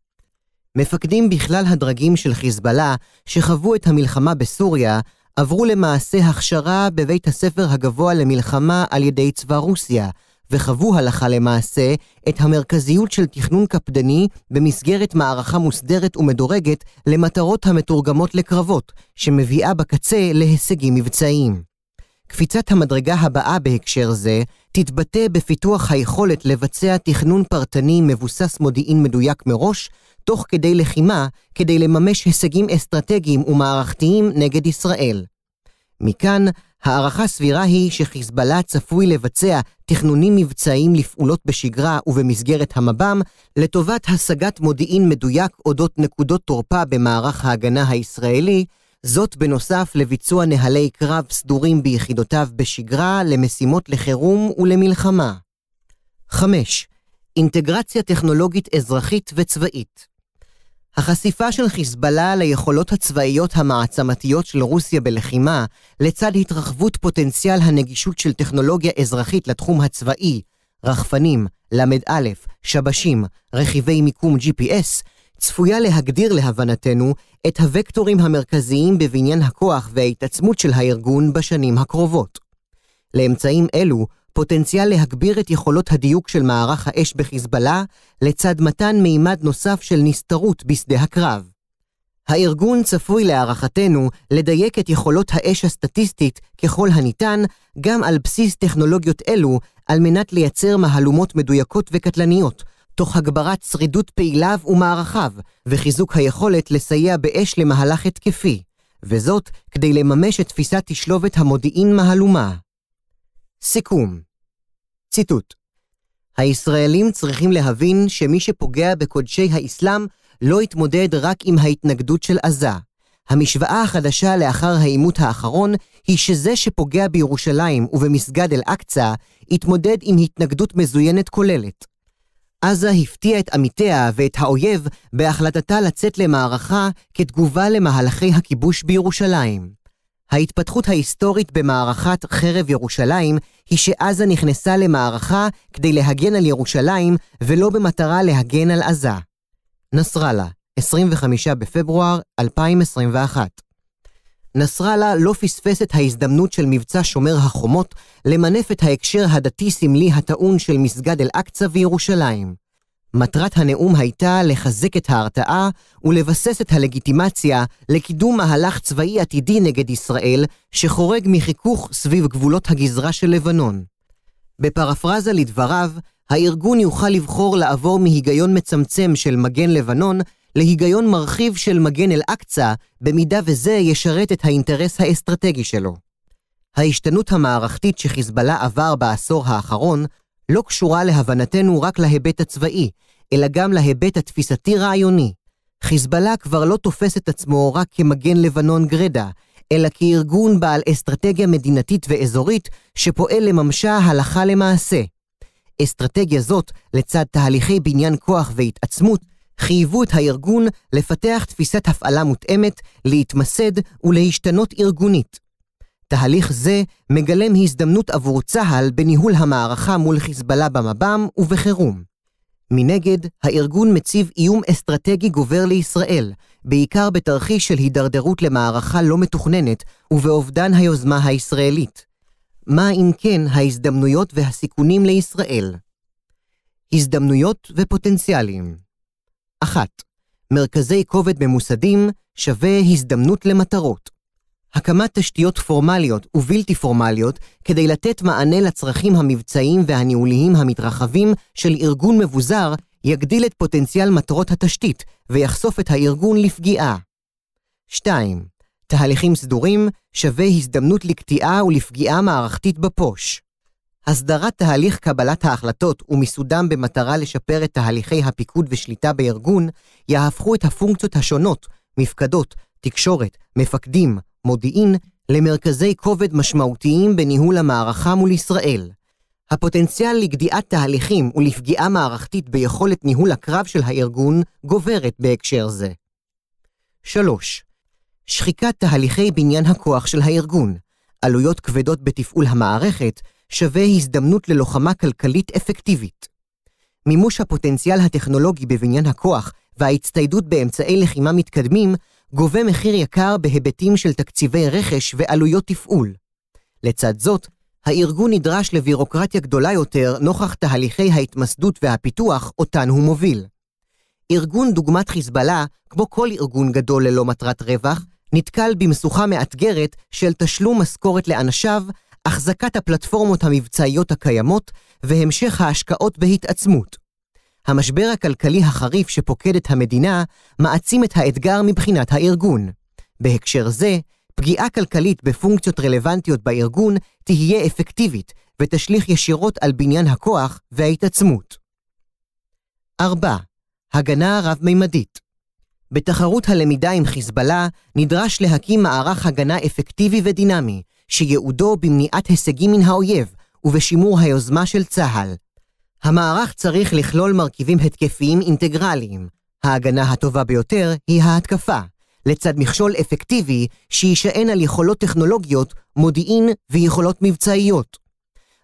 מפקדים 0.78 1.30
בכלל 1.30 1.64
הדרגים 1.68 2.16
של 2.16 2.34
חיזבאללה, 2.34 2.96
שחוו 3.26 3.76
את 3.76 3.88
המלחמה 3.88 4.36
בסוריה, 4.36 5.00
עברו 5.36 5.66
למעשה 5.66 6.18
הכשרה 6.18 6.90
בבית 6.96 7.28
הספר 7.28 7.66
הגבוה 7.70 8.14
למלחמה 8.14 8.86
על 8.92 9.04
ידי 9.04 9.32
צבא 9.32 9.56
רוסיה, 9.58 10.10
וחוו 10.52 10.98
הלכה 10.98 11.28
למעשה 11.28 11.94
את 12.30 12.42
המרכזיות 12.42 13.12
של 13.12 13.26
תכנון 13.26 13.66
קפדני 13.66 14.28
במסגרת 14.52 15.16
מערכה 15.16 15.58
מוסדרת 15.58 16.18
ומדורגת 16.18 16.84
למטרות 17.06 17.66
המתורגמות 17.66 18.36
לקרבות, 18.36 18.92
שמביאה 19.16 19.74
בקצה 19.74 20.32
להישגים 20.34 20.96
מבצעיים. 20.96 21.64
קפיצת 22.28 22.72
המדרגה 22.72 23.16
הבאה 23.16 23.60
בהקשר 23.60 24.12
זה 24.12 24.44
תתבטא 24.72 25.28
בפיתוח 25.32 25.92
היכולת 25.92 26.46
לבצע 26.46 26.98
תכנון 26.98 27.44
פרטני 27.50 28.02
מבוסס 28.02 28.60
מודיעין 28.60 29.04
מדויק 29.04 29.46
מראש, 29.46 29.90
תוך 30.24 30.46
כדי 30.50 30.76
לחימה, 30.76 31.28
כדי 31.56 31.80
לממש 31.80 32.26
הישגים 32.26 32.68
אסטרטגיים 32.70 33.44
ומערכתיים 33.44 34.32
נגד 34.36 34.68
ישראל. 34.68 35.26
מכאן, 36.02 36.46
הערכה 36.84 37.28
סבירה 37.28 37.62
היא 37.62 37.92
שחיזבאללה 37.92 38.62
צפוי 38.62 39.08
לבצע 39.08 39.60
תכנונים 39.86 40.36
מבצעיים 40.36 40.96
לפעולות 40.96 41.40
בשגרה 41.46 42.00
ובמסגרת 42.08 42.74
המב"ם, 42.76 43.22
לטובת 43.58 44.06
השגת 44.10 44.60
מודיעין 44.60 45.10
מדויק 45.10 45.52
אודות 45.66 45.94
נקודות 45.98 46.42
תורפה 46.46 46.86
במערך 46.86 47.46
ההגנה 47.46 47.90
הישראלי, 47.90 48.66
זאת 49.06 49.38
בנוסף 49.38 49.92
לביצוע 49.96 50.46
נהלי 50.46 50.90
קרב 50.90 51.26
סדורים 51.32 51.84
ביחידותיו 51.84 52.48
בשגרה 52.56 53.24
למשימות 53.24 53.90
לחירום 53.90 54.52
ולמלחמה. 54.58 55.34
5. 56.30 56.88
אינטגרציה 57.38 58.04
טכנולוגית 58.04 58.76
אזרחית 58.76 59.32
וצבאית 59.36 60.13
החשיפה 60.98 61.52
של 61.52 61.70
חיזבאללה 61.70 62.36
ליכולות 62.36 62.92
הצבאיות 62.92 63.52
המעצמתיות 63.56 64.46
של 64.46 64.64
רוסיה 64.64 65.02
בלחימה, 65.02 65.66
לצד 66.00 66.36
התרחבות 66.36 66.98
פוטנציאל 66.98 67.60
הנגישות 67.62 68.20
של 68.20 68.34
טכנולוגיה 68.34 68.92
אזרחית 69.00 69.48
לתחום 69.48 69.82
הצבאי, 69.82 70.42
רחפנים, 70.84 71.48
ל"א, 71.72 72.30
שבשים, 72.64 73.26
רכיבי 73.54 74.02
מיקום 74.02 74.36
GPS, 74.36 75.04
צפויה 75.38 75.80
להגדיר 75.80 76.34
להבנתנו 76.34 77.14
את 77.48 77.60
הוקטורים 77.60 78.20
המרכזיים 78.20 78.98
בבניין 78.98 79.42
הכוח 79.42 79.90
וההתעצמות 79.94 80.60
של 80.60 80.74
הארגון 80.74 81.34
בשנים 81.34 81.78
הקרובות. 81.78 82.40
לאמצעים 83.14 83.68
אלו 83.76 84.08
פוטנציאל 84.34 84.90
להגביר 84.90 85.40
את 85.40 85.50
יכולות 85.50 85.92
הדיוק 85.92 86.28
של 86.28 86.42
מערך 86.44 86.88
האש 86.88 87.14
בחיזבאללה, 87.14 87.84
לצד 88.22 88.62
מתן 88.62 88.96
מימד 89.02 89.44
נוסף 89.44 89.82
של 89.82 90.00
נסתרות 90.04 90.66
בשדה 90.66 91.02
הקרב. 91.02 91.50
הארגון 92.28 92.84
צפוי 92.84 93.24
להערכתנו 93.24 94.10
לדייק 94.32 94.80
את 94.80 94.90
יכולות 94.90 95.32
האש 95.34 95.66
הסטטיסטית 95.66 96.40
ככל 96.64 96.90
הניתן 96.94 97.42
גם 97.82 98.04
על 98.04 98.18
בסיס 98.24 98.56
טכנולוגיות 98.56 99.22
אלו 99.28 99.60
על 99.88 100.00
מנת 100.00 100.34
לייצר 100.34 100.78
מהלומות 100.78 101.36
מדויקות 101.36 101.90
וקטלניות, 101.94 102.64
תוך 102.96 103.16
הגברת 103.16 103.64
שרידות 103.64 104.10
פעיליו 104.10 104.60
ומערכיו, 104.66 105.32
וחיזוק 105.66 106.18
היכולת 106.18 106.72
לסייע 106.72 107.18
באש 107.18 107.58
למהלך 107.58 108.06
התקפי, 108.06 108.62
וזאת 109.04 109.50
כדי 109.72 109.94
לממש 109.94 110.40
את 110.40 110.48
תפיסת 110.48 110.84
תשלובת 110.86 111.38
המודיעין 111.38 111.96
מהלומה. 111.96 112.54
סיכום 113.66 114.20
ציטוט 115.14 115.54
הישראלים 116.38 117.12
צריכים 117.12 117.52
להבין 117.52 118.10
שמי 118.10 118.40
שפוגע 118.40 118.96
בקודשי 118.96 119.50
האסלאם 119.52 120.06
לא 120.42 120.62
יתמודד 120.62 121.16
רק 121.16 121.38
עם 121.44 121.58
ההתנגדות 121.58 122.24
של 122.24 122.38
עזה. 122.44 122.70
המשוואה 123.30 123.82
החדשה 123.82 124.38
לאחר 124.38 124.76
העימות 124.76 125.20
האחרון 125.20 125.74
היא 126.08 126.18
שזה 126.18 126.56
שפוגע 126.56 127.08
בירושלים 127.08 127.88
ובמסגד 127.94 128.54
אל-אקצא 128.54 129.14
יתמודד 129.50 129.98
עם 130.02 130.18
התנגדות 130.18 130.76
מזוינת 130.76 131.30
כוללת. 131.30 131.86
עזה 132.62 132.90
הפתיעה 132.90 133.40
את 133.40 133.54
עמיתיה 133.54 134.12
ואת 134.16 134.36
האויב 134.38 134.88
בהחלטתה 135.14 135.82
לצאת 135.82 136.18
למערכה 136.18 136.90
כתגובה 137.14 137.70
למהלכי 137.70 138.32
הכיבוש 138.34 138.84
בירושלים. 138.84 139.83
ההתפתחות 140.32 140.90
ההיסטורית 140.90 141.52
במערכת 141.52 142.26
חרב 142.32 142.70
ירושלים 142.70 143.38
היא 143.70 143.78
שעזה 143.78 144.26
נכנסה 144.26 144.78
למערכה 144.78 145.48
כדי 145.74 145.94
להגן 145.94 146.36
על 146.36 146.46
ירושלים 146.46 147.18
ולא 147.42 147.70
במטרה 147.70 148.24
להגן 148.24 148.72
על 148.72 148.82
עזה. 148.82 149.10
נסראללה, 149.94 150.48
25 150.80 151.48
בפברואר 151.48 152.20
2021 152.40 153.50
נסראללה 154.56 155.16
לא 155.16 155.34
פספס 155.34 155.82
את 155.82 155.96
ההזדמנות 155.96 156.54
של 156.54 156.66
מבצע 156.66 157.00
שומר 157.04 157.36
החומות 157.36 157.96
למנף 158.26 158.72
את 158.72 158.84
ההקשר 158.84 159.26
הדתי-סמלי 159.30 160.12
הטעון 160.12 160.60
של 160.60 160.78
מסגד 160.78 161.22
אל-אקצא 161.22 161.68
וירושלים. 161.72 162.63
מטרת 163.16 163.58
הנאום 163.58 163.96
הייתה 163.96 164.44
לחזק 164.44 164.98
את 164.98 165.10
ההרתעה 165.10 165.70
ולבסס 166.04 166.62
את 166.62 166.72
הלגיטימציה 166.72 167.66
לקידום 167.90 168.38
מהלך 168.38 168.80
צבאי 168.80 169.20
עתידי 169.20 169.60
נגד 169.60 169.90
ישראל, 169.90 170.46
שחורג 170.72 171.24
מחיכוך 171.28 171.90
סביב 171.92 172.28
גבולות 172.28 172.72
הגזרה 172.72 173.12
של 173.12 173.30
לבנון. 173.30 173.84
בפרפרזה 174.60 175.34
לדבריו, 175.34 175.92
הארגון 176.30 176.80
יוכל 176.80 177.10
לבחור 177.10 177.58
לעבור 177.58 178.00
מהיגיון 178.00 178.58
מצמצם 178.58 179.16
של 179.16 179.36
מגן 179.36 179.70
לבנון 179.70 180.20
להיגיון 180.56 181.08
מרחיב 181.08 181.56
של 181.56 181.80
מגן 181.80 182.12
אל-אקצא, 182.12 182.74
במידה 183.02 183.40
וזה 183.46 183.72
ישרת 183.72 184.32
את 184.32 184.46
האינטרס 184.46 185.02
האסטרטגי 185.02 185.64
שלו. 185.64 185.96
ההשתנות 186.76 187.32
המערכתית 187.32 187.98
שחיזבאללה 187.98 188.64
עבר 188.64 188.96
בעשור 188.96 189.44
האחרון 189.48 190.06
לא 190.50 190.64
קשורה 190.68 191.04
להבנתנו 191.04 191.82
רק 191.82 192.00
להיבט 192.00 192.42
הצבאי, 192.42 192.90
אלא 193.34 193.48
גם 193.52 193.72
להיבט 193.72 194.18
התפיסתי-רעיוני. 194.18 195.34
חיזבאללה 195.84 196.38
כבר 196.38 196.66
לא 196.66 196.78
תופס 196.78 197.18
את 197.18 197.30
עצמו 197.30 197.74
רק 197.74 197.88
כמגן 197.92 198.38
לבנון 198.38 198.88
גרדה, 198.88 199.30
אלא 199.72 199.90
כארגון 199.94 200.60
בעל 200.60 200.82
אסטרטגיה 200.92 201.48
מדינתית 201.48 202.06
ואזורית 202.10 202.70
שפועל 202.96 203.44
לממשה 203.44 203.98
הלכה 203.98 204.46
למעשה. 204.46 205.02
אסטרטגיה 205.82 206.42
זאת, 206.42 206.72
לצד 206.94 207.24
תהליכי 207.32 207.80
בניין 207.80 208.16
כוח 208.20 208.52
והתעצמות, 208.56 209.22
חייבו 209.60 210.04
את 210.04 210.10
הארגון 210.14 210.68
לפתח 210.94 211.46
תפיסת 211.48 211.88
הפעלה 211.88 212.24
מותאמת, 212.24 212.82
להתמסד 213.06 213.72
ולהשתנות 214.04 214.74
ארגונית. 214.80 215.43
תהליך 216.14 216.54
זה 216.54 216.84
מגלם 217.10 217.54
הזדמנות 217.56 218.10
עבור 218.10 218.42
צה"ל 218.42 218.92
בניהול 218.96 219.34
המערכה 219.36 219.98
מול 219.98 220.20
חיזבאללה 220.20 220.70
במב"ם 220.70 221.28
ובחירום. 221.38 222.04
מנגד, 222.72 223.18
הארגון 223.44 223.98
מציב 223.98 224.32
איום 224.38 224.62
אסטרטגי 224.72 225.30
גובר 225.30 225.66
לישראל, 225.66 226.34
בעיקר 226.66 227.10
בתרחיש 227.10 227.68
של 227.68 227.78
הידרדרות 227.78 228.42
למערכה 228.42 229.02
לא 229.02 229.18
מתוכננת 229.18 229.84
ובאובדן 230.12 230.74
היוזמה 230.74 231.26
הישראלית. 231.26 232.06
מה 232.68 232.90
אם 232.90 233.12
כן 233.18 233.42
ההזדמנויות 233.50 234.34
והסיכונים 234.34 235.06
לישראל? 235.06 235.76
הזדמנויות 236.94 237.72
ופוטנציאלים 237.76 238.78
1. 239.64 239.88
מרכזי 240.52 241.04
כובד 241.08 241.44
ממוסדים 241.44 242.10
שווה 242.36 242.80
הזדמנות 242.80 243.46
למטרות. 243.46 244.13
הקמת 244.74 245.10
תשתיות 245.14 245.58
פורמליות 245.58 246.28
ובלתי 246.34 246.76
פורמליות 246.76 247.40
כדי 247.64 247.88
לתת 247.88 248.22
מענה 248.22 248.62
לצרכים 248.62 249.16
המבצעיים 249.16 249.82
והניהוליים 249.88 250.56
המתרחבים 250.56 251.34
של 251.54 251.76
ארגון 251.82 252.18
מבוזר 252.18 252.74
יגדיל 253.04 253.46
את 253.46 253.54
פוטנציאל 253.54 254.10
מטרות 254.10 254.52
התשתית 254.52 255.04
ויחשוף 255.30 255.80
את 255.80 255.92
הארגון 255.92 256.38
לפגיעה. 256.38 256.98
2. 257.88 258.46
תהליכים 258.88 259.36
סדורים 259.36 259.90
שווה 260.14 260.46
הזדמנות 260.46 261.06
לקטיעה 261.06 261.66
ולפגיעה 261.66 262.22
מערכתית 262.22 262.80
בפוש. 262.80 263.42
הסדרת 264.08 264.54
תהליך 264.58 265.00
קבלת 265.00 265.46
ההחלטות 265.46 266.04
ומיסודם 266.10 266.70
במטרה 266.70 267.18
לשפר 267.18 267.64
את 267.64 267.74
תהליכי 267.74 268.24
הפיקוד 268.24 268.66
ושליטה 268.70 269.14
בארגון, 269.14 269.70
יהפכו 270.10 270.56
את 270.56 270.66
הפונקציות 270.66 271.16
השונות, 271.16 271.68
מפקדות, 271.98 272.56
תקשורת, 272.82 273.38
מפקדים, 273.56 274.20
מודיעין, 274.46 274.96
למרכזי 275.30 275.96
כובד 275.96 276.34
משמעותיים 276.36 277.16
בניהול 277.16 277.58
המערכה 277.58 278.16
מול 278.16 278.32
ישראל. 278.32 278.92
הפוטנציאל 279.52 280.18
לגדיעת 280.22 280.70
תהליכים 280.70 281.32
ולפגיעה 281.36 281.90
מערכתית 281.90 282.50
ביכולת 282.50 283.06
ניהול 283.06 283.32
הקרב 283.32 283.66
של 283.66 283.82
הארגון 283.84 284.42
גוברת 284.66 285.14
בהקשר 285.20 285.68
זה. 285.68 285.92
3. 287.04 287.64
שחיקת 288.26 288.76
תהליכי 288.78 289.32
בניין 289.32 289.66
הכוח 289.66 290.06
של 290.06 290.22
הארגון, 290.22 290.78
עלויות 291.22 291.60
כבדות 291.60 292.04
בתפעול 292.04 292.46
המערכת, 292.48 293.22
שווה 293.50 293.84
הזדמנות 293.84 294.50
ללוחמה 294.50 294.94
כלכלית 294.94 295.52
אפקטיבית. 295.56 296.28
מימוש 297.06 297.42
הפוטנציאל 297.42 298.00
הטכנולוגי 298.00 298.66
בבניין 298.66 299.06
הכוח 299.06 299.54
וההצטיידות 299.78 300.50
באמצעי 300.50 301.02
לחימה 301.02 301.32
מתקדמים 301.32 301.96
גובה 302.34 302.64
מחיר 302.64 302.96
יקר 302.96 303.38
בהיבטים 303.38 303.98
של 303.98 304.14
תקציבי 304.14 304.70
רכש 304.70 305.16
ועלויות 305.18 305.68
תפעול. 305.68 306.14
לצד 306.84 307.20
זאת, 307.20 307.48
הארגון 307.86 308.34
נדרש 308.34 308.74
לבירוקרטיה 308.74 309.42
גדולה 309.42 309.72
יותר 309.72 310.18
נוכח 310.22 310.54
תהליכי 310.54 311.12
ההתמסדות 311.12 311.80
והפיתוח 311.84 312.52
אותן 312.60 312.90
הוא 312.90 313.04
מוביל. 313.04 313.46
ארגון 314.32 314.74
דוגמת 314.74 315.10
חיזבאללה, 315.10 315.66
כמו 315.90 316.10
כל 316.10 316.30
ארגון 316.32 316.72
גדול 316.72 317.08
ללא 317.08 317.26
מטרת 317.26 317.62
רווח, 317.62 318.06
נתקל 318.34 318.72
במשוכה 318.78 319.26
מאתגרת 319.26 319.96
של 320.12 320.34
תשלום 320.34 320.82
משכורת 320.82 321.28
לאנשיו, 321.28 321.84
החזקת 322.26 322.76
הפלטפורמות 322.76 323.44
המבצעיות 323.44 324.12
הקיימות 324.12 324.72
והמשך 325.04 325.62
ההשקעות 325.62 326.18
בהתעצמות. 326.18 327.03
המשבר 327.68 328.10
הכלכלי 328.14 328.64
החריף 328.64 329.10
שפוקד 329.10 329.56
את 329.56 329.72
המדינה 329.72 330.24
מעצים 330.60 331.04
את 331.04 331.18
האתגר 331.18 331.62
מבחינת 331.62 332.12
הארגון. 332.12 332.70
בהקשר 333.20 333.70
זה, 333.70 334.00
פגיעה 334.36 334.70
כלכלית 334.70 335.24
בפונקציות 335.24 335.80
רלוונטיות 335.80 336.44
בארגון 336.44 336.96
תהיה 337.24 337.66
אפקטיבית 337.66 338.34
ותשליך 338.62 339.10
ישירות 339.10 339.58
על 339.62 339.72
בניין 339.72 340.08
הכוח 340.08 340.60
וההתעצמות. 340.72 341.58
4. 343.02 343.38
הגנה 343.94 344.42
רב-מימדית 344.44 345.20
בתחרות 345.92 346.50
הלמידה 346.50 346.92
עם 346.92 347.06
חיזבאללה 347.06 347.68
נדרש 347.96 348.42
להקים 348.42 348.84
מערך 348.84 349.26
הגנה 349.26 349.58
אפקטיבי 349.58 350.22
ודינמי, 350.24 350.82
שייעודו 351.08 351.76
במניעת 351.80 352.28
הישגים 352.28 352.72
מן 352.72 352.82
האויב 352.82 353.36
ובשימור 353.64 354.20
היוזמה 354.20 354.66
של 354.66 354.84
צה"ל. 354.84 355.34
המערך 356.04 356.54
צריך 356.54 356.94
לכלול 356.94 357.34
מרכיבים 357.34 357.78
התקפיים 357.80 358.42
אינטגרליים. 358.42 359.28
ההגנה 359.64 360.12
הטובה 360.12 360.44
ביותר 360.44 360.94
היא 361.08 361.24
ההתקפה, 361.24 361.80
לצד 362.26 362.54
מכשול 362.58 362.94
אפקטיבי 363.02 363.68
שיישען 363.90 364.50
על 364.50 364.62
יכולות 364.62 364.98
טכנולוגיות, 364.98 365.74
מודיעין 365.96 366.50
ויכולות 366.72 367.18
מבצעיות. 367.22 367.98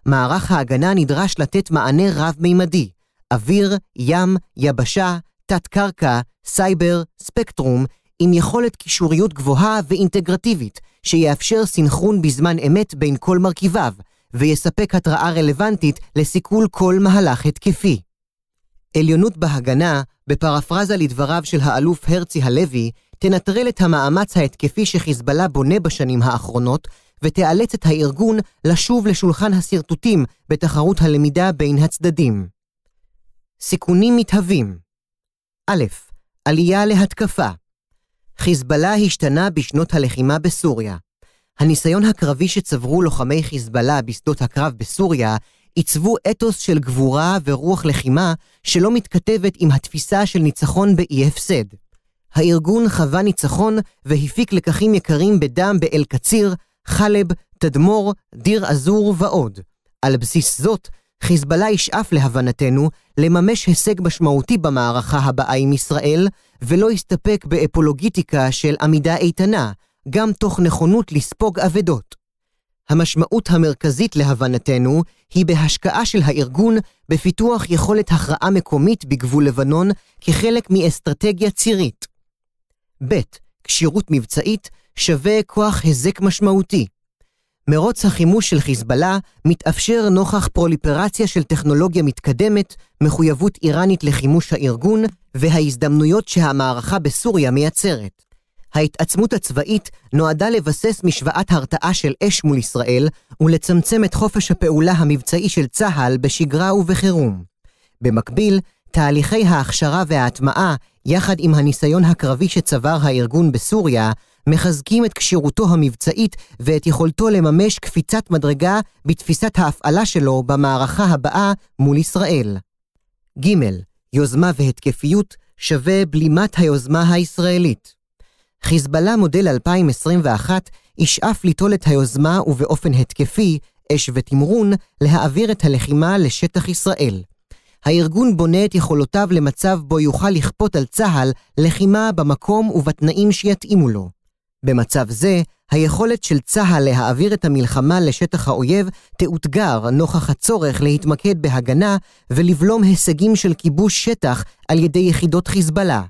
מערך 0.06 0.50
ההגנה 0.50 0.94
נדרש 0.94 1.34
לתת 1.38 1.70
מענה 1.70 2.02
רב-מימדי, 2.14 2.90
אוויר, 3.32 3.76
ים, 3.96 4.36
יבשה, 4.56 5.18
תת-קרקע, 5.46 6.20
סייבר, 6.46 7.02
ספקטרום, 7.22 7.84
עם 8.18 8.32
יכולת 8.32 8.76
קישוריות 8.76 9.34
גבוהה 9.34 9.80
ואינטגרטיבית, 9.88 10.80
שיאפשר 11.02 11.66
סינכרון 11.66 12.22
בזמן 12.22 12.58
אמת 12.58 12.94
בין 12.94 13.16
כל 13.20 13.38
מרכיביו, 13.38 13.94
ויספק 14.34 14.94
התראה 14.94 15.30
רלוונטית 15.30 16.00
לסיכול 16.16 16.68
כל 16.70 16.98
מהלך 17.00 17.46
התקפי. 17.46 18.00
עליונות 18.96 19.36
בהגנה, 19.36 20.02
בפרפרזה 20.26 20.96
לדבריו 20.96 21.40
של 21.44 21.60
האלוף 21.60 22.04
הרצי 22.08 22.42
הלוי, 22.42 22.90
תנטרל 23.18 23.68
את 23.68 23.80
המאמץ 23.80 24.36
ההתקפי 24.36 24.86
שחיזבאללה 24.86 25.48
בונה 25.48 25.80
בשנים 25.80 26.22
האחרונות, 26.22 26.88
ותאלץ 27.22 27.74
את 27.74 27.86
הארגון 27.86 28.38
לשוב 28.64 29.06
לשולחן 29.06 29.52
השרטוטים 29.52 30.24
בתחרות 30.48 31.00
הלמידה 31.00 31.52
בין 31.52 31.78
הצדדים. 31.78 32.48
סיכונים 33.60 34.16
מתהווים 34.16 34.78
א. 35.70 35.84
עלייה 36.44 36.86
להתקפה 36.86 37.48
חיזבאללה 38.38 38.94
השתנה 38.94 39.50
בשנות 39.50 39.94
הלחימה 39.94 40.38
בסוריה. 40.38 40.96
הניסיון 41.60 42.04
הקרבי 42.04 42.48
שצברו 42.48 43.02
לוחמי 43.02 43.42
חיזבאללה 43.42 44.02
בשדות 44.02 44.42
הקרב 44.42 44.72
בסוריה 44.76 45.36
עיצבו 45.74 46.16
אתוס 46.30 46.58
של 46.58 46.78
גבורה 46.78 47.38
ורוח 47.44 47.84
לחימה 47.84 48.34
שלא 48.62 48.90
מתכתבת 48.90 49.52
עם 49.58 49.70
התפיסה 49.70 50.26
של 50.26 50.38
ניצחון 50.38 50.96
באי 50.96 51.26
הפסד. 51.26 51.64
הארגון 52.34 52.88
חווה 52.88 53.22
ניצחון 53.22 53.78
והפיק 54.04 54.52
לקחים 54.52 54.94
יקרים 54.94 55.40
בדם 55.40 55.76
באל-קציר, 55.80 56.54
חלב, 56.86 57.26
תדמור, 57.58 58.14
דיר 58.34 58.66
עזור 58.66 59.14
ועוד. 59.18 59.60
על 60.02 60.16
בסיס 60.16 60.60
זאת, 60.60 60.88
חיזבאללה 61.22 61.70
ישאף 61.70 62.12
להבנתנו 62.12 62.90
לממש 63.18 63.66
הישג 63.66 63.94
משמעותי 64.00 64.58
במערכה 64.58 65.18
הבאה 65.18 65.54
עם 65.54 65.72
ישראל, 65.72 66.28
ולא 66.62 66.92
יסתפק 66.92 67.44
באפולוגיטיקה 67.48 68.52
של 68.52 68.74
עמידה 68.82 69.16
איתנה, 69.16 69.72
גם 70.08 70.32
תוך 70.32 70.60
נכונות 70.60 71.12
לספוג 71.12 71.58
אבדות. 71.58 72.14
המשמעות 72.88 73.50
המרכזית 73.50 74.16
להבנתנו 74.16 75.02
היא 75.34 75.46
בהשקעה 75.46 76.06
של 76.06 76.18
הארגון 76.24 76.76
בפיתוח 77.08 77.70
יכולת 77.70 78.12
הכרעה 78.12 78.50
מקומית 78.50 79.04
בגבול 79.04 79.46
לבנון 79.46 79.88
כחלק 80.20 80.70
מאסטרטגיה 80.70 81.50
צירית. 81.50 82.06
ב. 83.08 83.14
כשירות 83.64 84.04
מבצעית 84.10 84.70
שווה 84.96 85.42
כוח 85.46 85.84
היזק 85.84 86.20
משמעותי. 86.20 86.86
מרוץ 87.68 88.04
החימוש 88.04 88.50
של 88.50 88.60
חיזבאללה 88.60 89.18
מתאפשר 89.44 90.08
נוכח 90.08 90.48
פרוליפרציה 90.48 91.26
של 91.26 91.42
טכנולוגיה 91.42 92.02
מתקדמת, 92.02 92.74
מחויבות 93.02 93.58
איראנית 93.62 94.04
לחימוש 94.04 94.52
הארגון 94.52 95.02
וההזדמנויות 95.34 96.28
שהמערכה 96.28 96.98
בסוריה 96.98 97.50
מייצרת. 97.50 98.29
ההתעצמות 98.74 99.32
הצבאית 99.32 99.90
נועדה 100.12 100.50
לבסס 100.50 101.00
משוואת 101.04 101.52
הרתעה 101.52 101.94
של 101.94 102.12
אש 102.22 102.44
מול 102.44 102.58
ישראל 102.58 103.08
ולצמצם 103.40 104.04
את 104.04 104.14
חופש 104.14 104.50
הפעולה 104.50 104.92
המבצעי 104.92 105.48
של 105.48 105.66
צה"ל 105.66 106.16
בשגרה 106.16 106.74
ובחירום. 106.74 107.42
במקביל, 108.00 108.60
תהליכי 108.90 109.46
ההכשרה 109.46 110.02
וההטמעה, 110.06 110.76
יחד 111.06 111.36
עם 111.38 111.54
הניסיון 111.54 112.04
הקרבי 112.04 112.48
שצבר 112.48 112.98
הארגון 113.02 113.52
בסוריה, 113.52 114.12
מחזקים 114.48 115.04
את 115.04 115.12
כשירותו 115.12 115.68
המבצעית 115.68 116.36
ואת 116.60 116.86
יכולתו 116.86 117.28
לממש 117.28 117.78
קפיצת 117.78 118.30
מדרגה 118.30 118.80
בתפיסת 119.04 119.58
ההפעלה 119.58 120.06
שלו 120.06 120.42
במערכה 120.42 121.04
הבאה 121.04 121.52
מול 121.78 121.96
ישראל. 121.96 122.56
ג. 123.38 123.46
יוזמה 124.12 124.50
והתקפיות 124.56 125.36
שווה 125.56 126.06
בלימת 126.06 126.58
היוזמה 126.58 127.12
הישראלית. 127.12 127.99
חיזבאללה 128.64 129.16
מודל 129.16 129.48
2021 129.48 130.70
ישאף 130.98 131.44
ליטול 131.44 131.74
את 131.74 131.86
היוזמה 131.86 132.40
ובאופן 132.46 132.94
התקפי, 132.94 133.58
אש 133.92 134.10
ותמרון, 134.14 134.72
להעביר 135.00 135.52
את 135.52 135.64
הלחימה 135.64 136.18
לשטח 136.18 136.68
ישראל. 136.68 137.22
הארגון 137.84 138.36
בונה 138.36 138.64
את 138.64 138.74
יכולותיו 138.74 139.28
למצב 139.30 139.80
בו 139.82 140.00
יוכל 140.00 140.30
לכפות 140.30 140.76
על 140.76 140.84
צה"ל 140.84 141.32
לחימה 141.58 142.12
במקום 142.12 142.70
ובתנאים 142.70 143.32
שיתאימו 143.32 143.88
לו. 143.88 144.10
במצב 144.62 145.10
זה, 145.10 145.42
היכולת 145.70 146.24
של 146.24 146.40
צה"ל 146.40 146.84
להעביר 146.84 147.34
את 147.34 147.44
המלחמה 147.44 148.00
לשטח 148.00 148.48
האויב 148.48 148.88
תאותגר 149.18 149.90
נוכח 149.90 150.30
הצורך 150.30 150.82
להתמקד 150.82 151.42
בהגנה 151.42 151.96
ולבלום 152.30 152.82
הישגים 152.82 153.36
של 153.36 153.54
כיבוש 153.54 154.04
שטח 154.04 154.44
על 154.68 154.78
ידי 154.78 154.98
יחידות 154.98 155.48
חיזבאללה. 155.48 156.02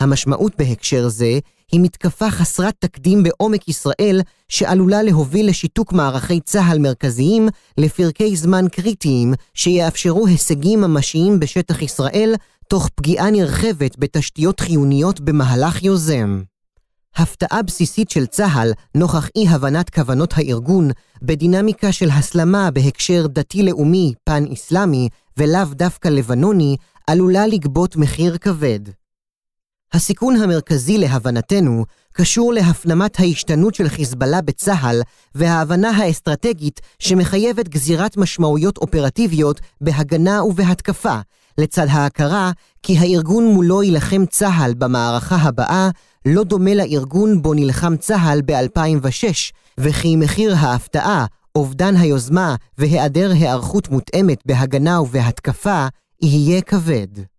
המשמעות 0.00 0.52
בהקשר 0.58 1.08
זה 1.08 1.38
היא 1.72 1.80
מתקפה 1.80 2.30
חסרת 2.30 2.74
תקדים 2.78 3.22
בעומק 3.22 3.68
ישראל 3.68 4.20
שעלולה 4.48 5.02
להוביל 5.02 5.48
לשיתוק 5.48 5.92
מערכי 5.92 6.40
צה"ל 6.40 6.78
מרכזיים 6.78 7.48
לפרקי 7.78 8.36
זמן 8.36 8.68
קריטיים 8.68 9.34
שיאפשרו 9.54 10.26
הישגים 10.26 10.80
ממשיים 10.80 11.40
בשטח 11.40 11.82
ישראל 11.82 12.34
תוך 12.68 12.88
פגיעה 12.94 13.30
נרחבת 13.30 13.98
בתשתיות 13.98 14.60
חיוניות 14.60 15.20
במהלך 15.20 15.82
יוזם. 15.82 16.42
הפתעה 17.16 17.62
בסיסית 17.62 18.10
של 18.10 18.26
צה"ל 18.26 18.72
נוכח 18.94 19.28
אי-הבנת 19.36 19.90
כוונות 19.90 20.32
הארגון 20.36 20.90
בדינמיקה 21.22 21.92
של 21.92 22.10
הסלמה 22.10 22.70
בהקשר 22.70 23.26
דתי-לאומי 23.26 24.12
פן-אסלאמי 24.24 25.08
ולאו 25.36 25.64
דווקא 25.72 26.08
לבנוני 26.08 26.76
עלולה 27.06 27.46
לגבות 27.46 27.96
מחיר 27.96 28.38
כבד. 28.38 28.80
הסיכון 29.92 30.36
המרכזי 30.36 30.98
להבנתנו 30.98 31.84
קשור 32.12 32.52
להפנמת 32.52 33.20
ההשתנות 33.20 33.74
של 33.74 33.88
חיזבאללה 33.88 34.40
בצה"ל 34.40 35.02
וההבנה 35.34 35.90
האסטרטגית 35.90 36.80
שמחייבת 36.98 37.68
גזירת 37.68 38.16
משמעויות 38.16 38.78
אופרטיביות 38.78 39.60
בהגנה 39.80 40.44
ובהתקפה, 40.44 41.18
לצד 41.58 41.86
ההכרה 41.90 42.50
כי 42.82 42.98
הארגון 42.98 43.44
מולו 43.44 43.82
יילחם 43.82 44.26
צה"ל 44.26 44.74
במערכה 44.74 45.36
הבאה 45.36 45.90
לא 46.26 46.44
דומה 46.44 46.74
לארגון 46.74 47.42
בו 47.42 47.54
נלחם 47.54 47.96
צה"ל 47.96 48.40
ב-2006, 48.46 49.52
וכי 49.78 50.16
מחיר 50.16 50.54
ההפתעה, 50.56 51.26
אובדן 51.54 51.96
היוזמה 51.96 52.54
והיעדר 52.78 53.30
היערכות 53.32 53.88
מותאמת 53.88 54.38
בהגנה 54.46 55.00
ובהתקפה 55.00 55.86
יהיה 56.22 56.62
כבד. 56.62 57.35